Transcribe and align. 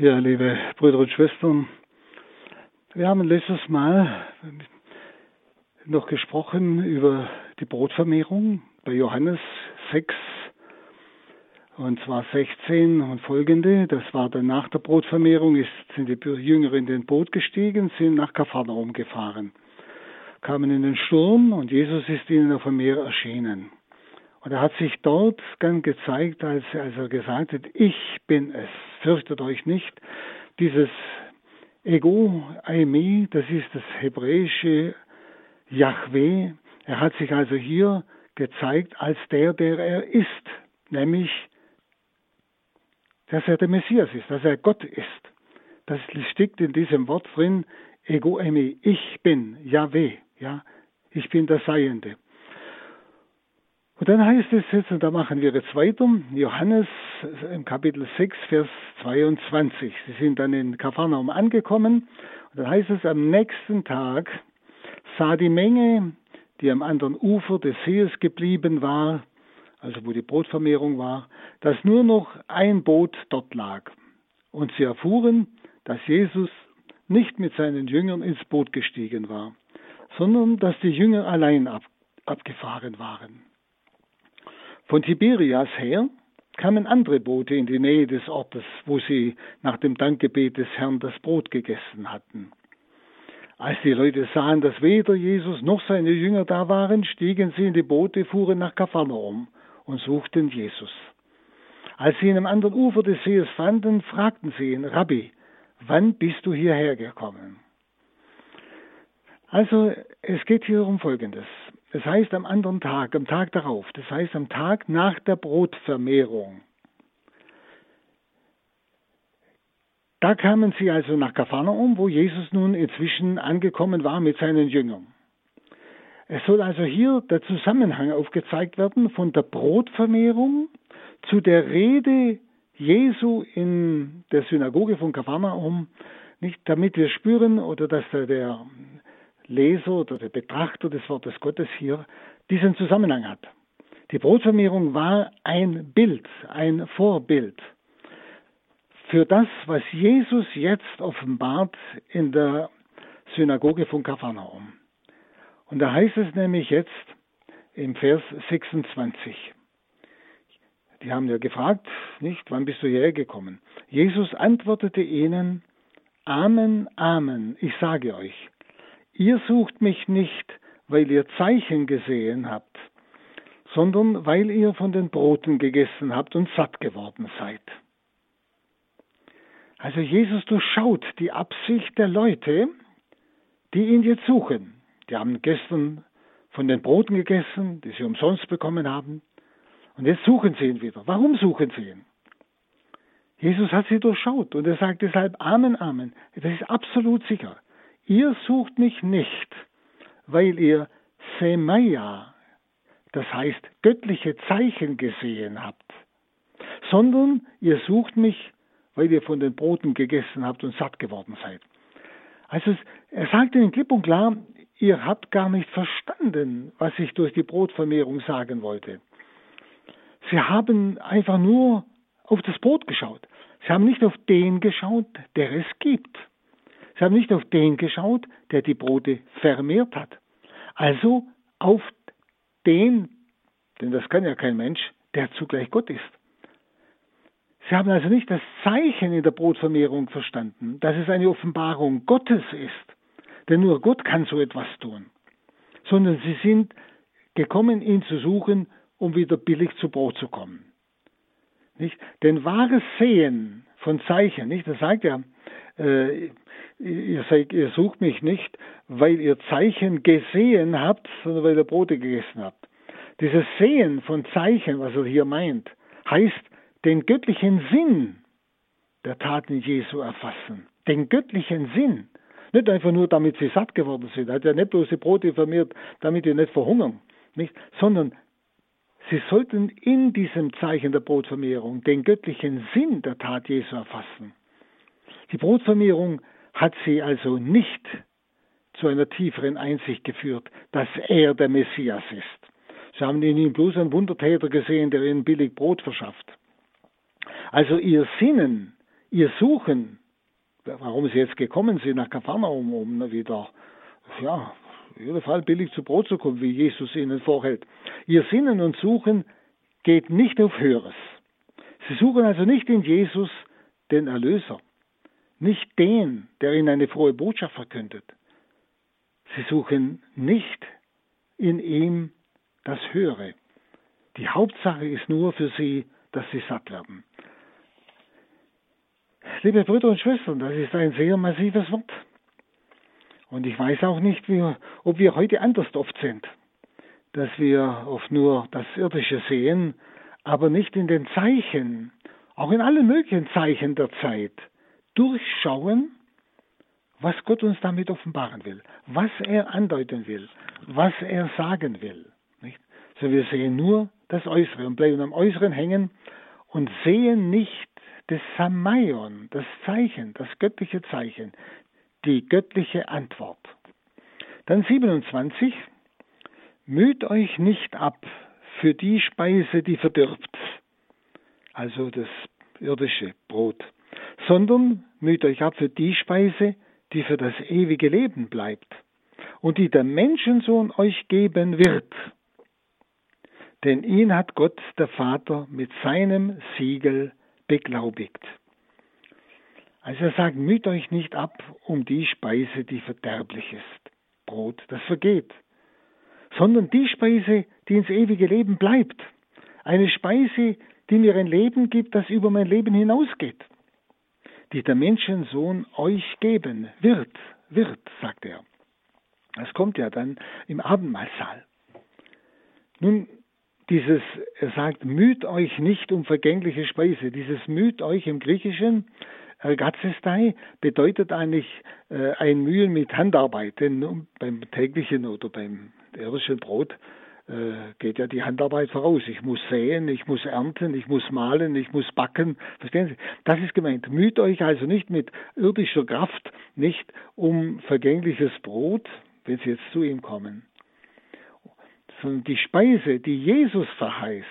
Ja, 0.00 0.16
liebe 0.20 0.56
Brüder 0.76 0.98
und 0.98 1.10
Schwestern, 1.10 1.66
wir 2.94 3.08
haben 3.08 3.24
letztes 3.24 3.58
Mal 3.68 4.28
noch 5.86 6.06
gesprochen 6.06 6.84
über 6.84 7.28
die 7.58 7.64
Brotvermehrung 7.64 8.62
bei 8.84 8.92
Johannes 8.92 9.40
6 9.90 10.14
und 11.78 11.98
zwar 12.04 12.24
16 12.32 13.00
und 13.00 13.20
folgende. 13.22 13.88
Das 13.88 14.04
war 14.12 14.30
dann 14.30 14.46
nach 14.46 14.68
der 14.68 14.78
Brotvermehrung, 14.78 15.64
sind 15.96 16.08
die 16.08 16.28
Jünger 16.28 16.74
in 16.74 16.86
den 16.86 17.04
Boot 17.04 17.32
gestiegen, 17.32 17.90
sind 17.98 18.14
nach 18.14 18.32
Kapharnaum 18.32 18.92
gefahren, 18.92 19.50
kamen 20.42 20.70
in 20.70 20.82
den 20.82 20.96
Sturm 20.96 21.52
und 21.52 21.72
Jesus 21.72 22.08
ist 22.08 22.30
ihnen 22.30 22.52
auf 22.52 22.62
dem 22.62 22.76
Meer 22.76 22.98
erschienen. 22.98 23.72
Und 24.40 24.52
er 24.52 24.60
hat 24.60 24.72
sich 24.78 24.94
dort 25.02 25.40
dann 25.58 25.82
gezeigt, 25.82 26.44
als, 26.44 26.64
als 26.72 26.96
er 26.96 27.08
gesagt 27.08 27.52
hat, 27.52 27.62
ich 27.74 27.96
bin 28.26 28.54
es, 28.54 28.68
fürchtet 29.02 29.40
euch 29.40 29.66
nicht. 29.66 30.00
Dieses 30.58 30.88
Ego, 31.84 32.44
Aimi, 32.64 33.28
das 33.30 33.44
ist 33.50 33.66
das 33.72 33.82
hebräische 34.00 34.94
Yahweh. 35.70 36.52
Er 36.84 37.00
hat 37.00 37.14
sich 37.16 37.32
also 37.32 37.54
hier 37.54 38.04
gezeigt 38.34 39.00
als 39.00 39.18
der, 39.30 39.52
der 39.52 39.78
er 39.78 40.04
ist, 40.04 40.26
nämlich, 40.90 41.30
dass 43.30 43.46
er 43.46 43.56
der 43.56 43.68
Messias 43.68 44.08
ist, 44.14 44.30
dass 44.30 44.44
er 44.44 44.56
Gott 44.56 44.84
ist. 44.84 45.06
Das 45.86 46.00
steckt 46.30 46.60
in 46.60 46.72
diesem 46.72 47.08
Wort 47.08 47.26
drin, 47.34 47.64
Ego 48.04 48.38
Emi, 48.38 48.78
ich 48.82 49.20
bin 49.22 49.58
Yahweh, 49.64 50.12
ja, 50.38 50.62
ich 51.10 51.28
bin 51.30 51.46
der 51.46 51.60
Seiende. 51.66 52.16
Und 53.98 54.08
dann 54.08 54.24
heißt 54.24 54.52
es 54.52 54.64
jetzt, 54.70 54.92
und 54.92 55.02
da 55.02 55.10
machen 55.10 55.40
wir 55.40 55.52
jetzt 55.52 55.74
weiter, 55.74 56.08
Johannes 56.32 56.86
im 57.52 57.64
Kapitel 57.64 58.06
6, 58.16 58.36
Vers 58.48 58.68
22. 59.02 59.92
Sie 60.06 60.24
sind 60.24 60.38
dann 60.38 60.52
in 60.52 60.78
Kapharnaum 60.78 61.30
angekommen. 61.30 62.06
Und 62.50 62.60
dann 62.60 62.70
heißt 62.70 62.90
es, 62.90 63.04
am 63.04 63.28
nächsten 63.30 63.82
Tag 63.82 64.30
sah 65.18 65.36
die 65.36 65.48
Menge, 65.48 66.12
die 66.60 66.70
am 66.70 66.82
anderen 66.82 67.16
Ufer 67.16 67.58
des 67.58 67.74
Sees 67.84 68.10
geblieben 68.20 68.82
war, 68.82 69.24
also 69.80 70.06
wo 70.06 70.12
die 70.12 70.22
Brotvermehrung 70.22 70.96
war, 70.96 71.28
dass 71.60 71.76
nur 71.82 72.04
noch 72.04 72.28
ein 72.46 72.84
Boot 72.84 73.16
dort 73.30 73.52
lag. 73.52 73.90
Und 74.52 74.70
sie 74.78 74.84
erfuhren, 74.84 75.48
dass 75.82 75.98
Jesus 76.06 76.50
nicht 77.08 77.40
mit 77.40 77.52
seinen 77.56 77.88
Jüngern 77.88 78.22
ins 78.22 78.44
Boot 78.44 78.72
gestiegen 78.72 79.28
war, 79.28 79.56
sondern 80.18 80.56
dass 80.58 80.78
die 80.82 80.90
Jünger 80.90 81.26
allein 81.26 81.66
ab, 81.66 81.82
abgefahren 82.26 83.00
waren. 83.00 83.47
Von 84.88 85.02
Tiberias 85.02 85.68
her 85.76 86.08
kamen 86.56 86.86
andere 86.86 87.20
Boote 87.20 87.54
in 87.54 87.66
die 87.66 87.78
Nähe 87.78 88.06
des 88.06 88.26
Ortes, 88.26 88.64
wo 88.86 88.98
sie 89.00 89.36
nach 89.62 89.76
dem 89.76 89.96
Dankgebet 89.96 90.56
des 90.56 90.68
Herrn 90.76 90.98
das 90.98 91.12
Brot 91.20 91.50
gegessen 91.50 92.10
hatten. 92.10 92.52
Als 93.58 93.76
die 93.84 93.92
Leute 93.92 94.26
sahen, 94.32 94.62
dass 94.62 94.80
weder 94.80 95.14
Jesus 95.14 95.60
noch 95.60 95.82
seine 95.88 96.10
Jünger 96.10 96.46
da 96.46 96.70
waren, 96.70 97.04
stiegen 97.04 97.52
sie 97.54 97.66
in 97.66 97.74
die 97.74 97.82
Boote, 97.82 98.24
fuhren 98.24 98.58
nach 98.58 98.74
Kapharnaum 98.74 99.48
und 99.84 100.00
suchten 100.00 100.48
Jesus. 100.48 100.90
Als 101.98 102.16
sie 102.20 102.28
ihn 102.28 102.38
am 102.38 102.46
anderen 102.46 102.74
Ufer 102.74 103.02
des 103.02 103.22
Sees 103.24 103.48
fanden, 103.56 104.00
fragten 104.00 104.54
sie 104.56 104.72
ihn, 104.72 104.86
Rabbi, 104.86 105.32
wann 105.86 106.14
bist 106.14 106.46
du 106.46 106.54
hierher 106.54 106.96
gekommen? 106.96 107.58
Also 109.48 109.92
es 110.22 110.42
geht 110.46 110.64
hier 110.64 110.86
um 110.86 110.98
Folgendes. 110.98 111.46
Das 111.92 112.04
heißt 112.04 112.34
am 112.34 112.44
anderen 112.44 112.80
Tag, 112.80 113.14
am 113.14 113.26
Tag 113.26 113.52
darauf, 113.52 113.86
das 113.94 114.08
heißt 114.10 114.34
am 114.36 114.48
Tag 114.48 114.88
nach 114.88 115.18
der 115.20 115.36
Brotvermehrung. 115.36 116.60
Da 120.20 120.34
kamen 120.34 120.74
sie 120.78 120.90
also 120.90 121.16
nach 121.16 121.32
Kapharnaum, 121.32 121.96
wo 121.96 122.08
Jesus 122.08 122.52
nun 122.52 122.74
inzwischen 122.74 123.38
angekommen 123.38 124.02
war 124.04 124.20
mit 124.20 124.36
seinen 124.38 124.68
Jüngern. 124.68 125.06
Es 126.26 126.44
soll 126.44 126.60
also 126.60 126.82
hier 126.82 127.22
der 127.30 127.40
Zusammenhang 127.42 128.12
aufgezeigt 128.12 128.76
werden 128.76 129.08
von 129.10 129.32
der 129.32 129.42
Brotvermehrung 129.42 130.68
zu 131.30 131.40
der 131.40 131.70
Rede 131.70 132.38
Jesu 132.74 133.44
in 133.54 134.24
der 134.30 134.42
Synagoge 134.42 134.96
von 134.98 135.12
Kapharnaum, 135.12 135.88
nicht 136.40 136.60
damit 136.66 136.96
wir 136.96 137.08
spüren 137.08 137.58
oder 137.58 137.88
dass 137.88 138.04
der, 138.12 138.26
der 138.26 138.60
Leser 139.48 139.92
oder 139.92 140.18
der 140.18 140.28
Betrachter 140.28 140.90
des 140.90 141.06
Wortes 141.08 141.38
Gottes 141.40 141.68
hier 141.78 142.06
diesen 142.50 142.76
Zusammenhang 142.76 143.28
hat. 143.28 143.40
Die 144.12 144.18
Brotvermehrung 144.18 144.94
war 144.94 145.30
ein 145.44 145.92
Bild, 145.92 146.26
ein 146.48 146.86
Vorbild 146.96 147.60
für 149.08 149.24
das, 149.24 149.46
was 149.66 149.82
Jesus 149.92 150.46
jetzt 150.54 151.00
offenbart 151.00 151.76
in 152.10 152.32
der 152.32 152.70
Synagoge 153.36 153.86
von 153.86 154.02
Kapharnaum. 154.02 154.74
Und 155.66 155.78
da 155.80 155.92
heißt 155.92 156.16
es 156.16 156.34
nämlich 156.34 156.70
jetzt 156.70 156.90
im 157.74 157.94
Vers 157.94 158.22
26. 158.50 159.36
Die 161.02 161.12
haben 161.12 161.28
ja 161.28 161.38
gefragt, 161.38 161.86
nicht, 162.20 162.50
wann 162.50 162.64
bist 162.64 162.82
du 162.82 162.88
hierher 162.88 163.12
gekommen? 163.12 163.60
Jesus 163.88 164.34
antwortete 164.34 165.00
ihnen, 165.00 165.62
Amen, 166.24 166.88
Amen, 166.96 167.56
ich 167.60 167.72
sage 167.80 168.14
euch, 168.14 168.34
Ihr 169.18 169.40
sucht 169.48 169.82
mich 169.82 170.06
nicht, 170.06 170.46
weil 170.86 171.10
ihr 171.10 171.26
Zeichen 171.36 171.88
gesehen 171.88 172.48
habt, 172.48 172.78
sondern 173.74 174.24
weil 174.24 174.48
ihr 174.48 174.74
von 174.74 174.92
den 174.92 175.10
Broten 175.10 175.58
gegessen 175.58 176.14
habt 176.14 176.36
und 176.36 176.48
satt 176.56 176.78
geworden 176.78 177.28
seid. 177.36 177.60
Also 179.78 179.98
Jesus 179.98 180.44
durchschaut 180.44 181.04
die 181.18 181.32
Absicht 181.32 181.98
der 181.98 182.06
Leute, 182.06 182.68
die 183.74 183.86
ihn 183.86 184.04
jetzt 184.04 184.24
suchen. 184.24 184.80
Die 185.10 185.16
haben 185.16 185.42
gestern 185.42 186.04
von 186.50 186.68
den 186.68 186.80
Broten 186.80 187.16
gegessen, 187.16 187.80
die 187.80 187.90
sie 187.98 188.04
umsonst 188.04 188.46
bekommen 188.46 188.88
haben. 188.88 189.22
Und 189.96 190.06
jetzt 190.06 190.24
suchen 190.24 190.54
sie 190.60 190.66
ihn 190.66 190.80
wieder. 190.80 191.02
Warum 191.06 191.36
suchen 191.38 191.72
sie 191.74 191.88
ihn? 191.90 192.04
Jesus 193.40 193.72
hat 193.72 193.86
sie 193.88 193.98
durchschaut 193.98 194.54
und 194.54 194.64
er 194.64 194.76
sagt 194.76 195.02
deshalb 195.02 195.34
Amen, 195.40 195.74
Amen. 195.80 196.12
Das 196.36 196.52
ist 196.52 196.70
absolut 196.70 197.26
sicher. 197.26 197.56
Ihr 198.08 198.34
sucht 198.46 198.78
mich 198.78 199.02
nicht, 199.02 199.54
weil 200.26 200.58
ihr 200.58 200.88
Semaya, 201.38 202.34
das 203.12 203.30
heißt 203.30 203.60
göttliche 203.82 204.34
Zeichen 204.48 204.96
gesehen 204.96 205.62
habt, 205.62 205.92
sondern 206.90 207.46
ihr 207.60 207.78
sucht 207.86 208.16
mich, 208.16 208.50
weil 208.94 209.12
ihr 209.12 209.20
von 209.20 209.40
den 209.40 209.54
Broten 209.54 209.92
gegessen 209.92 210.42
habt 210.42 210.64
und 210.64 210.74
satt 210.76 210.98
geworden 210.98 211.36
seid. 211.42 211.60
Also 212.48 212.74
er 213.10 213.26
sagt 213.26 213.54
ihnen 213.54 213.72
klipp 213.72 213.92
und 213.92 214.02
klar, 214.02 214.38
ihr 214.78 215.04
habt 215.04 215.30
gar 215.30 215.50
nicht 215.50 215.68
verstanden, 215.68 216.72
was 216.78 216.94
ich 216.98 217.12
durch 217.12 217.34
die 217.34 217.42
Brotvermehrung 217.42 218.20
sagen 218.20 218.62
wollte. 218.62 219.02
Sie 220.30 220.40
haben 220.40 220.96
einfach 220.96 221.36
nur 221.36 221.84
auf 222.24 222.40
das 222.40 222.58
Brot 222.58 222.86
geschaut. 222.86 223.20
Sie 223.66 223.72
haben 223.72 223.84
nicht 223.84 224.02
auf 224.02 224.14
den 224.30 224.60
geschaut, 224.60 225.06
der 225.36 225.52
es 225.52 225.66
gibt. 225.78 226.16
Sie 226.98 227.04
haben 227.04 227.14
nicht 227.14 227.32
auf 227.32 227.44
den 227.46 227.76
geschaut, 227.76 228.26
der 228.50 228.62
die 228.62 228.74
Brote 228.74 229.20
vermehrt 229.40 229.94
hat. 229.94 230.18
Also 230.74 231.24
auf 231.58 231.82
den, 232.66 233.08
denn 233.80 233.92
das 233.92 234.08
kann 234.08 234.24
ja 234.24 234.34
kein 234.34 234.56
Mensch, 234.56 234.80
der 235.14 235.30
zugleich 235.32 235.70
Gott 235.70 235.90
ist. 235.90 236.00
Sie 237.68 237.76
haben 237.76 237.90
also 237.90 238.08
nicht 238.08 238.30
das 238.30 238.40
Zeichen 238.64 239.12
in 239.12 239.22
der 239.22 239.30
Brotvermehrung 239.30 240.08
verstanden, 240.08 240.80
dass 240.80 240.96
es 240.96 241.08
eine 241.08 241.28
Offenbarung 241.28 242.06
Gottes 242.06 242.42
ist, 242.52 242.96
denn 243.48 243.60
nur 243.60 243.80
Gott 243.80 244.04
kann 244.04 244.24
so 244.24 244.40
etwas 244.40 244.66
tun, 244.80 245.06
sondern 245.88 246.20
sie 246.24 246.36
sind 246.42 246.74
gekommen, 247.34 247.82
ihn 247.82 248.02
zu 248.02 248.18
suchen, 248.18 248.68
um 248.96 249.14
wieder 249.14 249.36
billig 249.36 249.70
zu 249.76 249.90
Brot 249.90 250.16
zu 250.18 250.28
kommen. 250.28 250.72
Nicht? 251.76 251.96
Denn 252.22 252.44
wahres 252.44 252.82
Sehen 252.98 253.66
von 253.76 254.00
Zeichen, 254.08 254.48
nicht? 254.48 254.66
Das 254.66 254.78
sagt 254.78 255.04
er, 255.04 255.22
äh, 255.78 256.30
ihr, 256.78 257.24
seid, 257.28 257.52
ihr 257.52 257.70
sucht 257.70 258.00
mich 258.00 258.22
nicht, 258.22 258.58
weil 258.88 259.20
ihr 259.20 259.38
Zeichen 259.50 260.02
gesehen 260.02 260.78
habt, 260.80 261.08
sondern 261.22 261.44
weil 261.44 261.56
ihr 261.56 261.64
Brote 261.64 261.98
gegessen 261.98 262.42
habt. 262.42 262.68
Dieses 263.20 263.44
Sehen 263.58 264.00
von 264.02 264.24
Zeichen, 264.32 264.78
was 264.78 264.94
er 264.94 265.04
hier 265.04 265.24
meint, 265.24 265.70
heißt 266.08 266.42
den 266.84 267.04
göttlichen 267.06 267.62
Sinn 267.70 268.16
der 269.04 269.18
Taten 269.18 269.60
Jesu 269.60 270.00
erfassen. 270.00 270.66
Den 270.86 271.08
göttlichen 271.08 271.70
Sinn. 271.74 272.08
Nicht 272.52 272.68
einfach 272.68 272.92
nur, 272.92 273.08
damit 273.08 273.36
sie 273.38 273.50
satt 273.54 273.74
geworden 273.74 274.10
sind. 274.14 274.28
Er 274.28 274.36
hat 274.36 274.44
ja 274.44 274.52
nicht 274.52 274.70
bloß 274.70 274.88
die 274.88 274.96
Brote 274.96 275.34
vermehrt, 275.34 275.74
damit 276.00 276.24
die 276.24 276.34
nicht 276.34 276.52
verhungern. 276.52 277.00
Nicht? 277.34 277.52
Sondern 277.80 278.12
sie 279.10 279.20
sollten 279.28 279.68
in 279.68 280.12
diesem 280.12 280.52
Zeichen 280.54 280.92
der 280.92 281.00
Brotvermehrung 281.00 281.82
den 281.82 282.04
göttlichen 282.04 282.66
Sinn 282.72 283.02
der 283.02 283.18
Tat 283.18 283.48
Jesu 283.48 283.76
erfassen. 283.76 284.32
Die 285.32 285.36
Brotvermehrung 285.36 286.20
hat 286.54 286.74
sie 286.84 287.02
also 287.02 287.38
nicht 287.38 287.86
zu 288.74 288.88
einer 288.88 289.08
tieferen 289.08 289.56
Einsicht 289.56 290.04
geführt, 290.04 290.48
dass 290.72 290.88
er 291.08 291.34
der 291.34 291.48
Messias 291.48 292.02
ist. 292.10 292.52
Sie 292.98 293.04
haben 293.04 293.22
in 293.22 293.36
ihm 293.36 293.52
bloß 293.52 293.76
einen 293.76 293.92
Wundertäter 293.92 294.48
gesehen, 294.48 294.90
der 294.90 295.02
ihnen 295.02 295.24
billig 295.24 295.54
Brot 295.54 295.82
verschafft. 295.82 296.32
Also 297.50 297.78
ihr 297.78 298.06
Sinnen, 298.18 298.74
ihr 299.10 299.30
Suchen, 299.38 299.98
warum 300.64 301.08
sie 301.08 301.18
jetzt 301.18 301.36
gekommen 301.36 301.80
sind 301.82 301.96
nach 301.96 302.10
Kapharnaum, 302.10 302.74
um 302.74 303.10
wieder, 303.12 303.48
ja, 304.20 304.52
in 304.96 305.06
jedem 305.06 305.22
Fall 305.22 305.42
billig 305.42 305.72
zu 305.72 305.82
Brot 305.82 306.08
zu 306.08 306.18
kommen, 306.18 306.40
wie 306.40 306.50
Jesus 306.50 306.94
ihnen 306.96 307.20
vorhält. 307.20 307.66
Ihr 308.06 308.24
Sinnen 308.30 308.60
und 308.60 308.76
Suchen 308.76 309.24
geht 309.84 310.10
nicht 310.10 310.40
auf 310.40 310.58
Höheres. 310.58 310.94
Sie 311.88 311.94
suchen 311.94 312.24
also 312.24 312.44
nicht 312.44 312.68
in 312.68 312.82
Jesus 312.82 313.30
den 313.90 314.08
Erlöser, 314.08 314.58
nicht 315.40 315.78
den, 315.78 316.28
der 316.40 316.54
ihnen 316.54 316.68
eine 316.68 316.88
frohe 316.88 317.12
Botschaft 317.12 317.54
verkündet. 317.54 318.04
Sie 319.36 319.42
suchen 319.48 320.02
nicht 320.16 320.66
in 321.36 321.58
ihm 321.58 322.10
das 322.64 322.78
Höhere. 322.92 323.34
Die 324.16 324.28
Hauptsache 324.28 324.86
ist 324.86 325.08
nur 325.08 325.32
für 325.32 325.50
sie, 325.56 325.86
dass 326.12 326.24
sie 326.32 326.42
satt 326.48 326.70
werden. 326.70 327.04
Liebe 329.42 329.64
Brüder 329.64 329.90
und 329.90 330.00
Schwestern, 330.00 330.40
das 330.40 330.52
ist 330.54 330.74
ein 330.74 330.92
sehr 330.92 331.16
massives 331.16 331.70
Wort. 331.70 331.92
Und 333.30 333.46
ich 333.46 333.58
weiß 333.58 333.82
auch 333.84 334.00
nicht, 334.00 334.28
wie, 334.28 334.42
ob 334.84 334.98
wir 334.98 335.14
heute 335.14 335.40
anders 335.40 335.66
oft 335.74 335.96
sind, 336.00 336.26
dass 337.12 337.30
wir 337.38 337.84
oft 337.86 338.10
nur 338.10 338.48
das 338.50 338.66
Irdische 338.76 339.22
sehen, 339.28 339.74
aber 340.24 340.50
nicht 340.50 340.74
in 340.76 340.88
den 340.88 341.06
Zeichen, 341.14 341.92
auch 342.34 342.50
in 342.50 342.60
allen 342.60 342.86
möglichen 342.86 343.28
Zeichen 343.32 343.74
der 343.74 343.90
Zeit, 344.00 344.32
durchschauen, 344.98 345.92
was 347.00 347.14
Gott 347.24 347.42
uns 347.44 347.58
damit 347.60 347.90
offenbaren 347.90 348.44
will, 348.44 348.62
was 348.86 349.10
er 349.20 349.54
andeuten 349.54 350.06
will, 350.06 350.28
was 350.66 350.92
er 351.00 351.30
sagen 351.36 351.80
will. 351.80 352.06
Nicht? 352.40 352.58
So 353.00 353.10
wir 353.10 353.24
sehen 353.30 353.54
nur 353.54 353.88
das 354.08 354.26
Äußere 354.26 354.66
und 354.66 354.74
bleiben 354.74 355.00
am 355.00 355.12
Äußeren 355.12 355.52
hängen 355.52 355.90
und 356.48 356.68
sehen 356.84 357.30
nicht 357.30 357.68
das 358.08 358.20
Samaion, 358.36 359.28
das 359.30 359.44
Zeichen, 359.64 360.14
das 360.14 360.28
göttliche 360.38 360.82
Zeichen, 360.82 361.32
die 362.04 362.26
göttliche 362.26 362.88
Antwort. 362.88 363.38
Dann 364.46 364.64
27. 364.64 365.54
Müht 366.66 367.04
euch 367.04 367.38
nicht 367.38 367.76
ab 367.76 368.04
für 368.60 368.74
die 368.74 369.00
Speise, 369.00 369.62
die 369.62 369.76
verdirbt, 369.76 370.36
also 371.52 371.90
das 371.90 372.08
irdische 372.60 373.14
Brot, 373.28 373.62
sondern 374.26 374.84
müht 375.00 375.24
euch 375.24 375.42
ab 375.42 375.56
für 375.56 375.68
die 375.68 375.94
Speise, 375.94 376.54
die 376.92 377.02
für 377.02 377.16
das 377.16 377.34
ewige 377.48 377.88
Leben 377.88 378.28
bleibt 378.28 378.74
und 379.40 379.58
die 379.58 379.68
der 379.68 379.84
Menschensohn 379.84 380.72
euch 380.76 381.08
geben 381.08 381.58
wird. 381.58 381.92
Denn 383.64 383.82
ihn 383.82 384.14
hat 384.14 384.34
Gott, 384.34 384.60
der 384.78 384.88
Vater, 384.88 385.46
mit 385.50 385.70
seinem 385.82 386.38
Siegel 386.56 387.12
beglaubigt. 387.48 388.24
Also 389.80 390.04
er 390.04 390.12
sagt, 390.12 390.36
müht 390.36 390.66
euch 390.66 390.90
nicht 390.90 391.14
ab 391.14 391.42
um 391.64 391.84
die 391.84 392.06
Speise, 392.06 392.64
die 392.64 392.80
verderblich 392.80 393.52
ist, 393.52 393.94
Brot, 394.26 394.62
das 394.68 394.82
vergeht, 394.82 395.32
sondern 396.36 396.68
die 396.70 396.86
Speise, 396.88 397.46
die 397.68 397.76
ins 397.76 397.88
ewige 397.88 398.26
Leben 398.26 398.58
bleibt, 398.58 399.00
eine 399.64 399.88
Speise, 399.88 400.56
die 400.90 400.98
mir 400.98 401.16
ein 401.16 401.26
Leben 401.26 401.70
gibt, 401.70 401.94
das 401.94 402.08
über 402.10 402.30
mein 402.30 402.46
Leben 402.46 402.74
hinausgeht, 402.74 403.44
die 404.52 404.62
der 404.62 404.74
Menschensohn 404.74 405.66
euch 405.76 406.04
geben 406.20 406.68
wird, 406.80 407.10
wird, 407.50 407.78
sagt 408.00 408.24
er. 408.24 408.40
Das 409.34 409.52
kommt 409.54 409.78
ja 409.78 409.90
dann 409.90 410.18
im 410.46 410.60
Abendmahlsaal. 410.60 411.44
Nun, 412.80 413.08
dieses, 413.70 414.02
er 414.40 414.50
sagt, 414.52 414.84
müht 414.84 415.24
euch 415.24 415.58
nicht 415.58 415.92
um 415.92 416.04
vergängliche 416.04 416.64
Speise. 416.66 417.10
Dieses 417.10 417.46
müht 417.46 417.82
euch 417.82 418.06
im 418.06 418.18
Griechischen, 418.18 418.86
Ergatzestei, 419.40 420.34
bedeutet 420.60 421.12
eigentlich 421.12 421.46
äh, 421.90 422.12
ein 422.12 422.42
Mühen 422.42 422.72
mit 422.72 422.92
Handarbeit. 422.96 423.60
Denn 423.60 424.06
beim 424.18 424.40
täglichen 424.50 425.06
oder 425.06 425.28
beim 425.28 425.72
irdischen 425.96 426.38
Brot 426.38 426.74
geht 427.78 427.98
ja 427.98 428.06
die 428.06 428.22
Handarbeit 428.22 428.70
voraus. 428.70 429.02
Ich 429.06 429.22
muss 429.22 429.40
säen, 429.50 429.88
ich 429.88 430.06
muss 430.06 430.24
ernten, 430.24 430.74
ich 430.74 430.86
muss 430.88 431.10
malen, 431.10 431.54
ich 431.56 431.72
muss 431.72 431.90
backen. 431.92 432.38
Verstehen 432.58 432.88
Sie? 432.88 432.96
Das 433.24 433.38
ist 433.40 433.54
gemeint. 433.54 433.90
Müht 433.90 434.18
euch 434.18 434.42
also 434.42 434.64
nicht 434.64 434.88
mit 434.88 435.10
irdischer 435.36 435.84
Kraft, 435.84 436.32
nicht 436.56 436.92
um 437.16 437.60
vergängliches 437.60 438.32
Brot, 438.42 438.88
wenn 439.26 439.38
Sie 439.38 439.50
jetzt 439.50 439.72
zu 439.72 439.82
ihm 439.82 440.00
kommen 440.00 440.48
sondern 442.02 442.24
die 442.24 442.36
Speise, 442.36 443.00
die 443.00 443.16
Jesus 443.16 443.68
verheißt, 443.78 444.26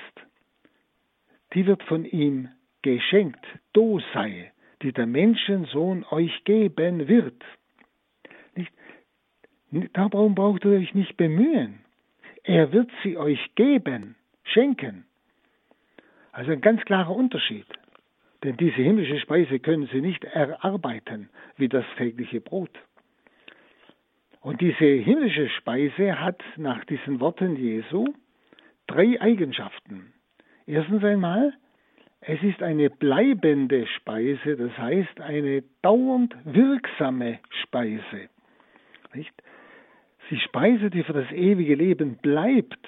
die 1.53 1.65
wird 1.65 1.83
von 1.83 2.05
ihm 2.05 2.49
geschenkt, 2.81 3.45
do 3.73 3.99
sei, 4.13 4.51
die 4.81 4.93
der 4.93 5.07
Menschensohn 5.07 6.05
euch 6.11 6.43
geben 6.43 7.07
wird. 7.07 7.43
Nicht, 8.55 8.71
darum 9.93 10.35
braucht 10.35 10.65
ihr 10.65 10.71
euch 10.71 10.93
nicht 10.93 11.17
bemühen. 11.17 11.79
Er 12.47 12.71
wird 12.71 12.89
sie 13.03 13.17
euch 13.17 13.55
geben, 13.55 14.15
schenken. 14.45 15.03
Also 16.31 16.53
ein 16.53 16.61
ganz 16.61 16.81
klarer 16.85 17.13
Unterschied. 17.13 17.65
Denn 18.41 18.55
diese 18.55 18.81
himmlische 18.81 19.19
Speise 19.19 19.59
können 19.59 19.89
sie 19.91 19.99
nicht 19.99 20.23
erarbeiten 20.23 21.29
wie 21.57 21.67
das 21.67 21.83
tägliche 21.97 22.39
Brot. 22.39 22.71
Und 24.39 24.61
diese 24.61 24.85
himmlische 24.85 25.49
Speise 25.49 26.21
hat 26.21 26.41
nach 26.55 26.85
diesen 26.85 27.19
Worten 27.19 27.57
Jesu 27.57 28.13
drei 28.87 29.19
Eigenschaften. 29.19 30.13
Erstens 30.65 31.03
einmal, 31.03 31.53
es 32.21 32.41
ist 32.43 32.63
eine 32.63 32.89
bleibende 32.89 33.87
Speise, 33.87 34.55
das 34.55 34.77
heißt 34.77 35.19
eine 35.19 35.63
dauernd 35.81 36.33
wirksame 36.45 37.39
Speise. 37.63 38.29
Nicht? 39.13 39.33
Die 40.29 40.39
Speise, 40.39 40.89
die 40.89 41.03
für 41.03 41.13
das 41.13 41.31
ewige 41.31 41.75
Leben 41.75 42.17
bleibt, 42.17 42.79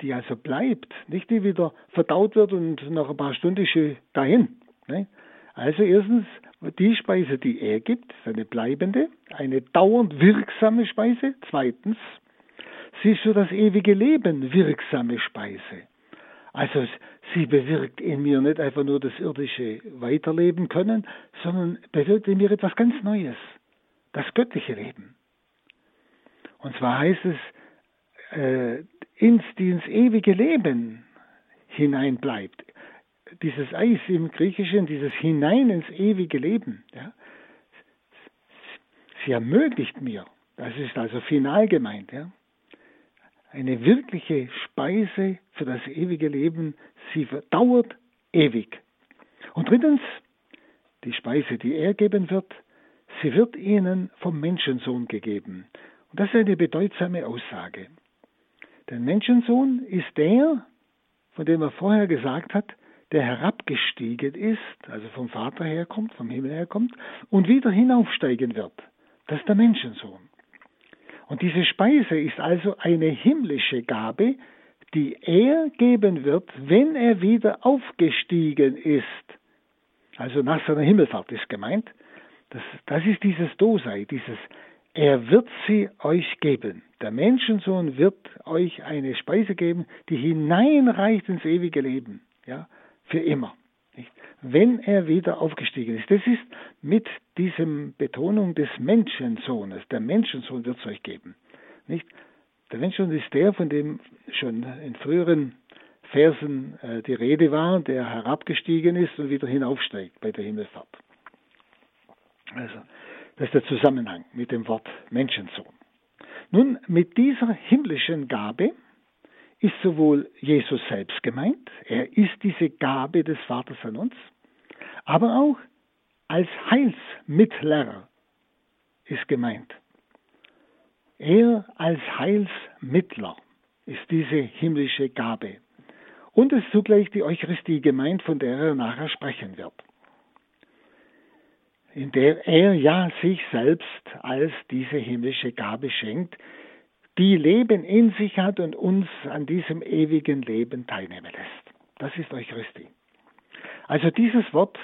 die 0.00 0.14
also 0.14 0.36
bleibt, 0.36 0.94
nicht 1.08 1.28
die 1.30 1.42
wieder 1.42 1.72
verdaut 1.90 2.36
wird 2.36 2.52
und 2.52 2.88
nach 2.90 3.10
ein 3.10 3.16
paar 3.16 3.34
Stunden 3.34 3.64
ist 3.64 3.96
dahin. 4.12 4.60
Nicht? 4.86 5.08
Also 5.54 5.82
erstens 5.82 6.24
die 6.78 6.94
Speise, 6.94 7.38
die 7.38 7.60
er 7.60 7.80
gibt, 7.80 8.12
ist 8.12 8.28
eine 8.32 8.44
bleibende, 8.44 9.08
eine 9.30 9.60
dauernd 9.60 10.20
wirksame 10.20 10.86
Speise. 10.86 11.34
Zweitens, 11.50 11.96
sie 13.02 13.12
ist 13.12 13.20
für 13.20 13.34
das 13.34 13.50
ewige 13.50 13.94
Leben 13.94 14.52
wirksame 14.52 15.18
Speise. 15.18 15.88
Also 16.52 16.86
sie 17.34 17.46
bewirkt 17.46 18.00
in 18.00 18.22
mir 18.22 18.40
nicht 18.40 18.60
einfach 18.60 18.84
nur 18.84 19.00
das 19.00 19.12
irdische 19.18 19.80
Weiterleben 20.00 20.68
können, 20.68 21.06
sondern 21.42 21.78
bewirkt 21.92 22.28
in 22.28 22.38
mir 22.38 22.50
etwas 22.50 22.74
ganz 22.76 22.94
Neues, 23.02 23.36
das 24.18 24.34
göttliche 24.34 24.74
Leben. 24.74 25.14
Und 26.58 26.76
zwar 26.76 26.98
heißt 26.98 27.24
es, 27.24 28.36
äh, 28.36 28.84
ins, 29.16 29.44
ins 29.56 29.86
ewige 29.86 30.32
Leben 30.32 31.04
hineinbleibt 31.68 32.64
dieses 33.42 33.72
Eis 33.74 34.00
im 34.08 34.30
Griechischen, 34.30 34.86
dieses 34.86 35.12
Hinein 35.14 35.70
ins 35.70 35.88
ewige 35.90 36.38
Leben, 36.38 36.84
ja, 36.94 37.12
sie 39.24 39.32
ermöglicht 39.32 40.00
mir, 40.00 40.24
das 40.56 40.74
ist 40.76 40.96
also 40.96 41.20
final 41.20 41.68
gemeint, 41.68 42.10
ja, 42.10 42.32
eine 43.52 43.84
wirkliche 43.84 44.48
Speise 44.64 45.38
für 45.52 45.64
das 45.64 45.86
ewige 45.86 46.28
Leben, 46.28 46.74
sie 47.14 47.28
dauert 47.50 47.94
ewig. 48.32 48.80
Und 49.54 49.68
drittens, 49.68 50.00
die 51.04 51.12
Speise, 51.12 51.58
die 51.58 51.74
er 51.74 51.94
geben 51.94 52.30
wird, 52.30 52.52
sie 53.22 53.34
wird 53.34 53.56
ihnen 53.56 54.10
vom 54.18 54.40
Menschensohn 54.40 55.06
gegeben. 55.06 55.66
Und 56.10 56.20
das 56.20 56.28
ist 56.28 56.36
eine 56.36 56.56
bedeutsame 56.56 57.26
Aussage. 57.26 57.88
Der 58.88 58.98
Menschensohn 58.98 59.84
ist 59.86 60.16
der, 60.16 60.64
von 61.32 61.44
dem 61.44 61.62
er 61.62 61.70
vorher 61.72 62.06
gesagt 62.06 62.54
hat, 62.54 62.74
der 63.12 63.22
herabgestiegen 63.22 64.34
ist, 64.34 64.90
also 64.90 65.08
vom 65.08 65.28
Vater 65.28 65.64
herkommt, 65.64 66.12
vom 66.14 66.30
Himmel 66.30 66.50
herkommt, 66.50 66.92
und 67.30 67.48
wieder 67.48 67.70
hinaufsteigen 67.70 68.54
wird. 68.54 68.72
Das 69.26 69.38
ist 69.40 69.48
der 69.48 69.54
Menschensohn. 69.54 70.28
Und 71.28 71.42
diese 71.42 71.64
Speise 71.64 72.18
ist 72.18 72.40
also 72.40 72.76
eine 72.78 73.08
himmlische 73.08 73.82
Gabe, 73.82 74.36
die 74.94 75.16
er 75.20 75.68
geben 75.76 76.24
wird, 76.24 76.50
wenn 76.56 76.96
er 76.96 77.20
wieder 77.20 77.64
aufgestiegen 77.64 78.76
ist. 78.76 79.04
Also 80.16 80.42
nach 80.42 80.66
seiner 80.66 80.80
Himmelfahrt 80.80 81.30
ist 81.30 81.48
gemeint. 81.48 81.88
Das, 82.50 82.62
das 82.86 83.04
ist 83.06 83.22
dieses 83.22 83.54
Dosei, 83.58 84.04
dieses 84.04 84.38
Er 84.94 85.28
wird 85.30 85.48
sie 85.66 85.88
euch 86.02 86.40
geben. 86.40 86.82
Der 87.00 87.10
Menschensohn 87.10 87.98
wird 87.98 88.16
euch 88.46 88.82
eine 88.84 89.14
Speise 89.14 89.54
geben, 89.54 89.86
die 90.08 90.16
hineinreicht 90.16 91.28
ins 91.28 91.44
ewige 91.44 91.80
Leben. 91.80 92.22
Ja, 92.46 92.68
für 93.04 93.20
immer. 93.20 93.54
Nicht? 93.96 94.10
Wenn 94.40 94.80
er 94.80 95.06
wieder 95.06 95.40
aufgestiegen 95.40 95.98
ist. 95.98 96.10
Das 96.10 96.26
ist 96.26 96.42
mit 96.82 97.06
diesem 97.36 97.94
Betonung 97.98 98.54
des 98.54 98.68
Menschensohnes. 98.78 99.86
Der 99.90 100.00
Menschensohn 100.00 100.64
wird 100.64 100.78
es 100.78 100.86
euch 100.86 101.02
geben. 101.02 101.34
Nicht? 101.86 102.06
Der 102.72 102.78
Menschensohn 102.78 103.16
ist 103.16 103.32
der, 103.34 103.52
von 103.52 103.68
dem 103.68 104.00
schon 104.32 104.64
in 104.84 104.94
früheren 104.96 105.54
Versen 106.10 106.78
äh, 106.82 107.02
die 107.02 107.14
Rede 107.14 107.50
war, 107.50 107.80
der 107.80 108.08
herabgestiegen 108.08 108.96
ist 108.96 109.18
und 109.18 109.30
wieder 109.30 109.46
hinaufsteigt 109.46 110.20
bei 110.20 110.32
der 110.32 110.44
Himmelfahrt. 110.44 110.88
Also, 112.54 112.80
das 113.36 113.46
ist 113.46 113.54
der 113.54 113.64
Zusammenhang 113.64 114.24
mit 114.32 114.50
dem 114.50 114.66
Wort 114.68 114.88
Menschensohn. 115.10 115.72
Nun, 116.50 116.78
mit 116.86 117.16
dieser 117.16 117.52
himmlischen 117.52 118.28
Gabe 118.28 118.72
ist 119.60 119.74
sowohl 119.82 120.30
Jesus 120.40 120.80
selbst 120.88 121.22
gemeint, 121.22 121.70
er 121.84 122.16
ist 122.16 122.42
diese 122.42 122.70
Gabe 122.70 123.24
des 123.24 123.38
Vaters 123.46 123.76
an 123.82 123.96
uns, 123.96 124.14
aber 125.04 125.36
auch 125.36 125.58
als 126.28 126.48
Heilsmittler 126.70 128.08
ist 129.06 129.26
gemeint. 129.28 129.74
Er 131.18 131.64
als 131.76 132.00
Heilsmittler 132.18 133.36
ist 133.86 134.10
diese 134.10 134.36
himmlische 134.36 135.08
Gabe. 135.08 135.56
Und 136.32 136.52
es 136.52 136.62
ist 136.62 136.70
zugleich 136.70 137.10
die 137.10 137.22
Eucharistie 137.22 137.80
gemeint, 137.80 138.22
von 138.22 138.38
der 138.38 138.56
er 138.56 138.74
nachher 138.74 139.08
sprechen 139.08 139.56
wird. 139.56 139.72
In 141.94 142.12
der 142.12 142.46
er 142.46 142.74
ja 142.74 143.10
sich 143.22 143.40
selbst 143.50 143.86
als 144.20 144.52
diese 144.70 144.98
himmlische 144.98 145.52
Gabe 145.52 145.90
schenkt, 145.90 146.36
die 147.18 147.36
Leben 147.36 147.84
in 147.84 148.12
sich 148.12 148.38
hat 148.38 148.60
und 148.60 148.76
uns 148.76 149.08
an 149.24 149.46
diesem 149.46 149.82
ewigen 149.82 150.42
Leben 150.42 150.86
teilnehmen 150.86 151.32
lässt. 151.32 151.76
Das 151.98 152.16
ist 152.16 152.32
Eucharistie. 152.32 152.86
Also 153.88 154.10
dieses 154.10 154.44
Wort, 154.52 154.78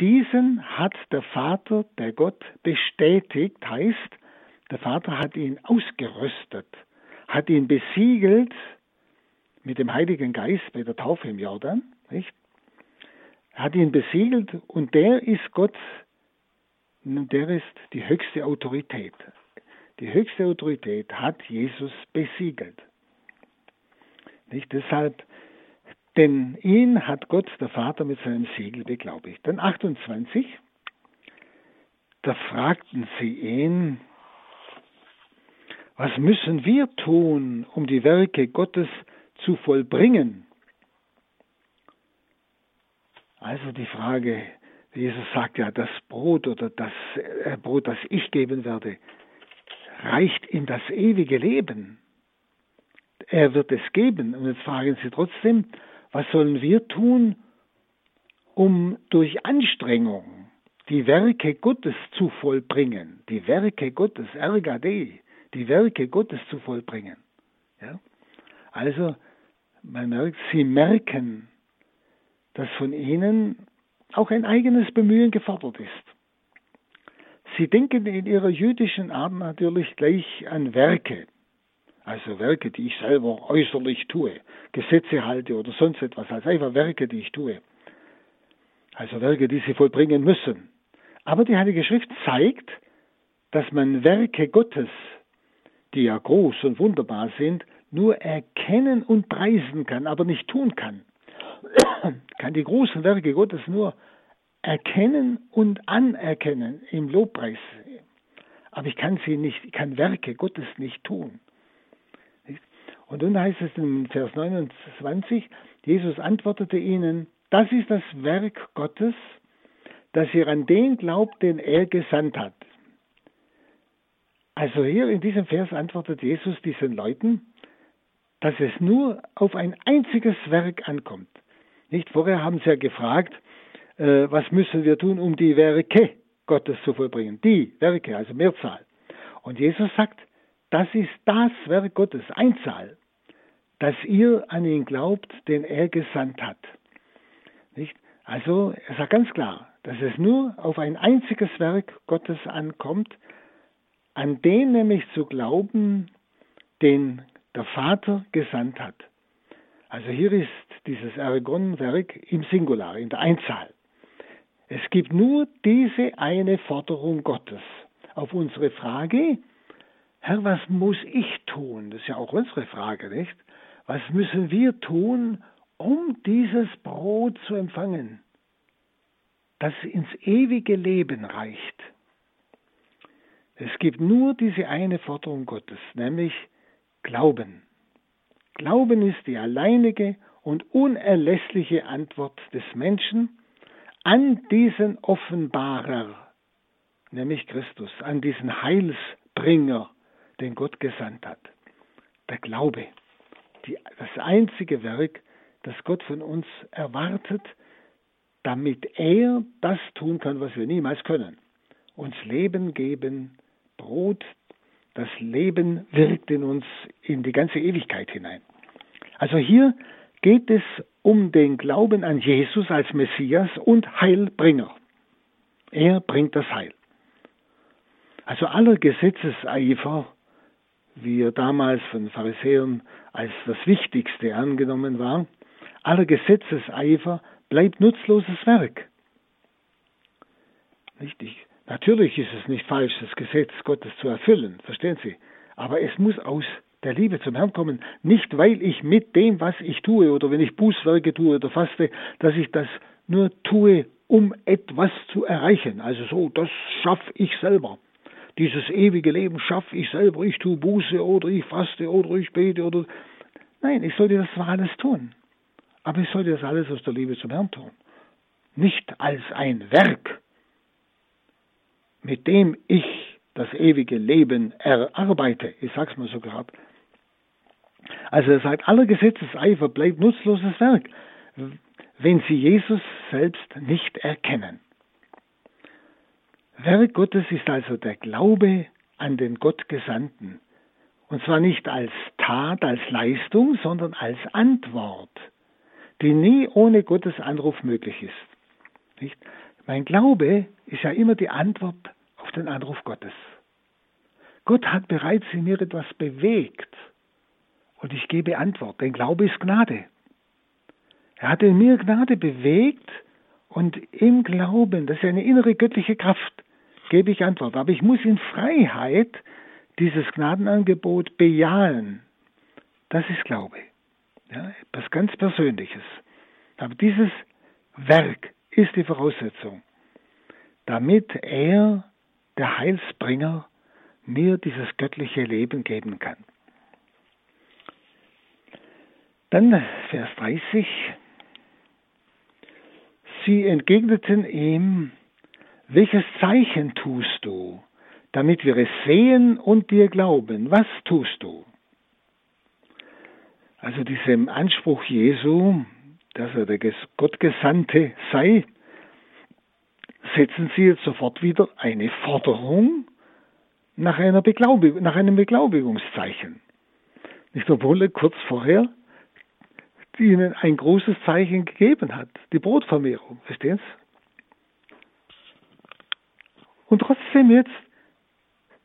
diesen 0.00 0.62
hat 0.78 0.94
der 1.10 1.22
Vater, 1.22 1.84
der 1.98 2.12
Gott 2.12 2.42
bestätigt, 2.62 3.58
heißt, 3.68 4.18
der 4.70 4.78
Vater 4.78 5.18
hat 5.18 5.36
ihn 5.36 5.58
ausgerüstet, 5.62 6.66
hat 7.28 7.50
ihn 7.50 7.68
besiegelt 7.68 8.54
mit 9.62 9.78
dem 9.78 9.92
Heiligen 9.92 10.32
Geist 10.32 10.64
bei 10.72 10.82
der 10.82 10.96
Taufe 10.96 11.28
im 11.28 11.38
Jordan, 11.38 11.82
nicht? 12.10 12.32
Hat 13.56 13.74
ihn 13.74 13.90
besiegelt 13.90 14.50
und 14.68 14.94
der 14.94 15.22
ist 15.22 15.50
Gott, 15.52 15.74
der 17.04 17.48
ist 17.48 17.64
die 17.92 18.06
höchste 18.06 18.44
Autorität. 18.44 19.14
Die 19.98 20.12
höchste 20.12 20.44
Autorität 20.44 21.12
hat 21.12 21.42
Jesus 21.48 21.92
besiegelt. 22.12 22.82
Nicht 24.50 24.70
deshalb, 24.72 25.22
denn 26.16 26.58
ihn 26.62 27.06
hat 27.06 27.28
Gott, 27.28 27.50
der 27.60 27.70
Vater, 27.70 28.04
mit 28.04 28.18
seinem 28.22 28.46
Siegel 28.56 28.84
beglaubigt. 28.84 29.40
Dann 29.46 29.58
28, 29.58 30.46
da 32.22 32.34
fragten 32.34 33.08
sie 33.18 33.32
ihn, 33.32 34.00
was 35.96 36.16
müssen 36.18 36.64
wir 36.66 36.94
tun, 36.96 37.66
um 37.74 37.86
die 37.86 38.04
Werke 38.04 38.48
Gottes 38.48 38.88
zu 39.44 39.56
vollbringen? 39.56 40.45
Also 43.46 43.70
die 43.70 43.86
Frage, 43.86 44.42
Jesus 44.92 45.22
sagt 45.32 45.56
ja, 45.58 45.70
das 45.70 45.88
Brot 46.08 46.48
oder 46.48 46.68
das 46.68 46.90
äh, 47.44 47.56
Brot, 47.56 47.86
das 47.86 47.96
ich 48.10 48.32
geben 48.32 48.64
werde, 48.64 48.96
reicht 50.02 50.44
in 50.46 50.66
das 50.66 50.82
ewige 50.90 51.38
Leben. 51.38 51.98
Er 53.28 53.54
wird 53.54 53.70
es 53.70 53.80
geben. 53.92 54.34
Und 54.34 54.46
jetzt 54.46 54.62
fragen 54.62 54.96
Sie 55.00 55.10
trotzdem, 55.10 55.66
was 56.10 56.26
sollen 56.32 56.60
wir 56.60 56.88
tun, 56.88 57.36
um 58.54 58.98
durch 59.10 59.46
Anstrengung 59.46 60.48
die 60.88 61.06
Werke 61.06 61.54
Gottes 61.54 61.94
zu 62.18 62.30
vollbringen? 62.40 63.22
Die 63.28 63.46
Werke 63.46 63.92
Gottes, 63.92 64.26
Dei, 64.34 65.20
die 65.54 65.68
Werke 65.68 66.08
Gottes 66.08 66.40
zu 66.50 66.58
vollbringen. 66.58 67.16
Ja? 67.80 68.00
Also, 68.72 69.14
man 69.84 70.08
merkt, 70.08 70.36
sie 70.50 70.64
merken, 70.64 71.46
dass 72.56 72.68
von 72.76 72.92
ihnen 72.92 73.66
auch 74.12 74.30
ein 74.30 74.44
eigenes 74.44 74.92
Bemühen 74.92 75.30
gefordert 75.30 75.78
ist. 75.78 76.16
Sie 77.56 77.68
denken 77.68 78.04
in 78.06 78.26
ihrer 78.26 78.48
jüdischen 78.48 79.10
Art 79.10 79.32
natürlich 79.32 79.94
gleich 79.96 80.26
an 80.50 80.74
Werke, 80.74 81.26
also 82.04 82.38
Werke, 82.38 82.70
die 82.70 82.88
ich 82.88 82.98
selber 82.98 83.48
äußerlich 83.48 84.06
tue, 84.08 84.40
Gesetze 84.72 85.24
halte 85.24 85.54
oder 85.54 85.72
sonst 85.78 86.02
etwas, 86.02 86.30
als 86.30 86.46
einfach 86.46 86.74
Werke, 86.74 87.08
die 87.08 87.20
ich 87.20 87.32
tue. 87.32 87.60
Also 88.94 89.20
Werke, 89.20 89.48
die 89.48 89.62
sie 89.66 89.74
vollbringen 89.74 90.22
müssen. 90.22 90.68
Aber 91.24 91.44
die 91.44 91.56
Heilige 91.56 91.84
Schrift 91.84 92.08
zeigt, 92.24 92.70
dass 93.52 93.70
man 93.72 94.04
Werke 94.04 94.48
Gottes 94.48 94.88
die 95.96 96.04
ja 96.04 96.18
groß 96.18 96.62
und 96.64 96.78
wunderbar 96.78 97.30
sind, 97.38 97.64
nur 97.90 98.16
erkennen 98.16 99.02
und 99.02 99.28
preisen 99.28 99.86
kann, 99.86 100.06
aber 100.06 100.24
nicht 100.24 100.46
tun 100.48 100.76
kann. 100.76 101.02
kann 102.38 102.54
die 102.54 102.64
großen 102.64 103.04
Werke 103.04 103.32
Gottes 103.32 103.60
nur 103.66 103.94
erkennen 104.62 105.38
und 105.50 105.88
anerkennen 105.88 106.82
im 106.90 107.08
Lobpreis. 107.08 107.58
Aber 108.70 108.88
ich 108.88 108.96
kann 108.96 109.18
sie 109.24 109.36
nicht, 109.36 109.64
ich 109.64 109.72
kann 109.72 109.96
Werke 109.96 110.34
Gottes 110.34 110.66
nicht 110.76 111.02
tun. 111.04 111.40
Und 113.06 113.22
dann 113.22 113.38
heißt 113.38 113.60
es 113.60 113.70
in 113.76 114.08
Vers 114.08 114.34
29, 114.34 115.48
Jesus 115.84 116.18
antwortete 116.18 116.76
ihnen, 116.76 117.28
das 117.50 117.70
ist 117.70 117.88
das 117.88 118.02
Werk 118.14 118.74
Gottes, 118.74 119.14
dass 120.12 120.32
ihr 120.34 120.48
an 120.48 120.66
den 120.66 120.96
glaubt, 120.96 121.40
den 121.42 121.58
er 121.58 121.86
gesandt 121.86 122.36
hat. 122.36 122.54
Also 124.56 124.84
hier 124.84 125.08
in 125.08 125.20
diesem 125.20 125.46
Vers 125.46 125.72
antwortet 125.72 126.22
Jesus 126.22 126.60
diesen 126.62 126.96
Leuten, 126.96 127.52
dass 128.40 128.54
es 128.58 128.72
nur 128.80 129.22
auf 129.34 129.54
ein 129.54 129.76
einziges 129.84 130.36
Werk 130.48 130.88
ankommt. 130.88 131.28
Nicht 131.90 132.10
vorher 132.10 132.42
haben 132.42 132.58
sie 132.60 132.70
ja 132.70 132.76
gefragt, 132.76 133.34
äh, 133.98 134.30
was 134.30 134.50
müssen 134.50 134.84
wir 134.84 134.98
tun, 134.98 135.18
um 135.18 135.36
die 135.36 135.56
Werke 135.56 136.10
Gottes 136.46 136.76
zu 136.84 136.94
vollbringen? 136.94 137.40
Die 137.42 137.72
Werke, 137.80 138.16
also 138.16 138.34
Mehrzahl. 138.34 138.84
Und 139.42 139.58
Jesus 139.58 139.90
sagt, 139.96 140.20
das 140.70 140.88
ist 140.92 141.10
das 141.24 141.52
Werk 141.66 141.94
Gottes, 141.94 142.22
Einzahl, 142.34 142.96
dass 143.78 143.94
ihr 144.04 144.44
an 144.48 144.64
ihn 144.64 144.84
glaubt, 144.84 145.32
den 145.48 145.64
er 145.64 145.88
gesandt 145.88 146.42
hat. 146.42 146.58
Nicht? 147.76 147.94
Also 148.24 148.74
er 148.88 148.96
sagt 148.96 149.10
ganz 149.10 149.30
klar, 149.30 149.68
dass 149.84 149.96
es 150.00 150.18
nur 150.18 150.54
auf 150.56 150.78
ein 150.78 150.96
einziges 150.96 151.50
Werk 151.58 151.92
Gottes 152.08 152.38
ankommt, 152.46 153.16
an 154.14 154.42
den 154.42 154.72
nämlich 154.72 155.04
zu 155.14 155.26
glauben, 155.26 156.10
den 156.82 157.22
der 157.54 157.64
Vater 157.64 158.24
gesandt 158.32 158.80
hat. 158.80 158.96
Also 159.88 160.08
hier 160.08 160.32
ist 160.32 160.48
dieses 160.86 161.16
Ergon-Werk 161.16 162.16
im 162.32 162.44
Singular, 162.44 162.98
in 162.98 163.08
der 163.08 163.20
Einzahl. 163.20 163.72
Es 164.68 164.80
gibt 164.90 165.12
nur 165.12 165.46
diese 165.64 166.18
eine 166.18 166.58
Forderung 166.58 167.22
Gottes. 167.22 167.60
Auf 168.14 168.32
unsere 168.32 168.70
Frage, 168.70 169.38
Herr, 170.20 170.42
was 170.42 170.60
muss 170.68 170.96
ich 171.04 171.26
tun? 171.46 171.90
Das 171.90 172.00
ist 172.00 172.08
ja 172.08 172.16
auch 172.16 172.32
unsere 172.32 172.66
Frage, 172.66 173.10
nicht? 173.10 173.36
Was 173.86 174.02
müssen 174.10 174.50
wir 174.50 174.80
tun, 174.80 175.44
um 175.76 176.16
dieses 176.26 176.68
Brot 176.82 177.38
zu 177.46 177.54
empfangen, 177.54 178.20
das 179.60 179.72
ins 179.84 180.08
ewige 180.22 180.74
Leben 180.74 181.24
reicht? 181.24 181.82
Es 183.54 183.70
gibt 183.78 184.00
nur 184.00 184.34
diese 184.34 184.66
eine 184.66 184.98
Forderung 184.98 185.46
Gottes, 185.46 185.78
nämlich 185.94 186.32
Glauben. 187.02 187.62
Glauben 188.56 189.02
ist 189.02 189.26
die 189.26 189.36
alleinige 189.36 190.16
und 190.42 190.64
unerlässliche 190.74 191.84
Antwort 191.84 192.40
des 192.54 192.62
Menschen 192.74 193.38
an 194.02 194.48
diesen 194.50 194.96
Offenbarer, 195.02 196.32
nämlich 197.10 197.46
Christus, 197.46 197.90
an 198.00 198.22
diesen 198.22 198.62
Heilsbringer, 198.62 199.90
den 200.40 200.54
Gott 200.54 200.80
gesandt 200.80 201.26
hat. 201.26 201.40
Der 202.30 202.38
Glaube, 202.38 202.86
die, 203.66 203.76
das 203.98 204.08
einzige 204.16 204.82
Werk, 204.82 205.20
das 205.64 205.74
Gott 205.84 206.02
von 206.04 206.22
uns 206.22 206.46
erwartet, 206.70 207.42
damit 208.42 208.86
er 208.98 209.42
das 209.60 209.78
tun 209.96 210.18
kann, 210.18 210.40
was 210.40 210.56
wir 210.56 210.66
niemals 210.66 211.02
können. 211.04 211.36
Uns 211.94 212.14
Leben 212.24 212.72
geben, 212.72 213.36
Brot, 213.76 214.24
das 214.96 215.08
Leben 215.20 215.86
wirkt 215.92 216.30
in 216.30 216.42
uns 216.42 216.64
in 217.02 217.22
die 217.22 217.32
ganze 217.32 217.58
Ewigkeit 217.58 218.10
hinein. 218.10 218.40
Also 219.18 219.36
hier 219.36 219.74
geht 220.22 220.50
es 220.50 220.62
um 221.02 221.32
den 221.32 221.58
Glauben 221.58 222.02
an 222.02 222.18
Jesus 222.18 222.70
als 222.70 222.92
Messias 222.92 223.50
und 223.58 224.00
Heilbringer. 224.00 224.74
Er 225.70 226.00
bringt 226.00 226.34
das 226.34 226.46
Heil. 226.50 226.72
Also 228.24 228.46
aller 228.46 228.76
Gesetzeseifer, 228.76 230.06
wie 230.94 231.22
er 231.22 231.32
damals 231.32 231.82
von 231.90 232.10
Pharisäern 232.10 232.82
als 233.12 233.30
das 233.46 233.58
Wichtigste 233.66 234.34
angenommen 234.34 234.98
war, 234.98 235.26
aller 235.82 236.06
Gesetzeseifer 236.06 237.22
bleibt 237.50 237.80
nutzloses 237.80 238.46
Werk. 238.46 238.88
Nicht? 240.98 241.22
Ich 241.22 241.45
Natürlich 241.66 242.16
ist 242.16 242.32
es 242.40 242.48
nicht 242.48 242.66
falsch, 242.66 242.92
das 243.00 243.14
Gesetz 243.16 243.50
Gottes 243.64 243.92
zu 244.00 244.08
erfüllen, 244.08 244.58
verstehen 244.64 244.98
Sie? 245.02 245.16
Aber 245.56 245.80
es 245.80 245.96
muss 245.98 246.18
aus 246.20 246.44
der 246.84 246.94
Liebe 246.94 247.20
zum 247.20 247.34
Herrn 247.34 247.52
kommen, 247.52 247.80
nicht 248.02 248.36
weil 248.36 248.62
ich 248.62 248.82
mit 248.82 249.16
dem, 249.16 249.40
was 249.40 249.54
ich 249.60 249.82
tue 249.82 250.12
oder 250.12 250.30
wenn 250.30 250.40
ich 250.40 250.54
Bußwerke 250.54 251.12
tue 251.12 251.36
oder 251.36 251.50
faste, 251.50 251.90
dass 252.20 252.34
ich 252.36 252.50
das 252.52 252.68
nur 253.08 253.30
tue, 253.42 253.86
um 254.06 254.32
etwas 254.44 254.90
zu 255.12 255.24
erreichen. 255.24 255.80
Also 255.80 256.04
so, 256.04 256.28
das 256.28 256.48
schaffe 256.82 257.10
ich 257.14 257.36
selber. 257.40 257.78
Dieses 258.38 258.68
ewige 258.70 259.10
Leben 259.10 259.40
schaffe 259.40 259.74
ich 259.76 259.90
selber. 259.90 260.22
Ich 260.22 260.38
tue 260.38 260.56
Buße 260.56 261.04
oder 261.04 261.28
ich 261.28 261.44
faste 261.46 261.90
oder 261.90 262.10
ich 262.16 262.32
bete 262.32 262.62
oder. 262.62 262.84
Nein, 263.62 263.82
ich 263.82 263.94
sollte 263.96 264.18
das 264.18 264.28
zwar 264.34 264.48
alles 264.48 264.70
tun. 264.76 265.12
Aber 265.82 266.00
ich 266.00 266.10
sollte 266.10 266.30
das 266.30 266.44
alles 266.44 266.70
aus 266.70 266.82
der 266.82 266.92
Liebe 266.92 267.16
zum 267.16 267.30
Herrn 267.30 267.50
tun. 267.50 267.70
Nicht 268.54 269.00
als 269.00 269.22
ein 269.32 269.64
Werk, 269.70 270.20
mit 272.06 272.26
dem 272.26 272.56
ich 272.68 272.84
das 273.34 273.52
ewige 273.52 273.98
Leben 273.98 274.52
erarbeite. 274.60 275.54
Ich 275.60 275.72
sag's 275.74 275.96
mal 275.96 276.08
so 276.08 276.20
gerade. 276.20 276.52
Also 278.10 278.30
er 278.30 278.40
sagt, 278.40 278.68
aller 278.68 278.86
Gesetzeseifer 278.86 279.68
bleibt 279.68 280.00
nutzloses 280.00 280.58
Werk, 280.58 280.88
wenn 281.98 282.22
sie 282.28 282.34
Jesus 282.34 282.80
selbst 283.10 283.56
nicht 283.60 283.98
erkennen. 283.98 284.60
Werk 286.58 286.94
Gottes 286.94 287.24
ist 287.30 287.48
also 287.48 287.76
der 287.76 287.96
Glaube 287.96 288.66
an 288.96 289.16
den 289.16 289.34
Gottgesandten. 289.34 290.40
Und 291.08 291.22
zwar 291.24 291.40
nicht 291.40 291.68
als 291.68 291.92
Tat, 292.18 292.64
als 292.64 292.80
Leistung, 292.90 293.58
sondern 293.62 293.94
als 293.94 294.18
Antwort, 294.32 295.10
die 296.02 296.12
nie 296.12 296.48
ohne 296.48 296.82
Gottes 296.82 297.18
Anruf 297.20 297.62
möglich 297.62 298.02
ist. 298.02 299.00
Nicht? 299.00 299.16
Mein 299.66 299.84
Glaube 299.84 300.46
ist 300.66 300.82
ja 300.82 300.90
immer 300.90 301.14
die 301.14 301.28
Antwort 301.28 301.76
auf 302.26 302.32
den 302.32 302.48
Anruf 302.48 302.82
Gottes. 302.84 303.12
Gott 304.44 304.66
hat 304.66 304.88
bereits 304.88 305.26
in 305.32 305.44
mir 305.44 305.60
etwas 305.60 305.86
bewegt 305.94 306.74
und 307.80 307.92
ich 307.92 308.08
gebe 308.08 308.36
Antwort. 308.38 308.80
Denn 308.80 308.92
Glaube 308.92 309.26
ist 309.26 309.38
Gnade. 309.38 309.84
Er 311.16 311.28
hat 311.28 311.42
in 311.42 311.56
mir 311.56 311.76
Gnade 311.78 312.16
bewegt 312.16 312.90
und 313.48 313.76
im 313.92 314.24
Glauben, 314.24 314.86
das 314.86 314.98
ist 314.98 315.04
eine 315.04 315.24
innere 315.24 315.54
göttliche 315.54 315.96
Kraft, 315.96 316.44
gebe 316.90 317.10
ich 317.10 317.24
Antwort. 317.24 317.56
Aber 317.56 317.70
ich 317.70 317.82
muss 317.82 318.04
in 318.04 318.18
Freiheit 318.18 319.16
dieses 319.78 320.06
Gnadenangebot 320.12 321.16
bejahen. 321.16 322.02
Das 322.88 323.04
ist 323.08 323.24
Glaube. 323.24 323.58
Ja, 324.32 324.52
etwas 324.62 324.90
ganz 324.90 325.16
Persönliches. 325.16 325.82
Aber 326.56 326.74
dieses 326.74 327.10
Werk 327.76 328.34
ist 328.50 328.74
die 328.74 328.84
Voraussetzung, 328.84 329.62
damit 330.66 331.14
er, 331.22 331.84
der 332.38 332.58
Heilsbringer, 332.58 333.48
mir 334.04 334.38
dieses 334.38 334.76
göttliche 334.76 335.24
Leben 335.24 335.64
geben 335.64 335.98
kann. 335.98 336.16
Dann 339.30 339.64
Vers 339.90 340.08
30. 340.16 340.66
Sie 343.24 343.46
entgegneten 343.46 344.24
ihm, 344.24 344.92
welches 345.68 346.04
Zeichen 346.20 346.74
tust 346.74 347.18
du, 347.22 347.62
damit 348.12 348.44
wir 348.44 348.56
es 348.56 348.68
sehen 348.86 349.38
und 349.38 349.70
dir 349.70 349.88
glauben? 349.88 350.50
Was 350.50 350.66
tust 350.84 351.20
du? 351.20 351.44
Also 353.58 353.82
diesem 353.82 354.28
Anspruch 354.28 354.84
Jesu, 354.84 355.64
dass 356.14 356.32
er 356.36 356.46
der 356.46 356.58
Gottgesandte 356.96 357.92
sei, 358.12 358.44
setzen 360.14 360.50
Sie 360.54 360.62
jetzt 360.62 360.82
sofort 360.84 361.22
wieder 361.22 361.48
eine 361.56 361.90
Forderung 362.04 362.86
nach, 363.76 363.98
einer 363.98 364.22
Beglaubig 364.22 364.80
nach 364.80 364.96
einem 364.96 365.16
Beglaubigungszeichen. 365.16 366.40
Nicht 367.32 367.50
obwohl 367.50 367.82
er 367.82 367.88
kurz 367.88 368.14
vorher 368.28 368.68
ihnen 369.98 370.34
ein 370.34 370.56
großes 370.56 370.96
Zeichen 371.04 371.44
gegeben 371.44 371.94
hat, 371.94 372.08
die 372.32 372.38
Brotvermehrung, 372.38 373.20
verstehen 373.24 373.58
Sie? 373.58 373.62
Und 376.68 376.80
trotzdem 376.80 377.30
jetzt, 377.30 377.50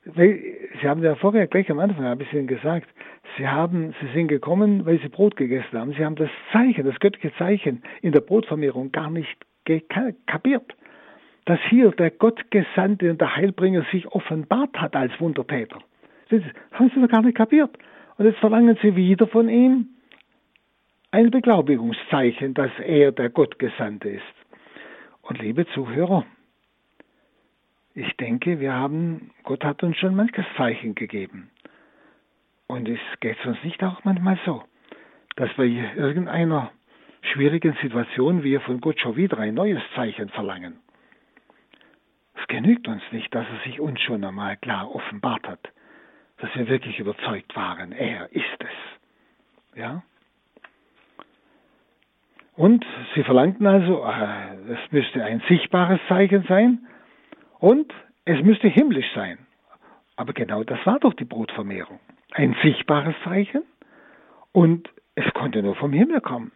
Sie 0.04 0.88
haben 0.88 1.04
ja 1.04 1.16
vorher 1.16 1.48
gleich 1.48 1.70
am 1.70 1.80
Anfang 1.80 2.06
ein 2.06 2.18
bisschen 2.18 2.48
gesagt, 2.48 2.90
Sie 3.38 3.48
haben, 3.48 3.94
Sie 4.02 4.08
sind 4.14 4.28
gekommen, 4.28 4.86
weil 4.86 5.00
Sie 5.00 5.10
Brot 5.10 5.36
gegessen 5.36 5.78
haben. 5.78 5.94
Sie 5.94 6.04
haben 6.04 6.16
das 6.16 6.30
Zeichen, 6.52 6.86
das 6.86 7.00
göttliche 7.00 7.34
Zeichen 7.38 7.84
in 8.02 8.12
der 8.12 8.22
Brotvermehrung 8.22 8.92
gar 8.92 9.10
nicht 9.10 9.38
kapiert. 10.26 10.76
Dass 11.46 11.60
hier 11.70 11.92
der 11.92 12.12
Gottgesandte 12.12 13.10
und 13.10 13.20
der 13.20 13.36
Heilbringer 13.36 13.86
sich 13.92 14.08
offenbart 14.08 14.80
hat 14.80 14.96
als 14.96 15.20
Wundertäter. 15.20 15.80
Das 16.30 16.42
haben 16.74 16.92
Sie 16.94 17.00
noch 17.00 17.10
gar 17.10 17.22
nicht 17.22 17.38
kapiert. 17.38 17.78
Und 18.18 18.26
jetzt 18.26 18.40
verlangen 18.40 18.78
Sie 18.82 18.96
wieder 18.96 19.28
von 19.28 19.50
ihm 19.50 19.88
ein 21.12 21.30
Beglaubigungszeichen, 21.30 22.54
dass 22.54 22.72
er 22.80 23.12
der 23.12 23.30
Gottgesandte 23.30 24.10
ist. 24.10 24.24
Und 25.22 25.40
liebe 25.40 25.68
Zuhörer, 25.68 26.26
ich 27.94 28.16
denke, 28.18 28.60
wir 28.60 28.74
haben, 28.74 29.32
Gott 29.44 29.64
hat 29.64 29.84
uns 29.84 29.98
schon 29.98 30.16
manches 30.16 30.46
Zeichen 30.56 30.96
gegeben. 30.96 31.50
Und 32.68 32.88
es 32.88 33.00
geht 33.20 33.46
uns 33.46 33.58
nicht 33.64 33.84
auch 33.84 34.04
manchmal 34.06 34.40
so, 34.46 34.64
dass 35.36 35.50
wir 35.58 35.66
in 35.66 35.98
irgendeiner 35.98 36.72
schwierigen 37.22 37.76
Situation 37.82 38.44
wir 38.44 38.62
von 38.62 38.80
Gott 38.80 39.00
schon 39.00 39.18
wieder 39.18 39.38
ein 39.40 39.54
neues 39.54 39.82
Zeichen 39.94 40.30
verlangen. 40.30 40.81
Es 42.42 42.48
genügt 42.48 42.88
uns 42.88 43.04
nicht, 43.12 43.34
dass 43.34 43.46
er 43.48 43.70
sich 43.70 43.80
uns 43.80 44.02
schon 44.02 44.24
einmal 44.24 44.58
klar 44.58 44.94
offenbart 44.94 45.48
hat, 45.48 45.70
dass 46.38 46.54
wir 46.56 46.68
wirklich 46.68 47.00
überzeugt 47.00 47.56
waren, 47.56 47.92
er 47.92 48.32
ist 48.32 48.60
es. 48.60 49.78
Ja? 49.80 50.04
Und 52.56 52.86
sie 53.16 53.24
verlangten 53.24 53.66
also, 53.66 54.04
äh, 54.06 54.74
es 54.74 54.92
müsste 54.92 55.24
ein 55.24 55.42
sichtbares 55.48 56.00
Zeichen 56.08 56.44
sein, 56.48 56.88
und 57.62 57.94
es 58.26 58.44
müsste 58.44 58.68
himmlisch 58.68 59.14
sein. 59.14 59.38
Aber 60.16 60.34
genau 60.34 60.64
das 60.64 60.84
war 60.86 61.00
doch 61.00 61.14
die 61.14 61.26
Brotvermehrung. 61.26 62.00
Ein 62.32 62.56
sichtbares 62.64 63.16
Zeichen 63.24 63.62
und 64.52 64.90
es 65.16 65.32
konnte 65.34 65.62
nur 65.62 65.76
vom 65.76 65.94
Himmel 65.94 66.22
kommen. 66.22 66.52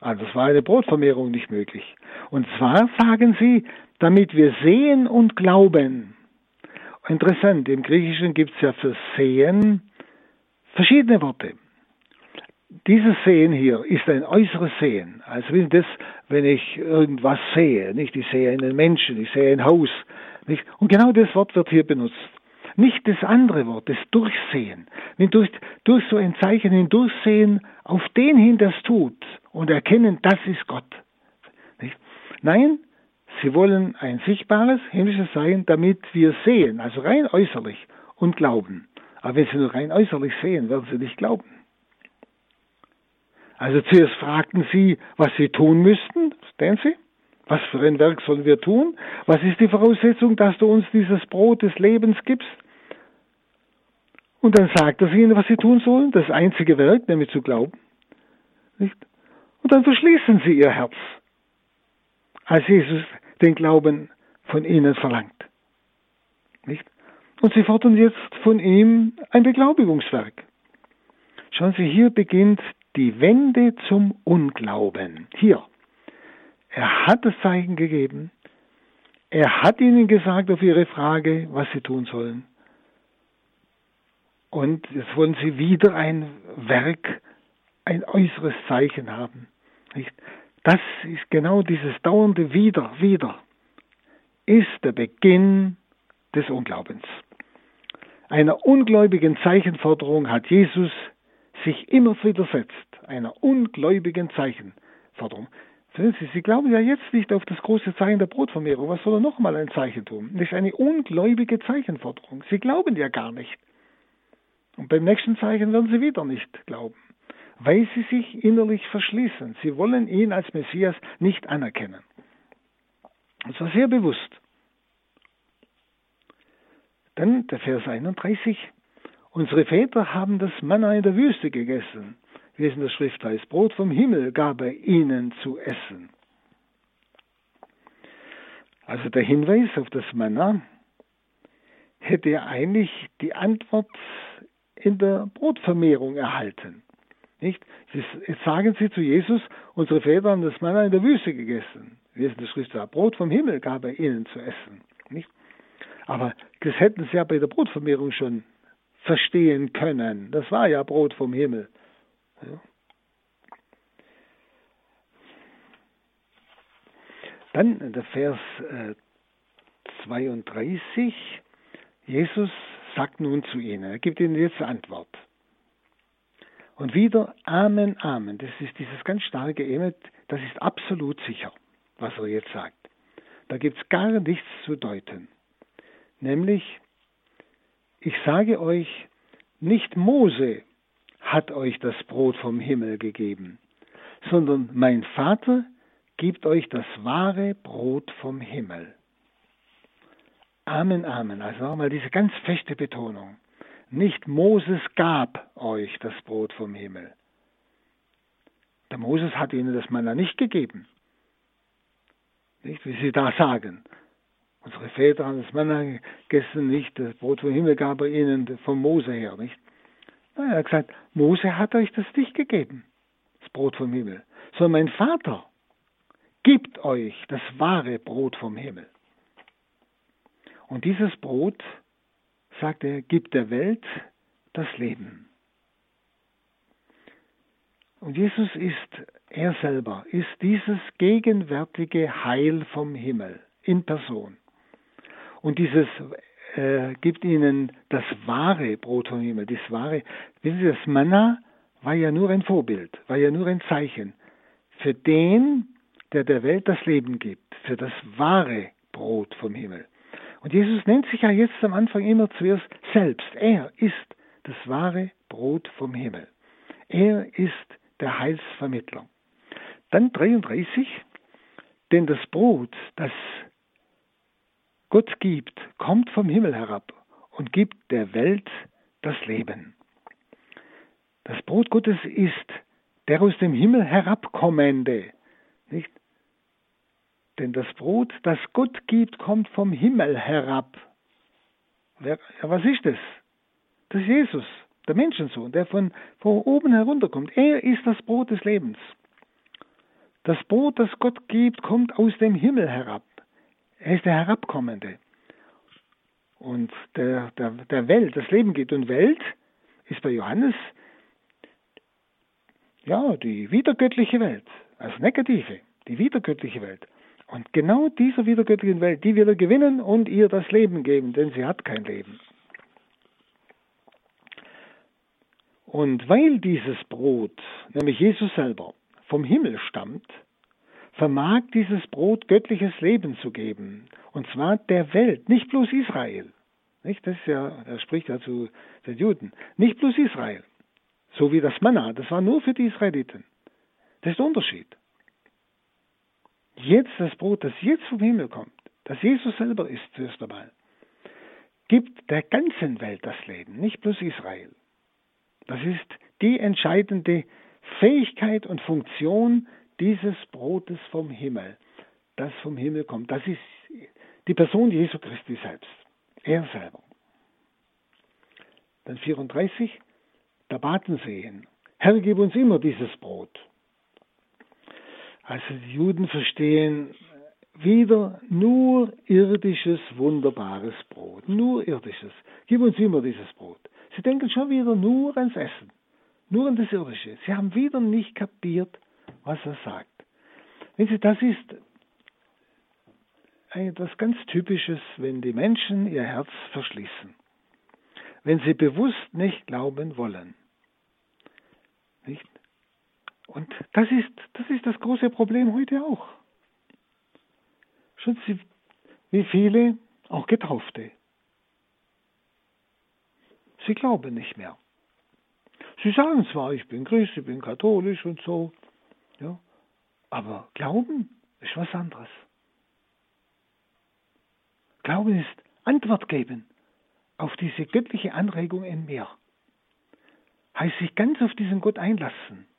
Also 0.00 0.24
es 0.24 0.34
war 0.34 0.46
eine 0.46 0.62
Brotvermehrung 0.62 1.30
nicht 1.30 1.50
möglich. 1.50 1.84
Und 2.30 2.46
zwar 2.56 2.88
sagen 2.98 3.36
sie, 3.38 3.66
damit 4.00 4.34
wir 4.34 4.54
sehen 4.62 5.06
und 5.06 5.36
glauben. 5.36 6.16
Interessant, 7.08 7.68
im 7.68 7.82
Griechischen 7.82 8.34
gibt 8.34 8.52
es 8.56 8.60
ja 8.60 8.72
für 8.74 8.96
sehen 9.16 9.82
verschiedene 10.74 11.20
Worte. 11.22 11.54
Dieses 12.86 13.16
Sehen 13.24 13.52
hier 13.52 13.84
ist 13.84 14.08
ein 14.08 14.24
äußeres 14.24 14.70
Sehen. 14.78 15.22
Also 15.26 15.54
das, 15.68 15.84
wenn 16.28 16.44
ich 16.44 16.78
irgendwas 16.78 17.38
sehe, 17.54 17.92
nicht? 17.94 18.14
Ich 18.14 18.26
sehe 18.30 18.52
einen 18.52 18.76
Menschen, 18.76 19.20
ich 19.20 19.30
sehe 19.32 19.52
ein 19.52 19.64
Haus, 19.64 19.90
nicht? 20.46 20.64
Und 20.78 20.90
genau 20.90 21.12
das 21.12 21.34
Wort 21.34 21.54
wird 21.56 21.68
hier 21.68 21.84
benutzt. 21.84 22.14
Nicht 22.76 23.06
das 23.08 23.22
andere 23.22 23.66
Wort, 23.66 23.88
das 23.88 23.96
Durchsehen. 24.12 24.86
Wenn 25.16 25.30
durch, 25.30 25.50
durch 25.84 26.04
so 26.08 26.16
ein 26.16 26.36
Zeichen 26.40 26.70
hindurchsehen 26.70 27.60
auf 27.82 28.02
den 28.16 28.36
hin, 28.36 28.56
das 28.56 28.74
tut 28.84 29.16
und 29.52 29.68
erkennen, 29.68 30.18
das 30.22 30.38
ist 30.46 30.66
Gott. 30.68 30.86
Nicht? 31.80 31.96
Nein, 32.42 32.78
sie 33.42 33.54
wollen 33.54 33.96
ein 33.96 34.20
sichtbares, 34.26 34.80
himmlisches 34.90 35.28
Sein, 35.34 35.64
damit 35.66 35.98
wir 36.12 36.34
sehen, 36.44 36.80
also 36.80 37.00
rein 37.00 37.26
äußerlich 37.26 37.86
und 38.16 38.36
glauben. 38.36 38.88
Aber 39.22 39.34
wenn 39.36 39.46
sie 39.46 39.56
nur 39.56 39.74
rein 39.74 39.92
äußerlich 39.92 40.32
sehen, 40.42 40.68
werden 40.68 40.86
sie 40.90 40.98
nicht 40.98 41.16
glauben. 41.16 41.44
Also 43.58 43.82
zuerst 43.82 44.14
fragten 44.14 44.66
sie, 44.72 44.98
was 45.16 45.30
sie 45.36 45.50
tun 45.50 45.82
müssten, 45.82 46.32
verstehen 46.40 46.78
Sie? 46.82 46.96
Was 47.46 47.60
für 47.70 47.80
ein 47.80 47.98
Werk 47.98 48.22
sollen 48.22 48.44
wir 48.44 48.60
tun? 48.60 48.96
Was 49.26 49.42
ist 49.42 49.58
die 49.58 49.68
Voraussetzung, 49.68 50.36
dass 50.36 50.56
du 50.58 50.66
uns 50.66 50.86
dieses 50.92 51.24
Brot 51.26 51.62
des 51.62 51.76
Lebens 51.78 52.16
gibst? 52.24 52.48
Und 54.40 54.58
dann 54.58 54.70
sagt 54.74 55.02
er 55.02 55.12
ihnen, 55.12 55.36
was 55.36 55.46
sie 55.46 55.56
tun 55.56 55.80
sollen, 55.84 56.10
das 56.12 56.30
einzige 56.30 56.78
Werk, 56.78 57.08
nämlich 57.08 57.28
zu 57.30 57.42
glauben. 57.42 57.72
Nicht? 58.78 58.96
Und 59.62 59.72
dann 59.72 59.84
verschließen 59.84 60.40
sie 60.44 60.52
ihr 60.52 60.70
Herz, 60.70 60.94
als 62.46 62.66
Jesus 62.66 63.02
den 63.40 63.54
Glauben 63.54 64.10
von 64.44 64.64
ihnen 64.64 64.94
verlangt. 64.94 65.34
Nicht? 66.66 66.84
Und 67.40 67.54
sie 67.54 67.64
fordern 67.64 67.96
jetzt 67.96 68.34
von 68.42 68.58
ihm 68.58 69.14
ein 69.30 69.42
Beglaubigungswerk. 69.42 70.44
Schauen 71.52 71.74
Sie, 71.76 71.88
hier 71.88 72.10
beginnt 72.10 72.60
die 72.96 73.20
Wende 73.20 73.74
zum 73.88 74.14
Unglauben. 74.24 75.26
Hier. 75.36 75.62
Er 76.70 77.06
hat 77.06 77.24
das 77.24 77.34
Zeichen 77.42 77.76
gegeben. 77.76 78.30
Er 79.30 79.62
hat 79.62 79.80
ihnen 79.80 80.06
gesagt 80.06 80.50
auf 80.50 80.62
ihre 80.62 80.86
Frage, 80.86 81.48
was 81.50 81.66
sie 81.72 81.80
tun 81.80 82.04
sollen. 82.04 82.44
Und 84.50 84.86
jetzt 84.90 85.16
wollen 85.16 85.36
sie 85.40 85.56
wieder 85.58 85.94
ein 85.94 86.28
Werk, 86.56 87.22
ein 87.84 88.04
äußeres 88.04 88.54
Zeichen 88.66 89.10
haben. 89.10 89.46
Das 90.62 90.80
ist 91.04 91.30
genau 91.30 91.62
dieses 91.62 91.94
dauernde 92.02 92.52
Wieder, 92.52 92.92
Wieder, 93.00 93.38
ist 94.46 94.68
der 94.82 94.92
Beginn 94.92 95.76
des 96.34 96.48
Unglaubens. 96.50 97.02
Einer 98.28 98.64
ungläubigen 98.64 99.36
Zeichenforderung 99.42 100.30
hat 100.30 100.46
Jesus 100.48 100.92
sich 101.64 101.88
immer 101.88 102.16
widersetzt. 102.22 102.72
Einer 103.06 103.42
ungläubigen 103.42 104.30
Zeichenforderung. 104.30 105.48
Sie, 105.96 106.14
Sie 106.32 106.42
glauben 106.42 106.70
ja 106.70 106.78
jetzt 106.78 107.12
nicht 107.12 107.32
auf 107.32 107.44
das 107.46 107.58
große 107.58 107.96
Zeichen 107.96 108.20
der 108.20 108.26
Brotvermehrung. 108.26 108.88
Was 108.88 109.02
soll 109.02 109.14
er 109.14 109.20
nochmal 109.20 109.56
ein 109.56 109.68
Zeichen 109.70 110.04
tun? 110.04 110.30
Das 110.34 110.42
ist 110.42 110.54
eine 110.54 110.72
ungläubige 110.72 111.58
Zeichenforderung. 111.58 112.44
Sie 112.48 112.58
glauben 112.58 112.94
ja 112.96 113.08
gar 113.08 113.32
nicht. 113.32 113.58
Und 114.76 114.88
beim 114.88 115.04
nächsten 115.04 115.36
Zeichen 115.38 115.72
werden 115.72 115.90
Sie 115.90 116.00
wieder 116.00 116.24
nicht 116.24 116.66
glauben, 116.66 116.94
weil 117.60 117.86
Sie 117.94 118.02
sich 118.10 118.42
innerlich 118.42 118.86
verschließen. 118.88 119.56
Sie 119.62 119.76
wollen 119.76 120.08
ihn 120.08 120.32
als 120.32 120.52
Messias 120.54 120.96
nicht 121.18 121.48
anerkennen. 121.48 122.02
Das 123.46 123.60
war 123.60 123.70
sehr 123.72 123.88
bewusst. 123.88 124.30
Dann 127.14 127.46
der 127.48 127.58
Vers 127.60 127.86
31. 127.86 128.58
Unsere 129.30 129.64
Väter 129.66 130.14
haben 130.14 130.38
das 130.38 130.52
Manna 130.62 130.94
in 130.94 131.02
der 131.02 131.14
Wüste 131.14 131.50
gegessen, 131.50 132.16
wie 132.56 132.66
es 132.66 132.74
in 132.74 132.80
der 132.80 132.88
Schrift 132.88 133.22
heißt. 133.22 133.48
Brot 133.48 133.72
vom 133.74 133.90
Himmel 133.90 134.32
gab 134.32 134.60
er 134.60 134.72
ihnen 134.72 135.32
zu 135.42 135.58
essen. 135.58 136.10
Also 138.86 139.08
der 139.10 139.22
Hinweis 139.22 139.68
auf 139.76 139.88
das 139.90 140.04
Manna 140.12 140.62
hätte 142.00 142.30
er 142.30 142.46
eigentlich 142.46 142.90
die 143.20 143.34
Antwort 143.34 143.90
in 144.74 144.98
der 144.98 145.26
Brotvermehrung 145.34 146.16
erhalten. 146.16 146.82
Nicht? 147.40 147.64
Jetzt 147.92 148.44
sagen 148.44 148.76
sie 148.78 148.90
zu 148.90 149.00
Jesus, 149.00 149.40
unsere 149.74 150.00
Väter 150.00 150.30
haben 150.30 150.42
das 150.42 150.60
Manna 150.60 150.84
in 150.84 150.90
der 150.90 151.02
Wüste 151.02 151.32
gegessen. 151.32 151.98
In 152.14 152.34
der 152.34 152.46
Schrift 152.46 152.72
sagt, 152.72 152.92
Brot 152.92 153.16
vom 153.16 153.30
Himmel 153.30 153.60
gab 153.60 153.84
er 153.84 153.98
ihnen 153.98 154.26
zu 154.26 154.38
essen. 154.40 154.82
Nicht? 155.08 155.28
Aber 156.06 156.34
das 156.60 156.74
hätten 156.78 157.08
sie 157.10 157.16
ja 157.16 157.24
bei 157.24 157.38
der 157.38 157.46
Brotvermehrung 157.46 158.12
schon 158.12 158.44
verstehen 159.02 159.72
können. 159.72 160.30
Das 160.30 160.50
war 160.50 160.68
ja 160.68 160.82
Brot 160.82 161.14
vom 161.14 161.32
Himmel. 161.32 161.68
Ja. 162.42 162.60
Dann 167.52 167.92
der 167.92 168.04
Vers 168.04 168.38
äh, 168.70 168.94
32. 170.04 171.14
Jesus 172.06 172.50
sagt 172.96 173.20
nun 173.20 173.42
zu 173.44 173.58
ihnen, 173.58 173.84
er 173.84 173.98
gibt 173.98 174.20
ihnen 174.20 174.34
jetzt 174.34 174.60
Antwort. 174.60 175.08
Und 176.80 176.94
wieder 176.94 177.34
Amen, 177.44 177.98
Amen. 178.00 178.38
Das 178.38 178.48
ist 178.58 178.78
dieses 178.78 179.04
ganz 179.04 179.22
starke 179.24 179.62
Amen, 179.62 179.94
das 180.28 180.40
ist 180.40 180.62
absolut 180.62 181.20
sicher, 181.26 181.52
was 181.98 182.16
er 182.16 182.26
jetzt 182.26 182.50
sagt. 182.54 182.88
Da 183.48 183.58
gibt 183.58 183.76
es 183.76 183.86
gar 183.90 184.08
nichts 184.18 184.46
zu 184.64 184.76
deuten. 184.76 185.28
Nämlich, 186.20 186.62
ich 188.00 188.14
sage 188.24 188.58
euch, 188.58 188.88
nicht 189.60 189.94
Mose 189.94 190.62
hat 191.20 191.50
euch 191.50 191.78
das 191.80 191.96
Brot 192.04 192.36
vom 192.36 192.60
Himmel 192.60 192.96
gegeben, 192.96 193.58
sondern 194.30 194.70
mein 194.72 195.02
Vater 195.14 195.66
gibt 196.16 196.46
euch 196.46 196.66
das 196.70 196.86
wahre 197.02 197.54
Brot 197.56 198.10
vom 198.22 198.40
Himmel. 198.40 198.94
Amen, 200.64 201.04
Amen. 201.04 201.42
Also 201.42 201.62
nochmal 201.62 201.90
diese 201.90 202.08
ganz 202.08 202.32
feste 202.46 202.74
Betonung. 202.74 203.36
Nicht 203.90 204.28
Moses 204.28 204.80
gab 204.94 205.50
euch 205.56 205.98
das 205.98 206.14
Brot 206.24 206.52
vom 206.52 206.74
Himmel. 206.74 207.12
Der 208.90 208.98
Moses 208.98 209.34
hat 209.34 209.52
ihnen 209.52 209.74
das 209.74 209.90
Manna 209.90 210.14
nicht 210.14 210.36
gegeben. 210.38 210.86
Nicht, 212.62 212.86
wie 212.86 212.96
sie 213.00 213.10
da 213.10 213.32
sagen. 213.36 213.82
Unsere 214.60 214.90
Väter 214.90 215.26
haben 215.26 215.42
das 215.42 215.52
Manna 215.52 215.98
gegessen, 216.28 216.68
nicht 216.68 216.96
das 217.00 217.14
Brot 217.16 217.40
vom 217.40 217.52
Himmel 217.52 217.74
gab 217.74 218.00
er 218.00 218.06
ihnen 218.06 218.58
vom 218.58 218.80
Mose 218.80 219.12
her, 219.12 219.36
nicht? 219.36 219.58
Nein, 220.36 220.50
er 220.50 220.58
hat 220.58 220.66
gesagt, 220.66 220.92
Mose 221.14 221.56
hat 221.56 221.74
euch 221.74 221.90
das 221.92 222.06
nicht 222.14 222.34
gegeben, 222.34 222.84
das 223.40 223.50
Brot 223.50 223.74
vom 223.74 223.92
Himmel, 223.92 224.22
sondern 224.52 224.84
mein 224.84 224.88
Vater 224.94 225.46
gibt 226.44 226.78
euch 226.84 227.14
das 227.28 227.40
wahre 227.58 227.98
Brot 227.98 228.36
vom 228.36 228.56
Himmel. 228.56 228.88
Und 230.68 230.84
dieses 230.84 231.16
Brot, 231.16 231.62
sagt 232.60 232.84
er, 232.84 233.02
gibt 233.02 233.34
der 233.34 233.50
Welt 233.50 233.84
das 234.52 234.66
Leben. 234.76 235.26
Und 238.00 238.16
Jesus 238.16 238.48
ist, 238.54 239.06
er 239.28 239.54
selber, 239.60 240.04
ist 240.10 240.28
dieses 240.40 240.78
gegenwärtige 240.98 242.24
Heil 242.24 242.64
vom 242.72 242.94
Himmel 242.94 243.40
in 243.62 243.84
Person. 243.84 244.38
Und 245.42 245.58
dieses 245.58 245.86
äh, 246.56 246.94
gibt 247.00 247.24
ihnen 247.24 247.72
das 247.90 248.04
wahre 248.26 248.76
Brot 248.76 249.08
vom 249.08 249.20
Himmel, 249.20 249.46
das 249.46 249.58
wahre. 249.68 250.02
Wissen 250.42 250.58
Sie, 250.60 250.66
das 250.66 250.86
Manna 250.86 251.38
war 251.82 251.94
ja 251.94 252.10
nur 252.10 252.30
ein 252.30 252.42
Vorbild, 252.42 252.98
war 253.06 253.16
ja 253.16 253.30
nur 253.30 253.46
ein 253.46 253.60
Zeichen 253.68 254.14
für 254.78 254.94
den, 254.94 255.68
der 256.12 256.24
der 256.24 256.42
Welt 256.42 256.66
das 256.68 256.84
Leben 256.86 257.18
gibt, 257.18 257.54
für 257.64 257.76
das 257.76 257.92
wahre 258.16 258.70
Brot 258.92 259.34
vom 259.36 259.54
Himmel. 259.54 259.86
Und 260.40 260.52
Jesus 260.52 260.84
nennt 260.86 261.06
sich 261.06 261.22
ja 261.22 261.30
jetzt 261.30 261.62
am 261.62 261.74
Anfang 261.74 262.04
immer 262.04 262.30
zuerst 262.38 262.68
selbst. 262.92 263.26
Er 263.34 263.72
ist 263.76 263.94
das 264.44 264.56
wahre 264.64 265.10
Brot 265.28 265.68
vom 265.76 265.94
Himmel. 265.94 266.28
Er 266.88 267.26
ist 267.38 267.52
der 268.00 268.18
Heilsvermittler. 268.18 269.06
Dann 269.90 270.12
33, 270.12 270.88
denn 271.92 272.06
das 272.06 272.18
Brot, 272.30 272.74
das 272.96 273.12
Gott 274.88 275.20
gibt, 275.20 275.60
kommt 275.78 276.10
vom 276.10 276.28
Himmel 276.28 276.54
herab 276.54 276.92
und 277.30 277.52
gibt 277.52 277.76
der 277.90 278.12
Welt 278.14 278.48
das 279.02 279.14
Leben. 279.26 279.74
Das 281.24 281.40
Brot 281.42 281.70
Gottes 281.70 281.98
ist 282.04 282.34
der 283.08 283.22
aus 283.22 283.36
dem 283.38 283.52
Himmel 283.52 283.84
herabkommende. 283.84 285.12
Denn 287.40 287.54
das 287.54 287.66
Brot, 287.78 288.12
das 288.22 288.38
Gott 288.52 288.86
gibt, 288.86 289.18
kommt 289.18 289.48
vom 289.48 289.72
Himmel 289.72 290.14
herab. 290.14 290.76
Wer, 291.98 292.18
ja, 292.42 292.50
was 292.50 292.62
ist 292.66 292.84
das? 292.84 292.98
Das 293.88 294.02
ist 294.02 294.08
Jesus, 294.08 294.44
der 294.86 294.94
Menschensohn, 294.94 295.50
der 295.50 295.64
von, 295.64 295.90
von 296.18 296.42
oben 296.42 296.74
herunterkommt. 296.74 297.34
Er 297.38 297.64
ist 297.64 297.80
das 297.86 297.96
Brot 298.02 298.30
des 298.30 298.44
Lebens. 298.44 298.76
Das 300.24 300.36
Brot, 300.48 300.78
das 300.78 300.90
Gott 300.98 301.28
gibt, 301.28 301.62
kommt 301.62 301.98
aus 301.98 302.12
dem 302.18 302.34
Himmel 302.34 302.68
herab. 302.68 303.04
Er 303.78 303.96
ist 303.96 304.04
der 304.04 304.12
Herabkommende. 304.12 304.98
Und 306.40 306.70
der, 306.94 307.30
der, 307.38 307.52
der 307.52 307.88
Welt, 307.88 308.18
das 308.18 308.30
Leben 308.30 308.52
gibt. 308.52 308.70
Und 308.70 308.86
Welt 308.86 309.22
ist 309.86 310.02
bei 310.02 310.10
Johannes 310.10 310.54
ja 312.84 313.16
die 313.16 313.50
wiedergöttliche 313.50 314.20
Welt, 314.20 314.46
als 314.76 314.98
negative, 314.98 315.60
die 315.88 315.96
wiedergöttliche 315.96 316.60
Welt. 316.60 316.86
Und 317.30 317.52
genau 317.52 317.88
dieser 317.88 318.26
wiedergöttlichen 318.26 318.80
Welt, 318.80 319.04
die 319.04 319.14
will 319.14 319.28
er 319.28 319.36
gewinnen 319.36 319.80
und 319.80 320.08
ihr 320.08 320.28
das 320.28 320.50
Leben 320.50 320.82
geben, 320.82 321.12
denn 321.12 321.30
sie 321.32 321.44
hat 321.44 321.64
kein 321.64 321.84
Leben. 321.84 322.18
Und 325.66 326.08
weil 326.08 326.38
dieses 326.40 326.82
Brot, 326.88 327.40
nämlich 327.72 328.00
Jesus 328.00 328.34
selber, 328.34 328.74
vom 329.06 329.22
Himmel 329.22 329.58
stammt, 329.68 330.06
vermag 330.94 331.42
dieses 331.54 331.86
Brot 331.86 332.26
göttliches 332.26 332.72
Leben 332.80 333.16
zu 333.18 333.30
geben. 333.30 333.86
Und 334.10 334.26
zwar 334.32 334.56
der 334.56 334.92
Welt, 334.92 335.28
nicht 335.28 335.48
bloß 335.50 335.72
Israel. 335.72 336.32
Nicht? 336.82 337.06
Das 337.06 337.14
ist 337.14 337.26
ja, 337.26 337.62
er 337.64 337.78
spricht 337.78 338.08
ja 338.08 338.18
zu 338.20 338.48
den 338.86 338.98
Juden. 338.98 339.32
Nicht 339.56 339.78
bloß 339.78 339.96
Israel. 339.98 340.42
So 341.16 341.30
wie 341.30 341.40
das 341.40 341.54
Manna, 341.60 341.92
das 341.92 342.10
war 342.10 342.20
nur 342.20 342.40
für 342.40 342.54
die 342.54 342.66
Israeliten. 342.66 343.22
Das 344.00 344.12
ist 344.12 344.18
der 344.18 344.26
Unterschied. 344.26 344.66
Jetzt 346.56 346.90
das 346.98 347.14
Brot, 347.16 347.44
das 347.44 347.52
jetzt 347.60 347.84
vom 347.84 348.00
Himmel 348.00 348.28
kommt, 348.28 348.52
das 348.84 349.00
Jesus 349.02 349.36
selber 349.36 349.68
ist 349.68 349.82
zuerst 349.94 350.22
einmal, 350.22 350.50
gibt 351.68 352.10
der 352.10 352.22
ganzen 352.22 352.80
Welt 352.80 353.00
das 353.04 353.14
Leben, 353.26 353.56
nicht 353.56 353.80
bloß 353.80 354.00
Israel. 354.02 354.50
Das 355.46 355.60
ist 355.62 355.86
die 356.20 356.38
entscheidende 356.38 357.24
Fähigkeit 357.78 358.46
und 358.46 358.60
Funktion 358.62 359.48
dieses 359.78 360.16
Brotes 360.32 360.78
vom 360.90 361.10
Himmel, 361.10 361.56
das 362.16 362.32
vom 362.42 362.56
Himmel 362.56 362.84
kommt. 362.84 363.10
Das 363.10 363.22
ist 363.26 363.38
die 364.28 364.34
Person 364.34 364.70
Jesu 364.70 364.98
Christi 364.98 365.38
selbst. 365.42 365.70
Er 366.22 366.46
selber. 366.52 366.82
Dann 368.84 368.98
34, 368.98 369.70
da 370.48 370.58
baten 370.58 371.00
sie 371.04 371.22
ihn. 371.22 371.46
Herr, 371.78 371.98
gib 372.00 372.18
uns 372.18 372.34
immer 372.34 372.58
dieses 372.58 372.94
Brot. 372.98 373.38
Also 375.30 375.54
die 375.64 375.74
Juden 375.74 376.08
verstehen 376.08 376.92
wieder 377.54 378.20
nur 378.28 378.92
irdisches, 379.06 379.78
wunderbares 379.94 380.74
Brot. 380.88 381.28
Nur 381.28 381.68
irdisches. 381.68 382.10
Gib 382.48 382.60
uns 382.62 382.76
immer 382.80 383.00
dieses 383.00 383.32
Brot. 383.34 383.60
Sie 383.94 384.02
denken 384.02 384.28
schon 384.28 384.50
wieder 384.50 384.74
nur 384.74 385.16
ans 385.16 385.36
Essen. 385.36 385.70
Nur 386.30 386.48
an 386.48 386.56
das 386.56 386.72
Irdische. 386.72 387.16
Sie 387.24 387.32
haben 387.32 387.54
wieder 387.54 387.78
nicht 387.78 388.16
kapiert, 388.16 388.76
was 389.22 389.38
er 389.44 389.56
sagt. 389.64 390.04
Wenn 390.76 390.88
Sie, 390.88 390.98
das 390.98 391.22
ist 391.22 391.54
etwas 393.50 393.96
ganz 393.98 394.16
Typisches, 394.26 394.80
wenn 394.96 395.20
die 395.20 395.32
Menschen 395.32 395.86
ihr 395.86 396.02
Herz 396.02 396.30
verschließen. 396.50 397.14
wenn 398.24 398.40
sie 398.40 398.54
bewusst 398.54 399.12
nicht 399.12 399.46
glauben 399.46 399.96
wollen. 399.96 400.34
Nicht? 402.04 402.39
Und 403.30 403.48
das 403.72 403.88
ist, 403.92 404.10
das 404.32 404.50
ist 404.50 404.66
das 404.66 404.78
große 404.80 405.08
Problem 405.08 405.54
heute 405.54 405.84
auch. 405.84 406.08
Schon 407.96 408.18
wie 409.12 409.24
viele, 409.24 409.78
auch 410.08 410.26
Getaufte, 410.26 410.90
sie 413.66 413.74
glauben 413.74 414.14
nicht 414.14 414.36
mehr. 414.36 414.58
Sie 415.84 415.92
sagen 415.92 416.26
zwar, 416.32 416.52
ich 416.52 416.66
bin 416.66 416.84
Christ, 416.84 417.16
ich 417.16 417.24
bin 417.24 417.40
katholisch 417.40 418.04
und 418.04 418.20
so, 418.22 418.52
ja, 419.20 419.38
aber 420.08 420.48
Glauben 420.54 421.08
ist 421.40 421.56
was 421.56 421.72
anderes. 421.72 422.08
Glauben 424.82 425.20
ist 425.20 425.44
Antwort 425.64 426.08
geben 426.08 426.46
auf 427.16 427.36
diese 427.36 427.66
göttliche 427.66 428.12
Anregung 428.12 428.64
in 428.64 428.86
mir. 428.86 429.06
Heißt 430.58 430.78
sich 430.78 430.94
ganz 430.96 431.20
auf 431.22 431.32
diesen 431.34 431.60
Gott 431.60 431.78
einlassen. 431.78 432.49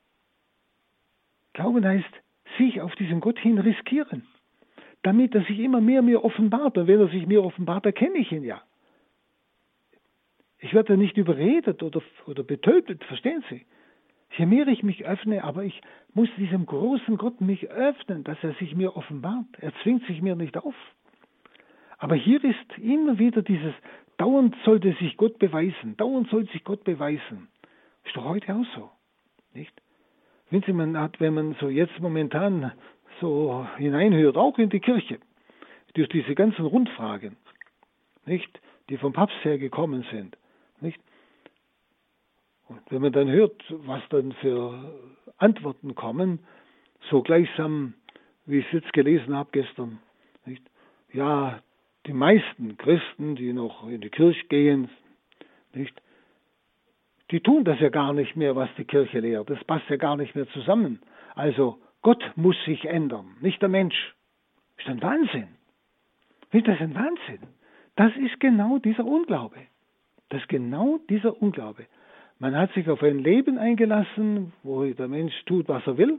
Glauben 1.52 1.84
heißt 1.84 2.22
sich 2.58 2.80
auf 2.80 2.94
diesen 2.96 3.20
Gott 3.20 3.38
hin 3.38 3.58
riskieren, 3.58 4.26
damit 5.02 5.34
er 5.34 5.42
sich 5.44 5.58
immer 5.58 5.80
mehr 5.80 6.02
mir 6.02 6.24
offenbart. 6.24 6.76
Und 6.78 6.86
wenn 6.86 7.00
er 7.00 7.08
sich 7.08 7.26
mir 7.26 7.42
offenbart, 7.42 7.86
erkenne 7.86 8.18
ich 8.18 8.32
ihn 8.32 8.44
ja. 8.44 8.62
Ich 10.58 10.72
werde 10.74 10.96
nicht 10.96 11.16
überredet 11.16 11.82
oder, 11.82 12.02
oder 12.26 12.44
betötet, 12.44 13.02
verstehen 13.04 13.44
Sie? 13.50 13.66
Je 14.38 14.46
mehr 14.46 14.66
ich 14.68 14.82
mich 14.82 15.04
öffne, 15.04 15.44
aber 15.44 15.64
ich 15.64 15.80
muss 16.14 16.28
diesem 16.38 16.64
großen 16.64 17.18
Gott 17.18 17.40
mich 17.40 17.68
öffnen, 17.68 18.24
dass 18.24 18.38
er 18.42 18.54
sich 18.54 18.74
mir 18.74 18.96
offenbart. 18.96 19.46
Er 19.58 19.74
zwingt 19.82 20.06
sich 20.06 20.22
mir 20.22 20.36
nicht 20.36 20.56
auf. 20.56 20.74
Aber 21.98 22.14
hier 22.14 22.42
ist 22.42 22.78
immer 22.78 23.18
wieder 23.18 23.42
dieses, 23.42 23.74
dauernd 24.16 24.56
sollte 24.64 24.94
sich 24.94 25.16
Gott 25.16 25.38
beweisen, 25.38 25.96
dauernd 25.96 26.28
soll 26.30 26.48
sich 26.48 26.64
Gott 26.64 26.84
beweisen. 26.84 27.48
Ist 28.04 28.16
doch 28.16 28.24
heute 28.24 28.54
auch 28.54 28.64
so, 28.74 28.90
nicht? 29.52 29.81
Wenn, 30.52 30.60
Sie, 30.64 30.74
man 30.74 30.94
wenn 31.18 31.32
man 31.32 31.56
so 31.60 31.70
jetzt 31.70 31.98
momentan 31.98 32.72
so 33.22 33.66
hineinhört, 33.78 34.36
auch 34.36 34.58
in 34.58 34.68
die 34.68 34.80
Kirche, 34.80 35.18
durch 35.94 36.10
diese 36.10 36.34
ganzen 36.34 36.66
Rundfragen, 36.66 37.38
nicht, 38.26 38.60
die 38.90 38.98
vom 38.98 39.14
Papst 39.14 39.42
her 39.44 39.56
gekommen 39.56 40.04
sind, 40.10 40.36
nicht? 40.82 41.00
Und 42.68 42.80
wenn 42.90 43.00
man 43.00 43.12
dann 43.12 43.30
hört, 43.30 43.64
was 43.70 44.02
dann 44.10 44.32
für 44.42 44.94
Antworten 45.38 45.94
kommen, 45.94 46.40
so 47.08 47.22
gleichsam, 47.22 47.94
wie 48.44 48.58
ich 48.58 48.66
es 48.66 48.72
jetzt 48.72 48.92
gelesen 48.92 49.34
habe 49.34 49.48
gestern, 49.52 50.00
nicht? 50.44 50.62
Ja, 51.14 51.62
die 52.04 52.12
meisten 52.12 52.76
Christen, 52.76 53.36
die 53.36 53.54
noch 53.54 53.88
in 53.88 54.02
die 54.02 54.10
Kirche 54.10 54.46
gehen, 54.48 54.90
nicht? 55.72 55.94
Die 57.32 57.40
tun 57.40 57.64
das 57.64 57.80
ja 57.80 57.88
gar 57.88 58.12
nicht 58.12 58.36
mehr, 58.36 58.54
was 58.54 58.68
die 58.76 58.84
Kirche 58.84 59.20
lehrt. 59.20 59.48
Das 59.48 59.64
passt 59.64 59.88
ja 59.88 59.96
gar 59.96 60.16
nicht 60.16 60.34
mehr 60.34 60.46
zusammen. 60.48 61.00
Also 61.34 61.78
Gott 62.02 62.22
muss 62.36 62.56
sich 62.66 62.84
ändern, 62.84 63.36
nicht 63.40 63.62
der 63.62 63.70
Mensch. 63.70 64.14
Das 64.76 64.86
ist 64.86 64.90
ein 64.92 65.02
Wahnsinn. 65.02 65.48
Das 66.50 66.62
ist 66.62 66.80
ein 66.82 66.94
Wahnsinn. 66.94 67.48
Das 67.96 68.14
ist 68.16 68.38
genau 68.38 68.78
dieser 68.78 69.06
Unglaube. 69.06 69.56
Das 70.28 70.42
ist 70.42 70.48
genau 70.48 70.98
dieser 71.08 71.40
Unglaube. 71.40 71.86
Man 72.38 72.54
hat 72.54 72.72
sich 72.74 72.88
auf 72.90 73.02
ein 73.02 73.20
Leben 73.20 73.56
eingelassen, 73.56 74.52
wo 74.62 74.84
der 74.84 75.08
Mensch 75.08 75.34
tut, 75.46 75.68
was 75.68 75.86
er 75.86 75.96
will. 75.96 76.18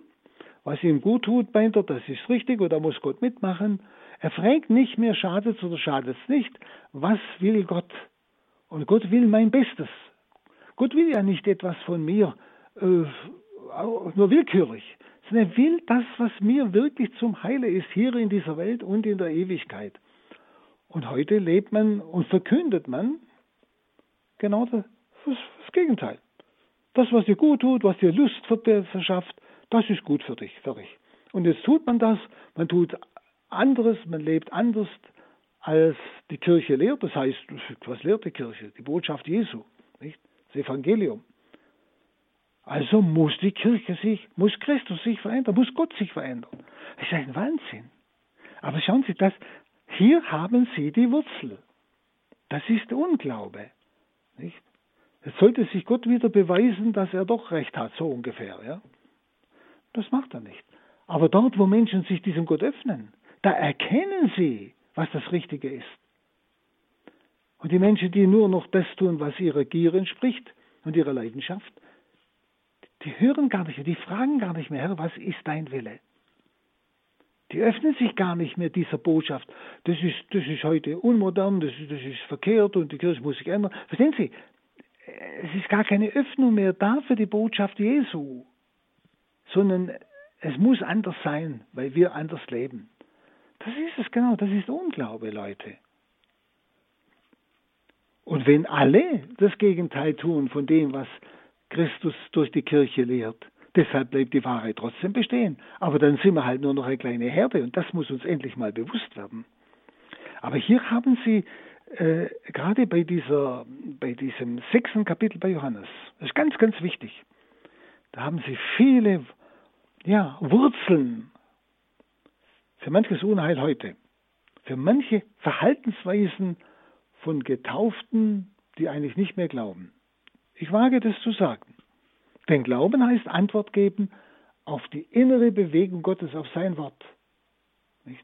Was 0.64 0.82
ihm 0.84 1.02
gut 1.02 1.24
tut, 1.24 1.54
meint 1.54 1.76
er, 1.76 1.84
das 1.84 2.02
ist 2.08 2.28
richtig 2.30 2.60
oder 2.62 2.80
muss 2.80 3.00
Gott 3.02 3.22
mitmachen. 3.22 3.82
Er 4.20 4.32
fragt 4.32 4.70
nicht 4.70 4.98
mehr, 4.98 5.14
schadet 5.14 5.58
es 5.58 5.64
oder 5.64 5.78
schadet 5.78 6.16
es 6.20 6.30
nicht. 6.30 6.58
Was 6.92 7.20
will 7.40 7.66
Gott? 7.66 7.92
Und 8.70 8.88
Gott 8.88 9.12
will 9.12 9.28
mein 9.28 9.52
Bestes. 9.52 9.90
Gott 10.76 10.96
will 10.96 11.10
ja 11.10 11.24
nicht 11.24 11.48
etwas 11.48 11.76
von 11.86 12.04
mir, 12.04 12.36
äh, 12.76 12.86
nur 14.16 14.30
willkürlich, 14.30 14.84
sondern 15.30 15.50
er 15.50 15.58
will 15.58 15.82
das, 15.88 16.04
was 16.18 16.32
mir 16.40 16.74
wirklich 16.74 17.12
zum 17.20 17.42
Heile 17.44 17.68
ist, 17.68 17.88
hier 17.94 18.16
in 18.16 18.30
dieser 18.30 18.58
Welt 18.58 18.84
und 18.84 19.06
in 19.06 19.18
der 19.18 19.30
Ewigkeit. 19.30 20.00
Und 20.88 21.10
heute 21.10 21.40
lebt 21.40 21.72
man 21.72 22.02
und 22.02 22.28
verkündet 22.28 22.88
man, 22.88 23.20
genau 24.38 24.66
das, 24.66 24.86
das 25.26 25.72
Gegenteil. 25.72 26.20
Das, 26.94 27.12
was 27.12 27.26
dir 27.26 27.36
gut 27.36 27.62
tut, 27.62 27.84
was 27.84 27.98
dir 27.98 28.12
Lust 28.12 28.46
verschafft, 28.46 29.36
das 29.72 29.90
ist 29.90 30.04
gut 30.04 30.22
für 30.24 30.36
dich, 30.36 30.52
dich. 30.64 31.00
Und 31.32 31.46
jetzt 31.46 31.64
tut 31.64 31.86
man 31.88 31.98
das, 31.98 32.20
man 32.56 32.68
tut 32.68 32.96
anderes, 33.50 33.98
man 34.06 34.22
lebt 34.22 34.54
anders, 34.54 34.88
als 35.62 35.96
die 36.30 36.38
Kirche 36.38 36.76
lehrt. 36.76 37.02
Das 37.02 37.16
heißt, 37.16 37.38
was 37.86 38.04
lehrt 38.04 38.26
die 38.26 38.32
Kirche? 38.32 38.72
Die 38.78 38.82
Botschaft 38.84 39.28
Jesu, 39.28 39.64
nicht? 40.00 40.20
Das 40.54 40.66
Evangelium. 40.66 41.24
Also 42.64 43.02
muss 43.02 43.38
die 43.42 43.52
Kirche 43.52 43.96
sich, 44.02 44.28
muss 44.36 44.58
Christus 44.60 45.04
sich 45.04 45.20
verändern, 45.20 45.56
muss 45.56 45.74
Gott 45.74 45.94
sich 45.98 46.12
verändern. 46.14 46.64
Das 46.98 47.08
ist 47.08 47.14
ein 47.14 47.36
Wahnsinn. 47.36 47.90
Aber 48.62 48.80
schauen 48.80 49.04
Sie, 49.06 49.14
das, 49.14 49.34
hier 49.98 50.24
haben 50.32 50.68
Sie 50.76 50.92
die 50.92 51.12
Wurzel. 51.12 51.58
Das 52.50 52.62
ist 52.70 52.92
Unglaube. 52.94 53.72
Nicht? 54.38 54.62
Jetzt 55.26 55.40
sollte 55.40 55.66
sich 55.66 55.86
Gott 55.86 56.08
wieder 56.08 56.30
beweisen, 56.30 56.94
dass 56.94 57.14
er 57.14 57.26
doch 57.26 57.52
recht 57.52 57.76
hat, 57.76 57.92
so 57.98 58.08
ungefähr. 58.08 58.60
Ja? 58.66 58.82
Das 59.94 60.10
macht 60.12 60.34
er 60.34 60.40
nicht. 60.40 60.64
Aber 61.08 61.30
dort, 61.30 61.58
wo 61.58 61.66
Menschen 61.66 62.04
sich 62.04 62.22
diesem 62.22 62.46
Gott 62.46 62.64
öffnen, 62.64 63.14
da 63.42 63.52
erkennen 63.52 64.32
sie, 64.38 64.74
was 64.96 65.10
das 65.12 65.32
Richtige 65.32 65.70
ist. 65.70 66.03
Und 67.64 67.72
die 67.72 67.80
Menschen, 67.80 68.12
die 68.12 68.28
nur 68.28 68.50
noch 68.50 68.68
das 68.68 68.86
tun, 68.98 69.22
was 69.22 69.40
ihrer 69.40 69.64
Gier 69.64 69.94
entspricht 69.94 70.54
und 70.84 70.98
ihrer 70.98 71.14
Leidenschaft, 71.14 71.72
die 73.06 73.20
hören 73.22 73.48
gar 73.48 73.64
nicht 73.64 73.78
mehr, 73.78 73.86
die 73.86 73.96
fragen 73.96 74.38
gar 74.38 74.52
nicht 74.52 74.70
mehr, 74.70 74.82
Herr, 74.82 74.98
was 74.98 75.16
ist 75.16 75.38
dein 75.46 75.72
Wille? 75.72 76.00
Die 77.54 77.62
öffnen 77.62 77.96
sich 77.96 78.18
gar 78.18 78.36
nicht 78.36 78.58
mehr 78.58 78.70
dieser 78.70 78.98
Botschaft. 78.98 79.48
Das 79.86 79.96
ist, 80.04 80.16
das 80.32 80.46
ist 80.46 80.64
heute 80.66 81.00
unmodern, 81.00 81.62
das 81.62 81.72
ist, 81.80 81.90
das 81.90 82.02
ist 82.02 82.20
verkehrt 82.28 82.76
und 82.76 82.92
die 82.92 82.98
Kirche 82.98 83.22
muss 83.22 83.38
sich 83.38 83.48
ändern. 83.48 83.72
Verstehen 83.88 84.14
Sie? 84.18 84.32
Es 85.42 85.56
ist 85.56 85.70
gar 85.70 85.86
keine 85.86 86.10
Öffnung 86.10 86.54
mehr 86.56 86.74
da 86.74 87.02
für 87.08 87.16
die 87.16 87.26
Botschaft 87.26 87.80
Jesu, 87.80 88.44
sondern 89.54 89.90
es 90.42 90.58
muss 90.58 90.82
anders 90.82 91.16
sein, 91.24 91.62
weil 91.72 91.96
wir 91.96 92.14
anders 92.14 92.42
leben. 92.50 92.90
Das 93.60 93.70
ist 93.70 94.06
es 94.06 94.12
genau, 94.12 94.36
das 94.36 94.50
ist 94.50 94.68
Unglaube, 94.68 95.30
Leute. 95.30 95.78
Und 98.26 98.48
wenn 98.48 98.66
alle 98.66 99.24
das 99.38 99.58
Gegenteil 99.58 100.14
tun 100.14 100.50
von 100.50 100.66
dem, 100.66 100.94
was 100.94 101.08
Christus 101.70 102.14
durch 102.32 102.52
die 102.52 102.62
Kirche 102.62 103.04
lehrt, 103.04 103.46
Deshalb 103.76 104.12
bleibt 104.12 104.34
die 104.34 104.44
Wahrheit 104.44 104.76
trotzdem 104.76 105.14
bestehen. 105.14 105.58
Aber 105.80 105.98
dann 105.98 106.18
sind 106.18 106.36
wir 106.36 106.46
halt 106.46 106.62
nur 106.62 106.74
noch 106.74 106.86
eine 106.86 106.98
kleine 106.98 107.26
Herde 107.26 107.64
und 107.64 107.76
das 107.76 107.92
muss 107.94 108.10
uns 108.12 108.24
endlich 108.24 108.56
mal 108.56 108.72
bewusst 108.72 109.16
werden. 109.16 109.46
Aber 110.42 110.58
hier 110.58 110.92
haben 110.92 111.18
Sie 111.26 111.44
äh, 111.98 112.30
gerade 112.52 112.86
bei, 112.86 113.04
dieser, 113.04 113.66
bei 114.00 114.14
diesem 114.14 114.62
sechsten 114.72 115.06
Kapitel 115.06 115.40
bei 115.40 115.50
Johannes, 115.50 115.88
das 116.20 116.30
ist 116.30 116.36
ganz, 116.36 116.58
ganz 116.58 116.80
wichtig, 116.82 117.24
da 118.12 118.22
haben 118.22 118.44
Sie 118.46 118.58
viele 118.78 119.26
ja, 120.06 120.38
Wurzeln 120.40 121.32
für 122.78 122.92
manches 122.92 123.24
Unheil 123.24 123.60
heute, 123.60 123.96
für 124.66 124.76
manche 124.76 125.24
Verhaltensweisen 125.40 126.58
von 127.24 127.44
Getauften, 127.44 128.54
die 128.78 128.90
eigentlich 128.90 129.18
nicht 129.18 129.38
mehr 129.38 129.48
glauben. 129.48 129.92
Ich 130.56 130.72
wage 130.72 131.00
das 131.00 131.16
zu 131.24 131.32
sagen. 131.32 131.76
Denn 132.50 132.64
Glauben 132.64 133.06
heißt 133.06 133.28
Antwort 133.28 133.74
geben 133.74 134.12
auf 134.66 134.82
die 134.90 135.02
innere 135.02 135.52
Bewegung 135.52 136.02
Gottes, 136.02 136.36
auf 136.36 136.48
sein 136.54 136.78
Wort. 136.78 137.04
Nicht? 138.06 138.24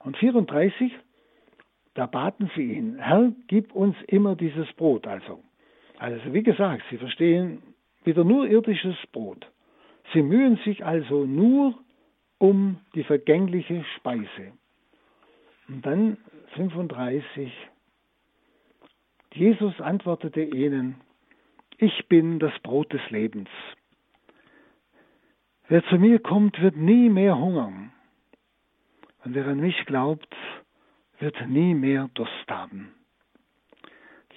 Und 0.00 0.16
34, 0.16 0.92
da 1.94 2.06
baten 2.06 2.50
sie 2.56 2.72
ihn, 2.72 2.98
Herr, 2.98 3.32
gib 3.48 3.72
uns 3.72 3.96
immer 4.06 4.34
dieses 4.34 4.72
Brot. 4.74 5.06
Also, 5.06 5.42
also 5.98 6.32
wie 6.32 6.42
gesagt, 6.42 6.82
sie 6.90 6.98
verstehen 6.98 7.62
wieder 8.04 8.24
nur 8.24 8.46
irdisches 8.46 8.96
Brot. 9.12 9.50
Sie 10.12 10.22
mühen 10.22 10.58
sich 10.64 10.84
also 10.84 11.24
nur 11.24 11.78
um 12.38 12.78
die 12.94 13.04
vergängliche 13.04 13.84
Speise. 13.96 14.52
Und 15.68 15.84
dann 15.86 16.18
35, 16.54 17.52
Jesus 19.34 19.80
antwortete 19.80 20.42
ihnen, 20.42 21.00
ich 21.78 22.06
bin 22.08 22.38
das 22.38 22.52
Brot 22.60 22.92
des 22.92 23.10
Lebens. 23.10 23.48
Wer 25.68 25.84
zu 25.86 25.96
mir 25.98 26.18
kommt, 26.18 26.60
wird 26.60 26.76
nie 26.76 27.08
mehr 27.08 27.38
hungern. 27.38 27.92
Und 29.24 29.34
wer 29.34 29.46
an 29.46 29.60
mich 29.60 29.86
glaubt, 29.86 30.34
wird 31.18 31.48
nie 31.48 31.74
mehr 31.74 32.10
Durst 32.14 32.50
haben. 32.50 32.92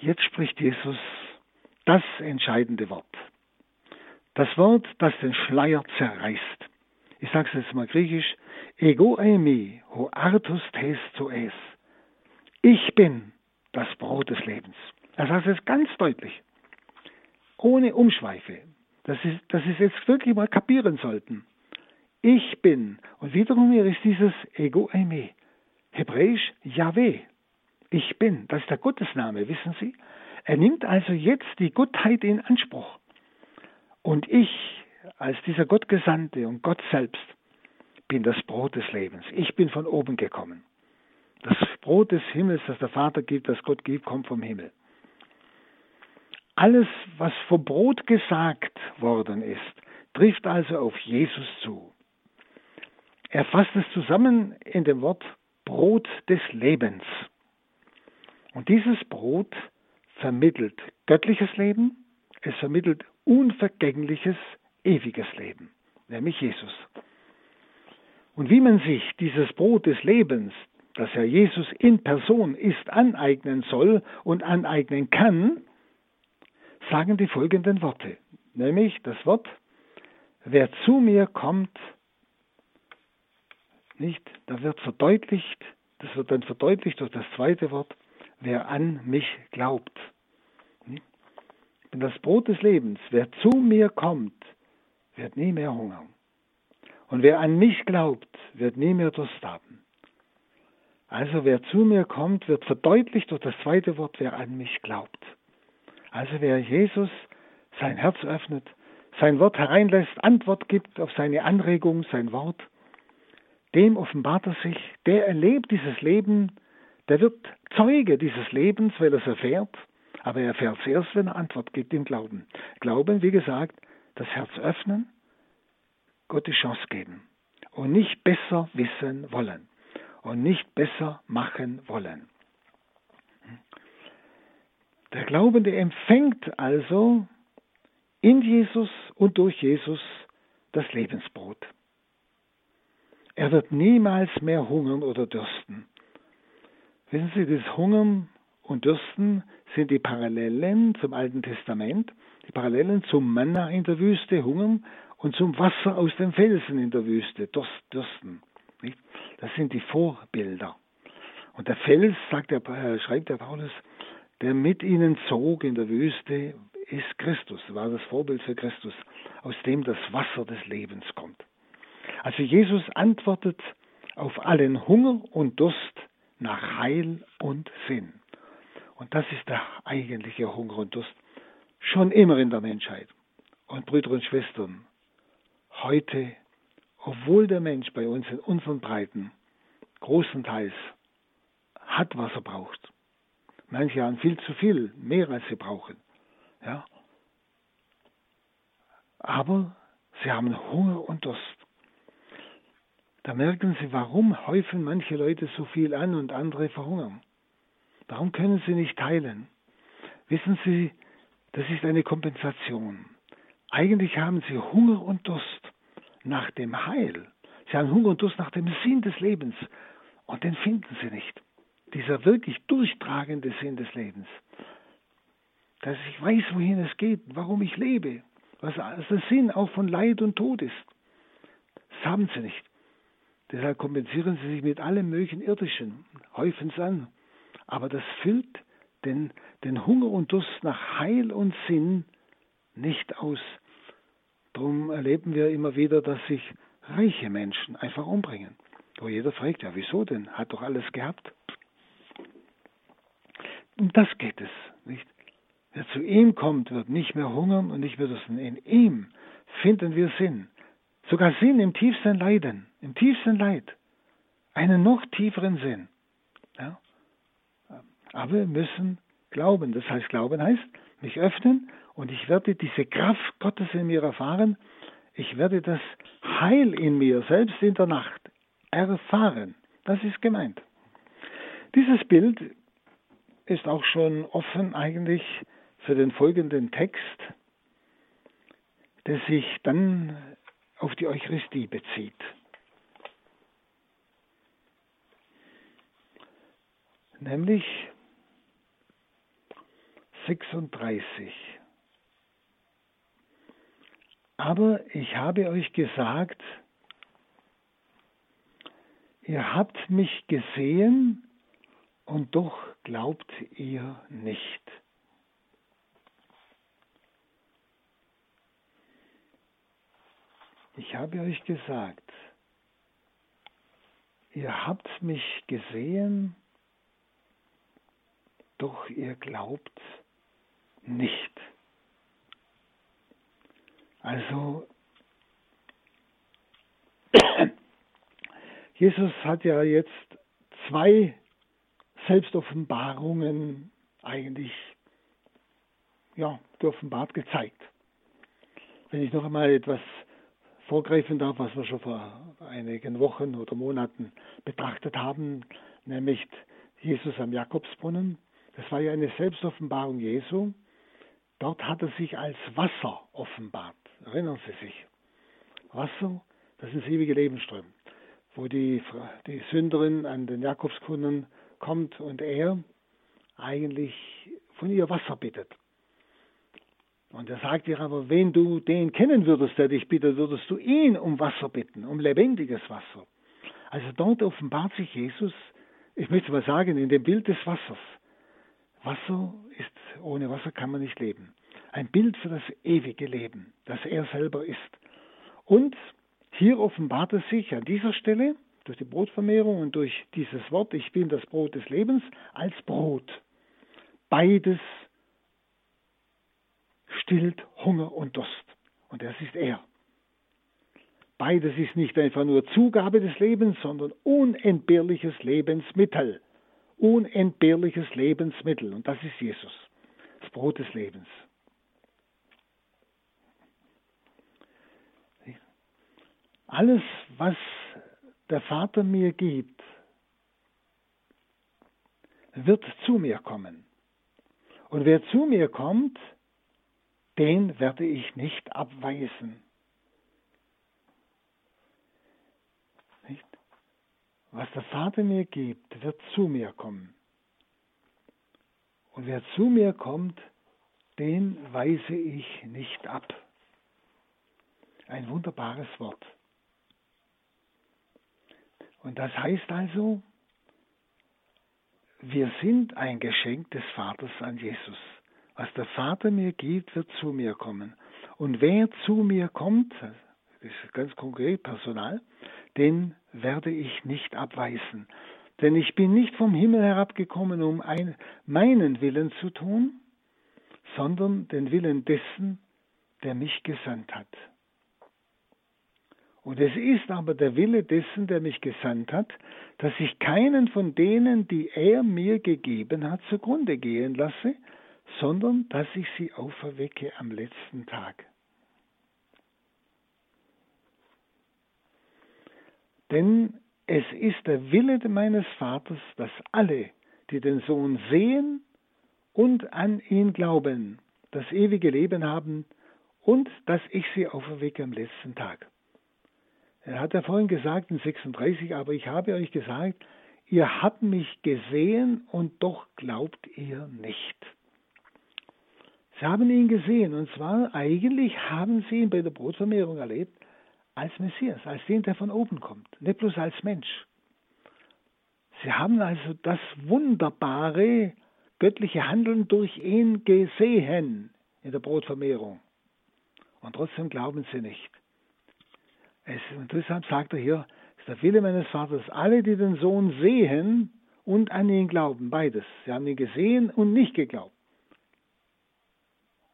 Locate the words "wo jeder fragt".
248.98-249.62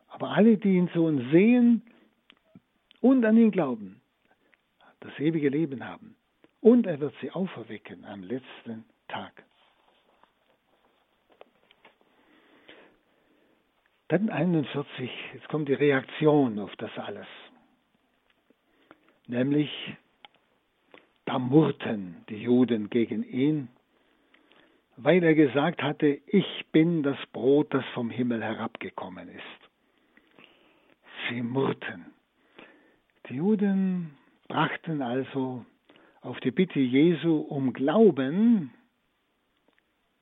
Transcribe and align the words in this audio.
Aber 0.09 0.31
alle, 0.31 0.59
die 0.59 0.77
ihn 0.77 0.91
so 0.95 1.11
sehen 1.31 1.83
und 3.01 3.25
an 3.25 3.37
ihn 3.37 3.51
glauben, 3.51 4.01
das 5.01 5.19
ewige 5.19 5.49
Leben 5.49 5.89
haben. 5.89 6.17
Und 6.61 6.87
er 6.87 7.01
wird 7.01 7.15
sie 7.21 7.31
auferwecken 7.31 8.05
am 8.05 8.23
letzten 8.23 8.85
Tag. 9.09 9.43
Dann 14.09 14.29
41, 14.29 15.11
jetzt 15.33 15.49
kommt 15.49 15.69
die 15.71 15.75
Reaktion 15.75 16.59
auf 16.59 16.77
das 16.77 16.91
alles. 16.99 17.27
Nämlich, 19.27 19.71
da 21.25 21.39
murrten 21.39 22.25
die 22.29 22.43
Juden 22.43 22.91
gegen 22.91 23.23
ihn, 23.23 23.69
weil 24.97 25.23
er 25.23 25.35
gesagt 25.35 25.83
hatte, 25.83 26.21
ich 26.27 26.67
bin 26.73 27.03
das 27.03 27.19
Brot, 27.33 27.73
das 27.73 27.85
vom 27.95 28.11
Himmel 28.11 28.43
herabgekommen 28.43 29.29
ist 29.29 29.63
sie 31.29 31.43
murrten. 31.43 32.07
Die 33.29 33.35
Juden 33.35 34.17
brachten 34.49 35.03
also 35.03 35.65
auf 36.21 36.39
die 36.41 36.51
Bitte 36.51 36.81
Jesu 36.81 37.37
um 37.37 37.73
Glauben 37.73 38.73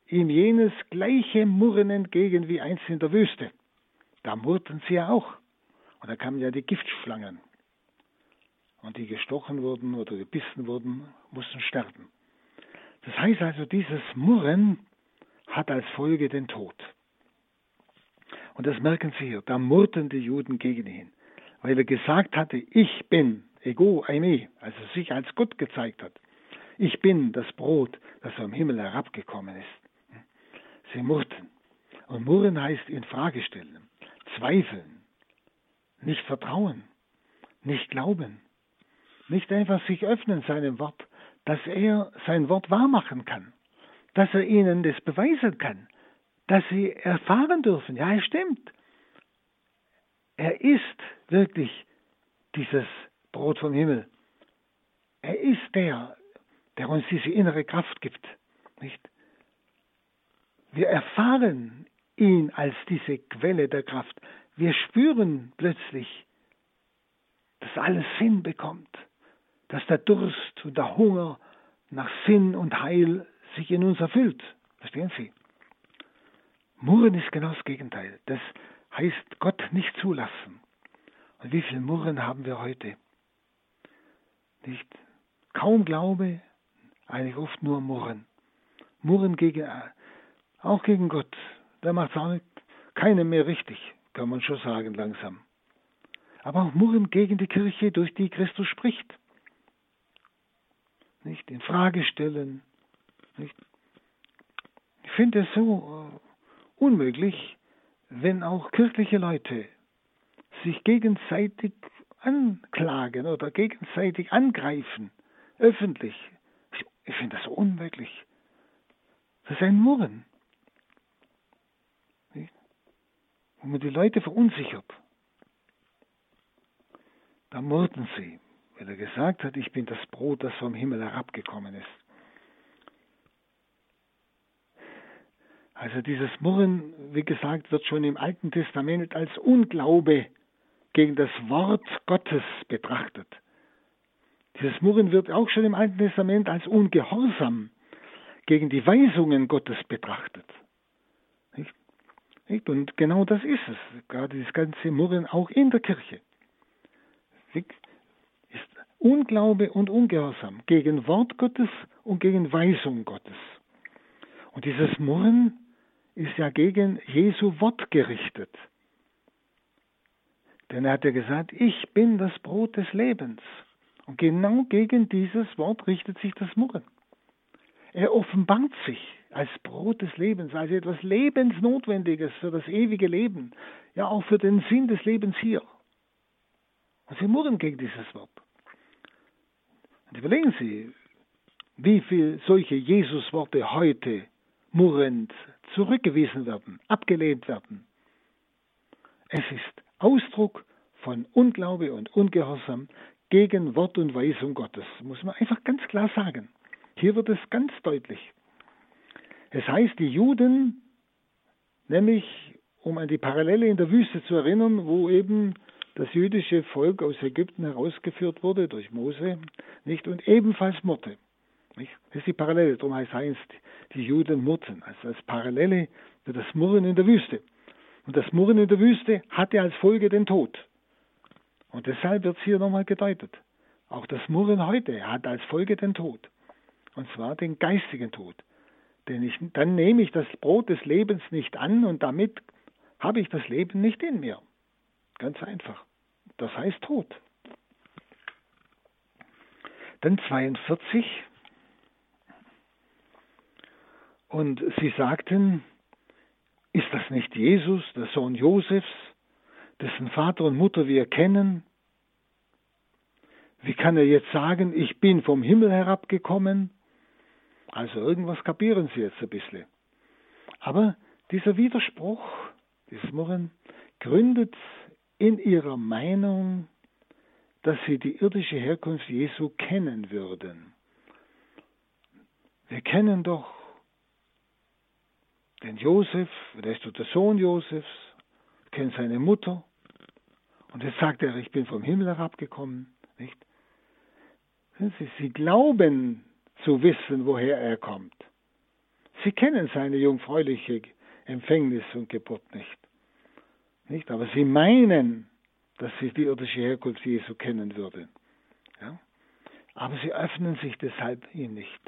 ihm 0.06 0.28
jenes 0.28 0.72
gleiche 0.90 1.46
Murren 1.46 1.90
entgegen 1.90 2.48
wie 2.48 2.60
einst 2.60 2.82
in 2.88 2.98
der 2.98 3.12
Wüste. 3.12 3.52
Da 4.22 4.36
murrten 4.36 4.82
sie 4.88 4.94
ja 4.94 5.08
auch. 5.08 5.34
Und 6.00 6.08
da 6.08 6.16
kamen 6.16 6.40
ja 6.40 6.50
die 6.50 6.62
Giftschlangen. 6.62 7.40
Und 8.82 8.96
die 8.96 9.06
gestochen 9.06 9.62
wurden 9.62 9.94
oder 9.94 10.16
gebissen 10.16 10.66
wurden, 10.66 11.06
mussten 11.30 11.60
sterben. 11.60 12.08
Das 13.02 13.16
heißt 13.18 13.40
also, 13.42 13.64
dieses 13.64 14.00
Murren 14.14 14.78
hat 15.46 15.70
als 15.70 15.86
Folge 15.96 16.28
den 16.28 16.48
Tod. 16.48 16.74
Und 18.54 18.66
das 18.66 18.78
merken 18.80 19.12
Sie 19.18 19.26
hier, 19.26 19.42
da 19.42 19.58
murrten 19.58 20.08
die 20.08 20.18
Juden 20.18 20.58
gegen 20.58 20.86
ihn, 20.86 21.12
weil 21.62 21.78
er 21.78 21.84
gesagt 21.84 22.36
hatte, 22.36 22.56
ich 22.56 23.06
bin, 23.08 23.44
ego 23.62 24.04
eimi, 24.06 24.48
also 24.60 24.76
sich 24.94 25.12
als 25.12 25.34
Gott 25.34 25.58
gezeigt 25.58 26.02
hat. 26.02 26.12
Ich 26.78 27.00
bin 27.00 27.32
das 27.32 27.50
Brot, 27.52 27.98
das 28.22 28.32
vom 28.34 28.52
Himmel 28.52 28.80
herabgekommen 28.80 29.56
ist. 29.56 30.22
Sie 30.92 31.02
murrten. 31.02 31.50
Und 32.08 32.24
murren 32.24 32.60
heißt 32.60 32.88
in 32.88 33.04
Frage 33.04 33.42
stellen, 33.42 33.88
zweifeln, 34.36 35.02
nicht 36.02 36.22
vertrauen, 36.22 36.82
nicht 37.62 37.88
glauben, 37.90 38.40
nicht 39.30 39.52
einfach 39.52 39.84
sich 39.86 40.04
öffnen 40.04 40.42
seinem 40.42 40.78
Wort, 40.78 41.06
dass 41.44 41.58
er 41.66 42.12
sein 42.26 42.48
Wort 42.48 42.70
wahrmachen 42.70 43.24
kann, 43.24 43.52
dass 44.14 44.32
er 44.34 44.44
ihnen 44.44 44.82
das 44.82 45.00
beweisen 45.02 45.58
kann, 45.58 45.88
dass 46.46 46.64
sie 46.70 46.92
erfahren 46.92 47.62
dürfen, 47.62 47.96
ja, 47.96 48.14
es 48.14 48.24
stimmt. 48.24 48.72
Er 50.36 50.60
ist 50.60 50.80
wirklich 51.28 51.70
dieses 52.54 52.86
Brot 53.32 53.58
vom 53.58 53.72
Himmel. 53.72 54.08
Er 55.22 55.38
ist 55.38 55.74
der, 55.74 56.16
der 56.78 56.88
uns 56.88 57.04
diese 57.10 57.30
innere 57.30 57.64
Kraft 57.64 58.00
gibt, 58.00 58.26
nicht? 58.80 59.00
Wir 60.72 60.88
erfahren 60.88 61.86
ihn 62.16 62.50
als 62.50 62.74
diese 62.88 63.18
Quelle 63.18 63.68
der 63.68 63.82
Kraft. 63.82 64.20
Wir 64.56 64.72
spüren 64.72 65.52
plötzlich, 65.56 66.26
dass 67.60 67.76
alles 67.76 68.04
Sinn 68.18 68.42
bekommt, 68.42 68.88
dass 69.70 69.84
der 69.86 69.98
Durst 69.98 70.64
und 70.64 70.76
der 70.76 70.96
Hunger 70.96 71.38
nach 71.90 72.10
Sinn 72.26 72.54
und 72.54 72.80
Heil 72.80 73.26
sich 73.56 73.70
in 73.70 73.84
uns 73.84 73.98
erfüllt. 74.00 74.42
Verstehen 74.78 75.10
Sie? 75.16 75.32
Murren 76.80 77.14
ist 77.14 77.30
genau 77.32 77.52
das 77.52 77.64
Gegenteil. 77.64 78.18
Das 78.26 78.40
heißt 78.96 79.38
Gott 79.38 79.62
nicht 79.72 79.94
zulassen. 80.00 80.60
Und 81.38 81.52
wie 81.52 81.62
viel 81.62 81.80
Murren 81.80 82.22
haben 82.22 82.44
wir 82.44 82.60
heute? 82.60 82.96
Nicht? 84.66 84.86
Kaum 85.52 85.84
Glaube, 85.84 86.40
eigentlich 87.06 87.36
oft 87.36 87.62
nur 87.62 87.80
Murren. 87.80 88.26
Murren 89.02 89.36
gegen, 89.36 89.68
auch 90.62 90.82
gegen 90.82 91.08
Gott. 91.08 91.36
Da 91.80 91.92
macht 91.92 92.10
es 92.10 92.16
auch 92.16 92.28
nicht, 92.28 92.44
keine 92.94 93.24
mehr 93.24 93.46
richtig, 93.46 93.78
kann 94.12 94.28
man 94.28 94.40
schon 94.42 94.58
sagen 94.58 94.94
langsam. 94.94 95.40
Aber 96.42 96.62
auch 96.62 96.74
Murren 96.74 97.10
gegen 97.10 97.38
die 97.38 97.46
Kirche, 97.46 97.90
durch 97.90 98.12
die 98.14 98.28
Christus 98.28 98.66
spricht. 98.68 99.14
Nicht 101.24 101.50
in 101.50 101.60
Frage 101.60 102.02
stellen. 102.04 102.62
Nicht? 103.36 103.54
Ich 105.04 105.10
finde 105.12 105.40
es 105.40 105.48
so 105.54 106.10
äh, 106.12 106.82
unmöglich, 106.82 107.56
wenn 108.08 108.42
auch 108.42 108.70
kirchliche 108.70 109.18
Leute 109.18 109.68
sich 110.64 110.82
gegenseitig 110.84 111.72
anklagen 112.20 113.26
oder 113.26 113.50
gegenseitig 113.50 114.32
angreifen, 114.32 115.10
öffentlich. 115.58 116.14
Ich 117.04 117.14
finde 117.16 117.36
das 117.36 117.46
unmöglich. 117.46 118.10
Das 119.44 119.52
ist 119.52 119.62
ein 119.62 119.76
Murren. 119.76 120.24
Wo 122.34 123.66
man 123.66 123.80
die 123.80 123.90
Leute 123.90 124.20
verunsichert. 124.20 124.86
Da 127.50 127.60
murrten 127.60 128.08
sie, 128.16 128.38
weil 128.80 128.88
er 128.88 128.96
gesagt 128.96 129.44
hat, 129.44 129.56
ich 129.58 129.70
bin 129.72 129.84
das 129.84 129.98
Brot, 130.10 130.42
das 130.42 130.54
vom 130.54 130.74
Himmel 130.74 131.02
herabgekommen 131.02 131.74
ist. 131.74 131.86
Also 135.74 136.00
dieses 136.00 136.30
Murren, 136.40 136.92
wie 137.12 137.22
gesagt, 137.22 137.70
wird 137.70 137.84
schon 137.84 138.04
im 138.04 138.16
Alten 138.16 138.50
Testament 138.50 139.14
als 139.14 139.30
Unglaube 139.38 140.26
gegen 140.94 141.14
das 141.14 141.30
Wort 141.48 141.84
Gottes 142.06 142.42
betrachtet. 142.68 143.26
Dieses 144.58 144.80
Murren 144.80 145.12
wird 145.12 145.30
auch 145.30 145.48
schon 145.50 145.64
im 145.64 145.74
Alten 145.74 145.98
Testament 145.98 146.48
als 146.48 146.66
Ungehorsam 146.66 147.70
gegen 148.46 148.68
die 148.68 148.86
Weisungen 148.86 149.46
Gottes 149.48 149.76
betrachtet. 149.88 150.46
Nicht? 151.54 151.74
Nicht? 152.48 152.68
Und 152.68 152.96
genau 152.96 153.24
das 153.24 153.42
ist 153.44 153.68
es, 153.68 154.08
gerade 154.08 154.42
das 154.42 154.52
ganze 154.54 154.90
Murren 154.90 155.26
auch 155.26 155.50
in 155.50 155.70
der 155.70 155.80
Kirche. 155.80 156.20
Ist 157.52 157.66
Unglaube 159.00 159.72
und 159.72 159.88
Ungehorsam 159.88 160.60
gegen 160.66 161.06
Wort 161.06 161.38
Gottes 161.38 161.70
und 162.04 162.20
gegen 162.20 162.52
Weisung 162.52 163.06
Gottes. 163.06 163.36
Und 164.52 164.66
dieses 164.66 164.98
Murren 164.98 165.58
ist 166.14 166.36
ja 166.36 166.50
gegen 166.50 167.00
Jesu 167.06 167.58
Wort 167.60 167.90
gerichtet. 167.90 168.50
Denn 170.70 170.84
er 170.84 170.92
hat 170.92 171.04
ja 171.04 171.12
gesagt, 171.12 171.50
ich 171.54 171.88
bin 171.94 172.18
das 172.18 172.38
Brot 172.40 172.76
des 172.76 172.92
Lebens. 172.92 173.40
Und 174.04 174.18
genau 174.18 174.64
gegen 174.64 175.08
dieses 175.08 175.46
Wort 175.56 175.86
richtet 175.86 176.18
sich 176.18 176.34
das 176.34 176.54
Murren. 176.54 176.84
Er 177.94 178.12
offenbart 178.14 178.72
sich 178.84 179.00
als 179.30 179.48
Brot 179.62 180.02
des 180.02 180.14
Lebens, 180.18 180.54
als 180.54 180.70
etwas 180.70 181.02
Lebensnotwendiges 181.02 182.32
für 182.40 182.50
das 182.50 182.68
ewige 182.68 183.06
Leben, 183.06 183.52
ja 183.94 184.06
auch 184.06 184.24
für 184.24 184.38
den 184.38 184.62
Sinn 184.68 184.88
des 184.88 185.02
Lebens 185.06 185.36
hier. 185.40 185.62
Und 187.06 187.18
sie 187.18 187.28
murren 187.28 187.58
gegen 187.58 187.78
dieses 187.78 188.14
Wort. 188.14 188.30
Und 190.10 190.18
überlegen 190.18 190.54
Sie, 190.58 190.92
wie 191.76 192.00
viele 192.00 192.40
solche 192.46 192.74
Jesus-Worte 192.74 193.72
heute 193.72 194.24
murrend 194.72 195.32
zurückgewiesen 195.74 196.46
werden, 196.46 196.80
abgelehnt 196.88 197.46
werden. 197.48 197.86
Es 199.28 199.44
ist 199.50 199.84
Ausdruck 199.98 200.64
von 201.02 201.26
Unglaube 201.32 201.92
und 201.92 202.14
Ungehorsam 202.14 202.88
gegen 203.30 203.76
Wort 203.76 203.96
und 203.96 204.14
Weisung 204.14 204.54
Gottes, 204.54 204.84
muss 205.02 205.22
man 205.22 205.36
einfach 205.36 205.62
ganz 205.64 205.80
klar 205.88 206.10
sagen. 206.16 206.48
Hier 206.96 207.14
wird 207.14 207.28
es 207.28 207.38
ganz 207.50 207.72
deutlich. 207.82 208.18
Es 209.50 209.66
heißt, 209.66 209.98
die 209.98 210.08
Juden, 210.08 210.82
nämlich 211.88 212.24
um 212.82 212.98
an 212.98 213.08
die 213.08 213.18
Parallele 213.18 213.66
in 213.66 213.76
der 213.76 213.90
Wüste 213.90 214.22
zu 214.24 214.34
erinnern, 214.34 214.86
wo 214.86 215.08
eben 215.08 215.54
das 215.94 216.12
jüdische 216.14 216.62
Volk 216.62 217.02
aus 217.02 217.16
Ägypten 217.22 217.64
herausgeführt 217.64 218.42
wurde 218.42 218.68
durch 218.68 218.90
Mose, 218.90 219.38
nicht 219.84 220.06
und 220.06 220.26
ebenfalls 220.28 220.82
Murte. 220.82 221.16
Nicht? 221.76 221.92
Das 222.08 222.16
ist 222.16 222.26
die 222.26 222.32
Parallele, 222.32 222.76
darum 222.76 222.94
heißt 222.94 223.12
es, 223.14 223.36
die 223.94 224.02
Juden 224.02 224.44
murrten, 224.44 224.82
also 224.82 225.08
als 225.08 225.22
Parallele 225.22 225.88
für 226.24 226.32
das 226.32 226.46
Murren 226.54 226.84
in 226.84 226.94
der 226.94 227.06
Wüste. 227.06 227.40
Und 228.06 228.16
das 228.16 228.32
Murren 228.32 228.58
in 228.58 228.68
der 228.68 228.78
Wüste 228.78 229.22
hatte 229.30 229.60
als 229.60 229.74
Folge 229.76 230.08
den 230.08 230.26
Tod. 230.26 230.58
Und 231.70 231.86
deshalb 231.86 232.24
wird 232.24 232.36
es 232.38 232.44
hier 232.44 232.58
nochmal 232.58 232.84
gedeutet. 232.84 233.36
Auch 233.88 234.06
das 234.06 234.20
Murren 234.28 234.66
heute 234.66 235.06
hat 235.06 235.26
als 235.26 235.42
Folge 235.44 235.76
den 235.76 235.94
Tod. 235.94 236.28
Und 236.94 237.08
zwar 237.14 237.36
den 237.36 237.58
geistigen 237.58 238.10
Tod. 238.10 238.34
Denn 239.08 239.22
ich, 239.22 239.36
dann 239.52 239.74
nehme 239.74 240.02
ich 240.02 240.10
das 240.12 240.26
Brot 240.40 240.68
des 240.68 240.84
Lebens 240.84 241.22
nicht 241.30 241.56
an 241.56 241.84
und 241.84 242.02
damit 242.02 242.40
habe 242.98 243.20
ich 243.20 243.28
das 243.28 243.46
Leben 243.48 243.80
nicht 243.80 244.02
in 244.02 244.20
mir. 244.20 244.38
Ganz 245.20 245.40
einfach. 245.42 245.84
Das 246.38 246.50
heißt 246.56 246.80
Tod. 246.80 247.06
Dann 250.00 250.18
42. 250.28 251.04
Und 254.28 254.62
sie 254.80 254.94
sagten, 254.96 255.62
ist 256.72 256.86
das 256.90 257.10
nicht 257.10 257.36
Jesus, 257.36 257.82
der 257.94 258.06
Sohn 258.14 258.34
Josefs, 258.34 258.86
dessen 259.82 260.08
Vater 260.10 260.44
und 260.44 260.56
Mutter 260.56 260.86
wir 260.86 261.04
kennen? 261.04 261.64
Wie 263.60 263.74
kann 263.74 263.98
er 263.98 264.06
jetzt 264.06 264.32
sagen, 264.32 264.72
ich 264.74 265.00
bin 265.00 265.22
vom 265.22 265.42
Himmel 265.42 265.70
herabgekommen? 265.70 266.70
Also 267.66 268.00
irgendwas 268.00 268.42
kapieren 268.44 268.90
sie 268.94 269.02
jetzt 269.02 269.20
ein 269.20 269.28
bisschen. 269.28 269.66
Aber 270.60 270.96
dieser 271.30 271.58
Widerspruch, 271.58 272.22
dieses 272.90 273.12
Murren, 273.12 273.50
gründet 273.98 274.56
in 275.20 275.38
ihrer 275.38 275.76
Meinung, 275.76 276.66
dass 277.62 277.76
sie 277.86 277.98
die 277.98 278.16
irdische 278.16 278.56
Herkunft 278.56 279.08
Jesu 279.08 279.50
kennen 279.50 280.10
würden. 280.10 280.72
Wir 282.68 282.80
kennen 282.80 283.22
doch 283.22 283.52
den 285.62 285.76
Josef, 285.76 286.28
der 286.54 286.72
ist 286.72 286.98
der 286.98 287.04
Sohn 287.12 287.36
Josefs, 287.36 287.86
kennt 288.70 288.94
seine 288.94 289.18
Mutter. 289.18 289.62
Und 290.72 290.82
jetzt 290.82 290.98
sagt 290.98 291.22
er, 291.22 291.36
ich 291.36 291.50
bin 291.50 291.66
vom 291.66 291.82
Himmel 291.82 292.06
herabgekommen, 292.06 292.94
nicht? 293.18 293.36
Sie, 294.78 295.10
sie 295.18 295.28
glauben 295.28 296.24
zu 296.64 296.82
wissen, 296.82 297.26
woher 297.26 297.58
er 297.58 297.76
kommt. 297.76 298.14
Sie 299.22 299.32
kennen 299.32 299.70
seine 299.74 299.98
jungfräuliche 299.98 300.80
Empfängnis 301.26 301.84
und 301.92 302.08
Geburt 302.08 302.54
nicht. 302.54 302.78
Nicht? 303.90 304.08
Aber 304.10 304.28
sie 304.34 304.44
meinen, 304.44 305.28
dass 305.78 305.90
sie 306.00 306.10
die 306.12 306.22
irdische 306.22 306.60
Herkunft 306.60 307.04
Jesu 307.04 307.34
kennen 307.34 307.76
würden. 307.76 308.08
Ja? 308.80 308.98
Aber 309.74 309.98
sie 310.02 310.12
öffnen 310.12 310.56
sich 310.62 310.76
deshalb 310.78 311.26
ihm 311.34 311.54
nicht, 311.54 311.80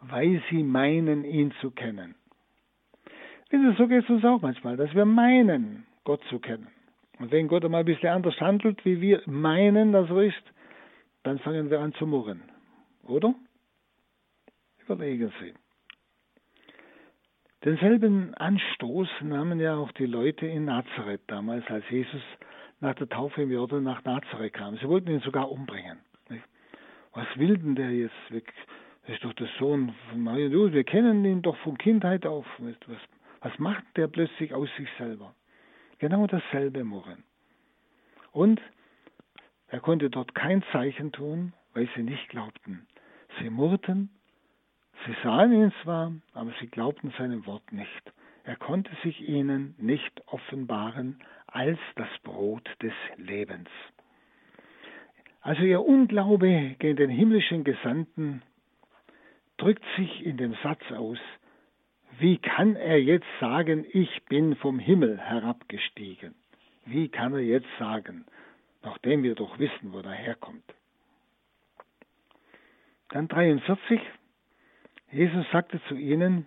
weil 0.00 0.42
sie 0.50 0.62
meinen, 0.62 1.24
ihn 1.24 1.52
zu 1.60 1.70
kennen. 1.70 2.14
So 3.76 3.86
geht 3.86 4.04
es 4.04 4.10
uns 4.10 4.24
auch 4.24 4.40
manchmal, 4.40 4.78
dass 4.78 4.94
wir 4.94 5.04
meinen, 5.04 5.86
Gott 6.04 6.24
zu 6.30 6.38
kennen. 6.38 6.68
Und 7.18 7.30
wenn 7.30 7.48
Gott 7.48 7.64
einmal 7.66 7.80
ein 7.80 7.86
bisschen 7.86 8.08
anders 8.08 8.40
handelt, 8.40 8.82
wie 8.86 9.02
wir 9.02 9.22
meinen, 9.26 9.92
dass 9.92 10.08
er 10.08 10.22
ist, 10.22 10.42
dann 11.22 11.38
fangen 11.38 11.68
wir 11.68 11.80
an 11.80 11.92
zu 11.94 12.06
murren. 12.06 12.42
Oder? 13.02 13.34
Überlegen 14.78 15.30
Sie. 15.38 15.52
Denselben 17.64 18.34
Anstoß 18.34 19.08
nahmen 19.20 19.60
ja 19.60 19.76
auch 19.76 19.92
die 19.92 20.06
Leute 20.06 20.46
in 20.46 20.64
Nazareth 20.64 21.22
damals, 21.28 21.64
als 21.68 21.88
Jesus 21.90 22.22
nach 22.80 22.94
der 22.94 23.08
Taufe 23.08 23.42
im 23.42 23.52
Jordan 23.52 23.84
nach 23.84 24.02
Nazareth 24.04 24.54
kam. 24.54 24.76
Sie 24.78 24.88
wollten 24.88 25.10
ihn 25.10 25.20
sogar 25.20 25.50
umbringen. 25.50 26.00
Was 27.14 27.26
will 27.36 27.58
denn 27.58 27.74
der 27.76 27.92
jetzt? 27.92 28.14
Das 28.30 29.14
ist 29.14 29.22
doch 29.22 29.34
der 29.34 29.48
Sohn 29.58 29.94
von 30.10 30.22
Maria. 30.22 30.50
Wir 30.50 30.84
kennen 30.84 31.24
ihn 31.24 31.42
doch 31.42 31.56
von 31.58 31.78
Kindheit 31.78 32.26
auf. 32.26 32.46
Was, 32.58 32.74
was 33.40 33.58
macht 33.58 33.84
der 33.96 34.08
plötzlich 34.08 34.52
aus 34.54 34.68
sich 34.76 34.88
selber? 34.98 35.34
Genau 35.98 36.26
dasselbe 36.26 36.82
Murren. 36.82 37.22
Und 38.32 38.60
er 39.68 39.80
konnte 39.80 40.10
dort 40.10 40.34
kein 40.34 40.64
Zeichen 40.72 41.12
tun, 41.12 41.52
weil 41.74 41.88
sie 41.94 42.02
nicht 42.02 42.28
glaubten. 42.28 42.86
Sie 43.38 43.50
murrten, 43.50 44.10
sie 45.06 45.16
sahen 45.22 45.52
ihn 45.52 45.72
zwar, 45.82 46.12
aber 46.34 46.52
sie 46.60 46.66
glaubten 46.66 47.12
seinem 47.18 47.46
Wort 47.46 47.72
nicht. 47.72 48.12
Er 48.44 48.56
konnte 48.56 48.90
sich 49.02 49.28
ihnen 49.28 49.74
nicht 49.78 50.22
offenbaren 50.26 51.20
als 51.46 51.78
das 51.96 52.08
Brot 52.22 52.68
des 52.82 52.92
Lebens. 53.16 53.68
Also 55.40 55.62
ihr 55.62 55.84
Unglaube 55.84 56.76
gegen 56.78 56.96
den 56.96 57.10
himmlischen 57.10 57.64
Gesandten 57.64 58.42
drückt 59.56 59.84
sich 59.96 60.24
in 60.24 60.36
dem 60.36 60.54
Satz 60.62 60.82
aus, 60.92 61.18
wie 62.18 62.38
kann 62.38 62.76
er 62.76 63.02
jetzt 63.02 63.26
sagen, 63.40 63.86
ich 63.92 64.24
bin 64.26 64.54
vom 64.56 64.78
Himmel 64.78 65.18
herabgestiegen? 65.18 66.34
Wie 66.84 67.08
kann 67.08 67.32
er 67.32 67.40
jetzt 67.40 67.68
sagen, 67.78 68.26
nachdem 68.82 69.22
wir 69.22 69.34
doch 69.34 69.58
wissen, 69.58 69.92
wo 69.92 69.98
er 70.00 70.12
herkommt? 70.12 70.64
Dann 73.08 73.28
43. 73.28 74.00
Jesus 75.12 75.44
sagte 75.52 75.78
zu 75.88 75.94
ihnen, 75.94 76.46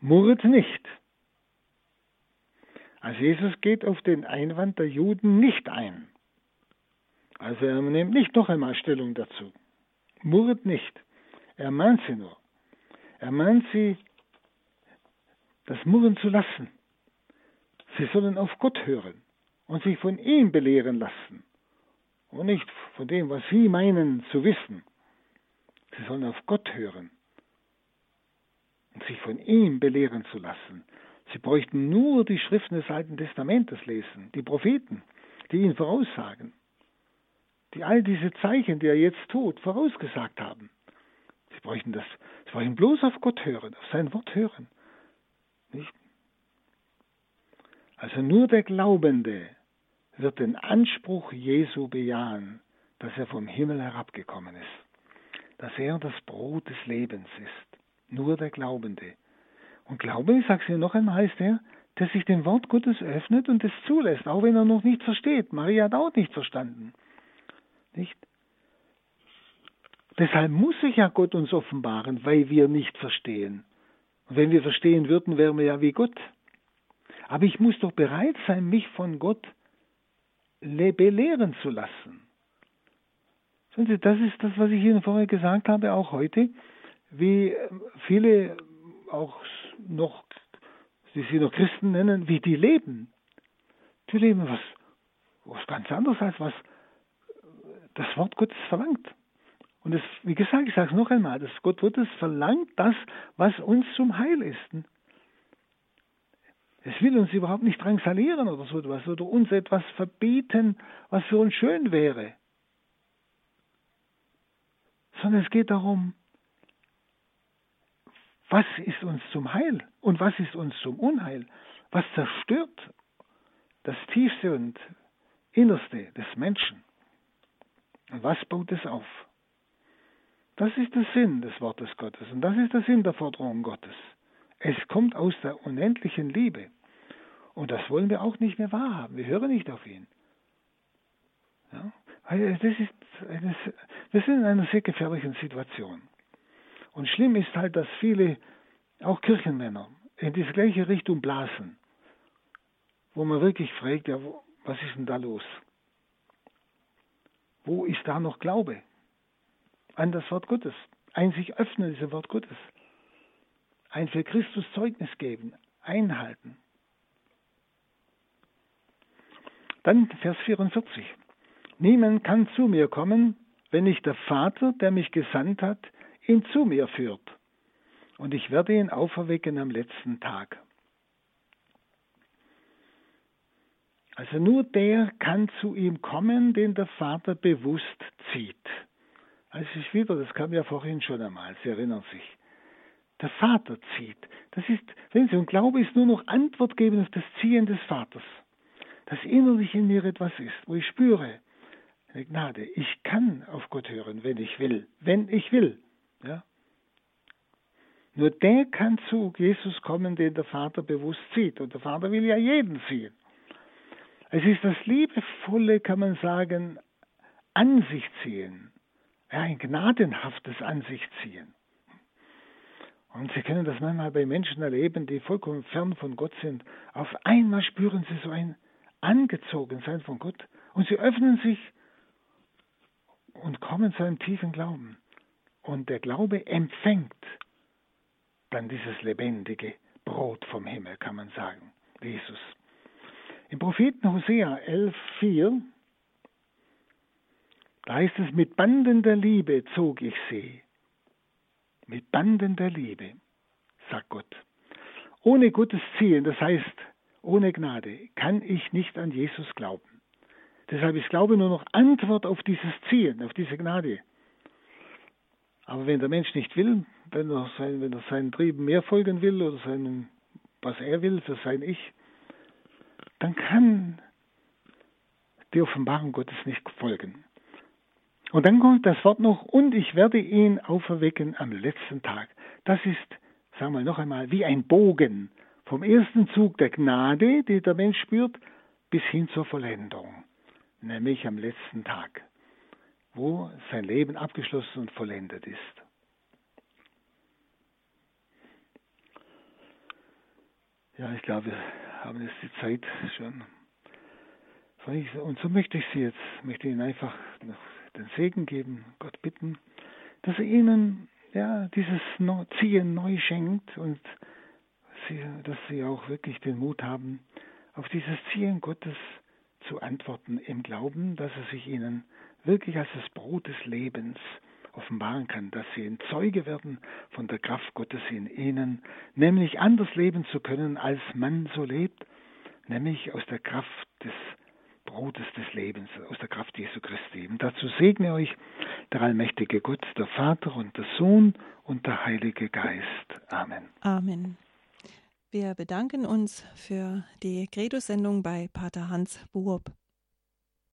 murret 0.00 0.42
nicht. 0.42 0.88
Also 3.00 3.20
Jesus 3.20 3.52
geht 3.60 3.84
auf 3.84 4.02
den 4.02 4.24
Einwand 4.24 4.80
der 4.80 4.88
Juden 4.88 5.38
nicht 5.38 5.68
ein. 5.68 6.08
Also 7.38 7.64
er 7.64 7.80
nimmt 7.80 8.12
nicht 8.12 8.34
noch 8.34 8.48
einmal 8.48 8.74
Stellung 8.74 9.14
dazu. 9.14 9.52
Murret 10.22 10.66
nicht. 10.66 10.92
Er 11.56 11.70
mahnt 11.70 12.00
sie 12.08 12.16
nur. 12.16 12.36
Er 13.20 13.30
mahnt 13.30 13.64
sie, 13.72 13.96
das 15.66 15.78
Murren 15.84 16.16
zu 16.16 16.30
lassen. 16.30 16.68
Sie 17.96 18.06
sollen 18.12 18.38
auf 18.38 18.50
Gott 18.58 18.86
hören 18.86 19.22
und 19.68 19.84
sich 19.84 19.96
von 19.98 20.18
ihm 20.18 20.50
belehren 20.50 20.98
lassen 20.98 21.44
und 22.30 22.46
nicht 22.46 22.68
von 22.96 23.06
dem, 23.06 23.28
was 23.28 23.42
sie 23.50 23.68
meinen 23.68 24.24
zu 24.32 24.42
wissen. 24.42 24.82
Sie 25.96 26.04
sollen 26.06 26.24
auf 26.24 26.36
Gott 26.46 26.74
hören 26.74 27.10
und 28.98 29.04
sich 29.04 29.20
von 29.20 29.38
ihm 29.38 29.80
belehren 29.80 30.24
zu 30.32 30.38
lassen. 30.38 30.84
Sie 31.32 31.38
bräuchten 31.38 31.88
nur 31.88 32.24
die 32.24 32.38
Schriften 32.38 32.76
des 32.76 32.90
Alten 32.90 33.16
Testamentes 33.16 33.84
lesen, 33.86 34.30
die 34.34 34.42
Propheten, 34.42 35.02
die 35.50 35.58
ihn 35.58 35.74
voraussagen 35.74 36.52
die 37.74 37.84
all 37.84 38.02
diese 38.02 38.32
Zeichen, 38.40 38.78
die 38.78 38.86
er 38.86 38.96
jetzt 38.96 39.28
tut, 39.28 39.60
vorausgesagt 39.60 40.40
haben. 40.40 40.70
Sie 41.50 41.60
bräuchten 41.60 41.92
das, 41.92 42.04
sie 42.46 42.52
bräuchten 42.52 42.74
bloß 42.74 43.02
auf 43.02 43.20
Gott 43.20 43.44
hören, 43.44 43.74
auf 43.74 43.86
sein 43.92 44.12
Wort 44.14 44.34
hören. 44.34 44.68
Nicht? 45.72 45.92
Also 47.96 48.22
nur 48.22 48.46
der 48.46 48.62
Glaubende 48.62 49.48
wird 50.16 50.38
den 50.38 50.56
Anspruch 50.56 51.32
Jesu 51.32 51.88
bejahen, 51.88 52.60
dass 53.00 53.12
er 53.16 53.26
vom 53.26 53.46
Himmel 53.46 53.82
herabgekommen 53.82 54.56
ist, 54.56 55.58
dass 55.58 55.76
er 55.78 55.98
das 55.98 56.14
Brot 56.26 56.68
des 56.68 56.86
Lebens 56.86 57.28
ist. 57.38 57.78
Nur 58.08 58.36
der 58.36 58.50
Glaubende. 58.50 59.14
Und 59.84 59.98
Glaube, 59.98 60.38
ich 60.38 60.46
sage 60.46 60.62
es 60.62 60.68
Ihnen 60.68 60.80
noch 60.80 60.94
einmal, 60.94 61.14
heißt 61.16 61.40
er, 61.40 61.60
der 61.98 62.08
sich 62.08 62.24
dem 62.24 62.44
Wort 62.44 62.68
Gottes 62.68 63.00
öffnet 63.02 63.48
und 63.48 63.64
es 63.64 63.72
zulässt, 63.86 64.26
auch 64.26 64.42
wenn 64.42 64.56
er 64.56 64.64
noch 64.64 64.84
nicht 64.84 65.02
versteht. 65.02 65.52
Maria 65.52 65.84
hat 65.84 65.94
auch 65.94 66.14
nicht 66.14 66.32
verstanden. 66.32 66.92
Nicht? 67.94 68.16
Deshalb 70.18 70.50
muss 70.50 70.78
sich 70.80 70.96
ja 70.96 71.08
Gott 71.08 71.34
uns 71.34 71.52
offenbaren, 71.52 72.24
weil 72.24 72.48
wir 72.50 72.68
nicht 72.68 72.96
verstehen. 72.98 73.64
Und 74.28 74.36
wenn 74.36 74.50
wir 74.50 74.62
verstehen 74.62 75.08
würden, 75.08 75.38
wären 75.38 75.56
wir 75.58 75.64
ja 75.64 75.80
wie 75.80 75.92
Gott. 75.92 76.18
Aber 77.28 77.44
ich 77.44 77.60
muss 77.60 77.78
doch 77.80 77.92
bereit 77.92 78.36
sein, 78.46 78.68
mich 78.68 78.86
von 78.88 79.18
Gott 79.18 79.46
belehren 80.60 81.54
zu 81.62 81.70
lassen. 81.70 82.22
Das 83.76 84.18
ist 84.18 84.42
das, 84.42 84.52
was 84.56 84.70
ich 84.70 84.82
Ihnen 84.82 85.02
vorher 85.02 85.26
gesagt 85.26 85.68
habe, 85.68 85.92
auch 85.92 86.10
heute, 86.10 86.48
wie 87.10 87.56
viele 88.06 88.56
auch 89.10 89.40
noch, 89.86 90.24
die 91.14 91.24
sie 91.30 91.38
noch 91.38 91.52
Christen 91.52 91.92
nennen, 91.92 92.28
wie 92.28 92.40
die 92.40 92.56
leben. 92.56 93.12
Die 94.10 94.18
leben 94.18 94.46
was, 94.48 94.60
was 95.44 95.66
ganz 95.66 95.90
anderes 95.90 96.20
als 96.20 96.38
was 96.38 96.52
das 97.94 98.06
Wort 98.16 98.36
Gottes 98.36 98.56
verlangt. 98.68 99.06
Und 99.82 99.94
es, 99.94 100.02
wie 100.22 100.34
gesagt, 100.34 100.68
ich 100.68 100.74
sage 100.74 100.90
es 100.90 100.96
noch 100.96 101.10
einmal, 101.10 101.38
das 101.38 101.50
Gott 101.62 101.80
Gottes 101.80 102.08
verlangt 102.18 102.70
das, 102.76 102.94
was 103.36 103.58
uns 103.60 103.86
zum 103.96 104.18
Heil 104.18 104.42
ist. 104.42 104.84
Es 106.82 107.00
will 107.02 107.18
uns 107.18 107.32
überhaupt 107.32 107.62
nicht 107.62 107.82
drangsalieren 107.82 108.48
oder 108.48 108.64
so 108.66 108.78
etwas 108.78 109.06
oder 109.08 109.24
uns 109.24 109.50
etwas 109.50 109.82
verbieten, 109.96 110.76
was 111.10 111.24
für 111.24 111.38
uns 111.38 111.54
schön 111.54 111.90
wäre. 111.90 112.34
Sondern 115.22 115.42
es 115.42 115.50
geht 115.50 115.70
darum, 115.70 116.14
was 118.50 118.66
ist 118.84 119.02
uns 119.02 119.22
zum 119.32 119.52
Heil 119.52 119.86
und 120.00 120.20
was 120.20 120.38
ist 120.38 120.54
uns 120.54 120.74
zum 120.82 120.98
Unheil? 120.98 121.46
Was 121.90 122.04
zerstört 122.14 122.90
das 123.82 123.96
Tiefste 124.12 124.54
und 124.54 124.78
Innerste 125.52 126.12
des 126.12 126.26
Menschen? 126.36 126.82
Und 128.10 128.22
was 128.22 128.42
baut 128.46 128.72
es 128.72 128.84
auf? 128.86 129.06
Das 130.56 130.76
ist 130.76 130.94
der 130.94 131.06
Sinn 131.14 131.40
des 131.40 131.60
Wortes 131.60 131.94
Gottes 131.96 132.26
und 132.32 132.40
das 132.40 132.56
ist 132.56 132.72
der 132.72 132.82
Sinn 132.82 133.02
der 133.02 133.12
Forderung 133.12 133.62
Gottes. 133.62 133.94
Es 134.60 134.76
kommt 134.88 135.14
aus 135.14 135.34
der 135.42 135.64
unendlichen 135.66 136.30
Liebe. 136.30 136.70
Und 137.54 137.70
das 137.70 137.88
wollen 137.90 138.10
wir 138.10 138.22
auch 138.22 138.38
nicht 138.38 138.58
mehr 138.58 138.70
wahrhaben. 138.72 139.16
Wir 139.16 139.26
hören 139.26 139.50
nicht 139.50 139.70
auf 139.70 139.84
ihn. 139.86 140.06
Ja? 141.72 141.92
Das 142.28 142.62
ist 142.62 143.28
eine, 143.28 143.54
wir 144.10 144.20
sind 144.22 144.40
in 144.40 144.44
einer 144.44 144.66
sehr 144.66 144.80
gefährlichen 144.80 145.34
Situation. 145.40 146.02
Und 146.92 147.08
schlimm 147.08 147.36
ist 147.36 147.54
halt, 147.54 147.76
dass 147.76 147.86
viele, 148.00 148.36
auch 149.00 149.20
Kirchenmänner, 149.20 149.88
in 150.16 150.32
diese 150.32 150.52
gleiche 150.52 150.88
Richtung 150.88 151.20
blasen, 151.20 151.78
wo 153.14 153.24
man 153.24 153.40
wirklich 153.40 153.72
fragt, 153.74 154.08
ja, 154.08 154.18
was 154.64 154.76
ist 154.82 154.96
denn 154.96 155.06
da 155.06 155.16
los? 155.16 155.42
Wo 157.64 157.84
ist 157.84 158.00
da 158.04 158.18
noch 158.18 158.38
Glaube 158.38 158.82
an 159.94 160.12
das 160.12 160.28
Wort 160.30 160.46
Gottes? 160.46 160.74
Ein 161.12 161.32
sich 161.32 161.56
öffnen, 161.56 161.92
diesem 161.92 162.12
Wort 162.12 162.28
Gottes. 162.28 162.56
Ein 163.90 164.08
für 164.08 164.24
Christus 164.24 164.64
Zeugnis 164.74 165.10
geben, 165.18 165.52
einhalten. 165.82 166.56
Dann 169.82 170.08
Vers 170.20 170.36
44. 170.44 171.04
Niemand 171.78 172.24
kann 172.24 172.48
zu 172.56 172.68
mir 172.68 172.88
kommen, 172.88 173.36
wenn 173.70 173.84
nicht 173.84 174.04
der 174.04 174.14
Vater, 174.14 174.72
der 174.80 174.90
mich 174.90 175.10
gesandt 175.12 175.62
hat, 175.62 175.78
ihn 176.28 176.44
zu 176.52 176.64
mir 176.64 176.86
führt. 176.88 177.22
Und 178.18 178.34
ich 178.34 178.50
werde 178.50 178.74
ihn 178.74 178.90
auferwecken 178.90 179.58
am 179.58 179.70
letzten 179.70 180.20
Tag. 180.20 180.58
Also 184.16 184.38
nur 184.38 184.64
der 184.64 185.12
kann 185.20 185.48
zu 185.60 185.76
ihm 185.76 186.02
kommen, 186.02 186.52
den 186.52 186.74
der 186.74 186.86
Vater 186.86 187.36
bewusst 187.36 187.84
zieht. 188.32 188.56
Also 189.50 189.68
ich 189.76 189.94
wieder, 189.94 190.16
das 190.16 190.34
kam 190.34 190.52
ja 190.52 190.64
vorhin 190.64 191.00
schon 191.00 191.22
einmal, 191.22 191.56
Sie 191.62 191.68
erinnern 191.68 192.02
sich. 192.12 192.22
Der 193.20 193.30
Vater 193.30 193.78
zieht. 193.96 194.18
Das 194.50 194.68
ist, 194.68 194.82
wenn 195.12 195.28
Sie, 195.28 195.36
und 195.36 195.46
Glaube 195.46 195.80
ist 195.80 195.94
nur 195.94 196.06
noch 196.06 196.26
Antwort 196.26 196.76
geben 196.76 197.00
auf 197.00 197.10
das 197.10 197.22
Ziehen 197.40 197.66
des 197.66 197.80
Vaters. 197.82 198.22
Dass 199.06 199.18
innerlich 199.24 199.74
in 199.74 199.86
mir 199.86 200.04
etwas 200.04 200.32
ist, 200.38 200.66
wo 200.66 200.74
ich 200.74 200.86
spüre, 200.86 201.40
eine 202.12 202.24
Gnade, 202.24 202.64
ich 202.64 203.02
kann 203.04 203.44
auf 203.44 203.70
Gott 203.70 203.88
hören, 203.88 204.24
wenn 204.24 204.38
ich 204.38 204.58
will. 204.58 204.88
Wenn 205.00 205.28
ich 205.28 205.50
will. 205.52 205.78
Ja? 206.22 206.42
Nur 208.14 208.30
der 208.30 208.64
kann 208.66 208.98
zu 209.08 209.32
Jesus 209.38 209.80
kommen, 209.82 210.16
den 210.16 210.34
der 210.34 210.44
Vater 210.44 210.82
bewusst 210.82 211.20
zieht. 211.34 211.60
Und 211.60 211.72
der 211.72 211.80
Vater 211.80 212.10
will 212.10 212.24
ja 212.24 212.36
jeden 212.36 212.80
ziehen. 212.88 213.14
Es 214.30 214.44
ist 214.44 214.62
das 214.62 214.76
liebevolle, 214.84 215.80
kann 215.80 216.00
man 216.00 216.16
sagen, 216.16 216.78
An 217.54 217.84
sich 217.90 218.04
ziehen. 218.22 218.72
Ja, 219.32 219.40
ein 219.40 219.58
gnadenhaftes 219.58 220.60
An 220.62 220.82
sich 220.82 221.02
ziehen. 221.22 221.54
Und 223.14 223.32
Sie 223.32 223.42
können 223.42 223.64
das 223.64 223.80
manchmal 223.80 224.10
bei 224.10 224.26
Menschen 224.26 224.62
erleben, 224.62 225.06
die 225.06 225.20
vollkommen 225.20 225.64
fern 225.64 225.94
von 225.94 226.16
Gott 226.16 226.32
sind. 226.42 226.64
Auf 226.92 227.08
einmal 227.24 227.62
spüren 227.62 228.04
sie 228.08 228.18
so 228.22 228.30
ein 228.30 228.56
Angezogensein 229.00 230.00
von 230.00 230.18
Gott 230.18 230.46
und 230.74 230.88
sie 230.88 230.98
öffnen 230.98 231.38
sich 231.42 231.58
und 233.34 233.60
kommen 233.60 233.92
zu 233.94 234.02
einem 234.02 234.18
tiefen 234.18 234.52
Glauben. 234.52 234.98
Und 235.68 235.90
der 235.90 235.98
Glaube 235.98 236.46
empfängt 236.46 237.12
dann 238.48 238.70
dieses 238.70 239.02
lebendige 239.02 239.74
Brot 240.06 240.42
vom 240.46 240.64
Himmel, 240.64 240.96
kann 240.96 241.16
man 241.16 241.28
sagen, 241.36 241.60
Jesus. 242.00 242.38
Im 243.50 243.58
Propheten 243.58 244.10
Hosea 244.10 244.60
11,4, 244.66 245.60
da 247.84 247.94
heißt 247.96 248.18
es, 248.18 248.32
mit 248.32 248.56
Banden 248.56 249.02
der 249.02 249.16
Liebe 249.16 249.62
zog 249.74 250.00
ich 250.00 250.14
sie. 250.30 250.62
Mit 251.86 252.10
Banden 252.10 252.56
der 252.56 252.70
Liebe, 252.70 253.12
sagt 253.90 254.08
Gott. 254.08 254.36
Ohne 255.22 255.50
Gottes 255.50 255.82
Zielen, 255.98 256.24
das 256.24 256.40
heißt 256.40 256.64
ohne 257.20 257.52
Gnade, 257.52 258.08
kann 258.14 258.40
ich 258.40 258.72
nicht 258.72 258.96
an 258.96 259.10
Jesus 259.10 259.54
glauben. 259.54 260.00
Deshalb 260.70 260.96
ist 260.96 261.10
Glaube 261.10 261.36
nur 261.36 261.50
noch 261.50 261.66
Antwort 261.72 262.24
auf 262.24 262.42
dieses 262.44 262.72
Zielen, 262.88 263.22
auf 263.22 263.34
diese 263.34 263.58
Gnade. 263.58 263.98
Aber 265.68 265.86
wenn 265.86 266.00
der 266.00 266.08
Mensch 266.08 266.34
nicht 266.34 266.56
will, 266.56 266.86
wenn 267.10 267.30
er, 267.30 267.50
sein, 267.58 267.82
wenn 267.82 267.92
er 267.92 268.02
seinen 268.08 268.32
Trieben 268.32 268.64
mehr 268.64 268.80
folgen 268.82 269.20
will 269.20 269.42
oder 269.42 269.58
seinen, 269.66 270.08
was 270.62 270.80
er 270.80 271.02
will 271.02 271.20
für 271.20 271.36
sein 271.44 271.60
Ich, 271.60 271.78
dann 273.18 273.34
kann 273.34 274.00
die 275.52 275.60
Offenbarung 275.60 276.12
Gottes 276.12 276.38
nicht 276.46 276.62
folgen. 276.78 277.22
Und 278.32 278.46
dann 278.46 278.60
kommt 278.60 278.86
das 278.86 278.96
Wort 279.04 279.20
noch, 279.20 279.42
und 279.42 279.74
ich 279.74 279.94
werde 279.94 280.18
ihn 280.18 280.58
auferwecken 280.58 281.36
am 281.38 281.52
letzten 281.52 282.00
Tag. 282.00 282.30
Das 282.64 282.80
ist, 282.86 283.20
sagen 283.60 283.74
wir 283.74 283.82
noch 283.82 283.98
einmal, 283.98 284.30
wie 284.30 284.46
ein 284.46 284.64
Bogen 284.64 285.30
vom 285.66 285.82
ersten 285.82 286.28
Zug 286.28 286.56
der 286.56 286.70
Gnade, 286.70 287.42
die 287.42 287.60
der 287.60 287.74
Mensch 287.74 288.00
spürt, 288.00 288.38
bis 288.88 289.02
hin 289.10 289.28
zur 289.34 289.44
Vollendung, 289.44 290.24
nämlich 290.80 291.26
am 291.26 291.36
letzten 291.36 291.84
Tag 291.84 292.22
wo 293.18 293.50
sein 293.70 293.84
Leben 293.84 294.16
abgeschlossen 294.16 294.80
und 294.80 294.90
vollendet 294.92 295.46
ist. 295.46 295.58
Ja, 300.96 301.12
ich 301.12 301.22
glaube, 301.22 301.46
wir 301.46 302.04
haben 302.04 302.22
jetzt 302.22 302.34
die 302.42 302.60
Zeit 302.60 302.86
schon. 303.16 303.42
Und 305.22 305.38
so 305.40 305.50
möchte 305.50 305.76
ich 305.76 305.84
Sie 305.92 306.00
jetzt, 306.00 306.16
möchte 306.42 306.66
Ihnen 306.66 306.80
einfach 306.80 307.14
noch 307.44 307.58
den 307.94 308.08
Segen 308.16 308.46
geben, 308.46 308.86
Gott 308.98 309.20
bitten, 309.20 309.58
dass 310.22 310.38
er 310.38 310.44
Ihnen 310.44 311.08
ja, 311.34 311.68
dieses 311.68 312.00
Ziehen 312.58 312.94
neu 312.94 313.18
schenkt 313.18 313.76
und 313.76 314.00
Sie, 315.08 315.22
dass 315.44 315.58
Sie 315.68 315.84
auch 315.84 316.08
wirklich 316.08 316.40
den 316.40 316.58
Mut 316.58 316.82
haben, 316.82 317.20
auf 317.74 317.86
dieses 317.90 318.18
Ziehen 318.32 318.60
Gottes 318.60 318.96
zu 319.68 319.80
antworten 319.80 320.38
im 320.38 320.62
Glauben, 320.62 321.16
dass 321.16 321.30
er 321.36 321.50
sich 321.50 321.66
Ihnen 321.66 322.04
wirklich 322.44 322.76
als 322.76 322.88
das 322.94 323.08
Brot 323.10 323.46
des 323.46 323.64
Lebens 323.64 324.18
offenbaren 324.72 325.26
kann, 325.26 325.50
dass 325.50 325.66
sie 325.74 325.86
ein 325.86 325.98
Zeuge 326.10 326.46
werden 326.46 326.78
von 327.10 327.26
der 327.26 327.38
Kraft 327.38 327.74
Gottes 327.74 328.00
in 328.10 328.28
ihnen, 328.28 328.82
nämlich 329.14 329.58
anders 329.58 329.92
leben 329.94 330.24
zu 330.26 330.40
können, 330.40 330.76
als 330.76 331.00
man 331.14 331.48
so 331.54 331.64
lebt, 331.64 332.06
nämlich 332.68 333.12
aus 333.12 333.22
der 333.28 333.40
Kraft 333.40 333.68
des 334.04 334.12
Brotes 334.84 335.26
des 335.36 335.52
Lebens, 335.52 335.90
aus 336.08 336.16
der 336.18 336.28
Kraft 336.28 336.56
Jesu 336.56 336.80
Christi. 336.80 337.26
Und 337.28 337.42
dazu 337.42 337.68
segne 337.78 338.14
euch 338.14 338.34
der 338.92 339.02
allmächtige 339.02 339.60
Gott, 339.60 339.84
der 339.96 340.06
Vater 340.06 340.54
und 340.56 340.76
der 340.76 340.86
Sohn 340.96 341.34
und 341.64 341.86
der 341.86 342.06
Heilige 342.06 342.48
Geist. 342.48 343.20
Amen. 343.28 343.68
Amen. 343.80 344.38
Wir 345.30 345.54
bedanken 345.54 346.06
uns 346.06 346.42
für 346.54 347.04
die 347.22 347.46
Credo-Sendung 347.48 348.22
bei 348.22 348.48
Pater 348.50 348.88
Hans 348.88 349.26
Buob. 349.32 349.64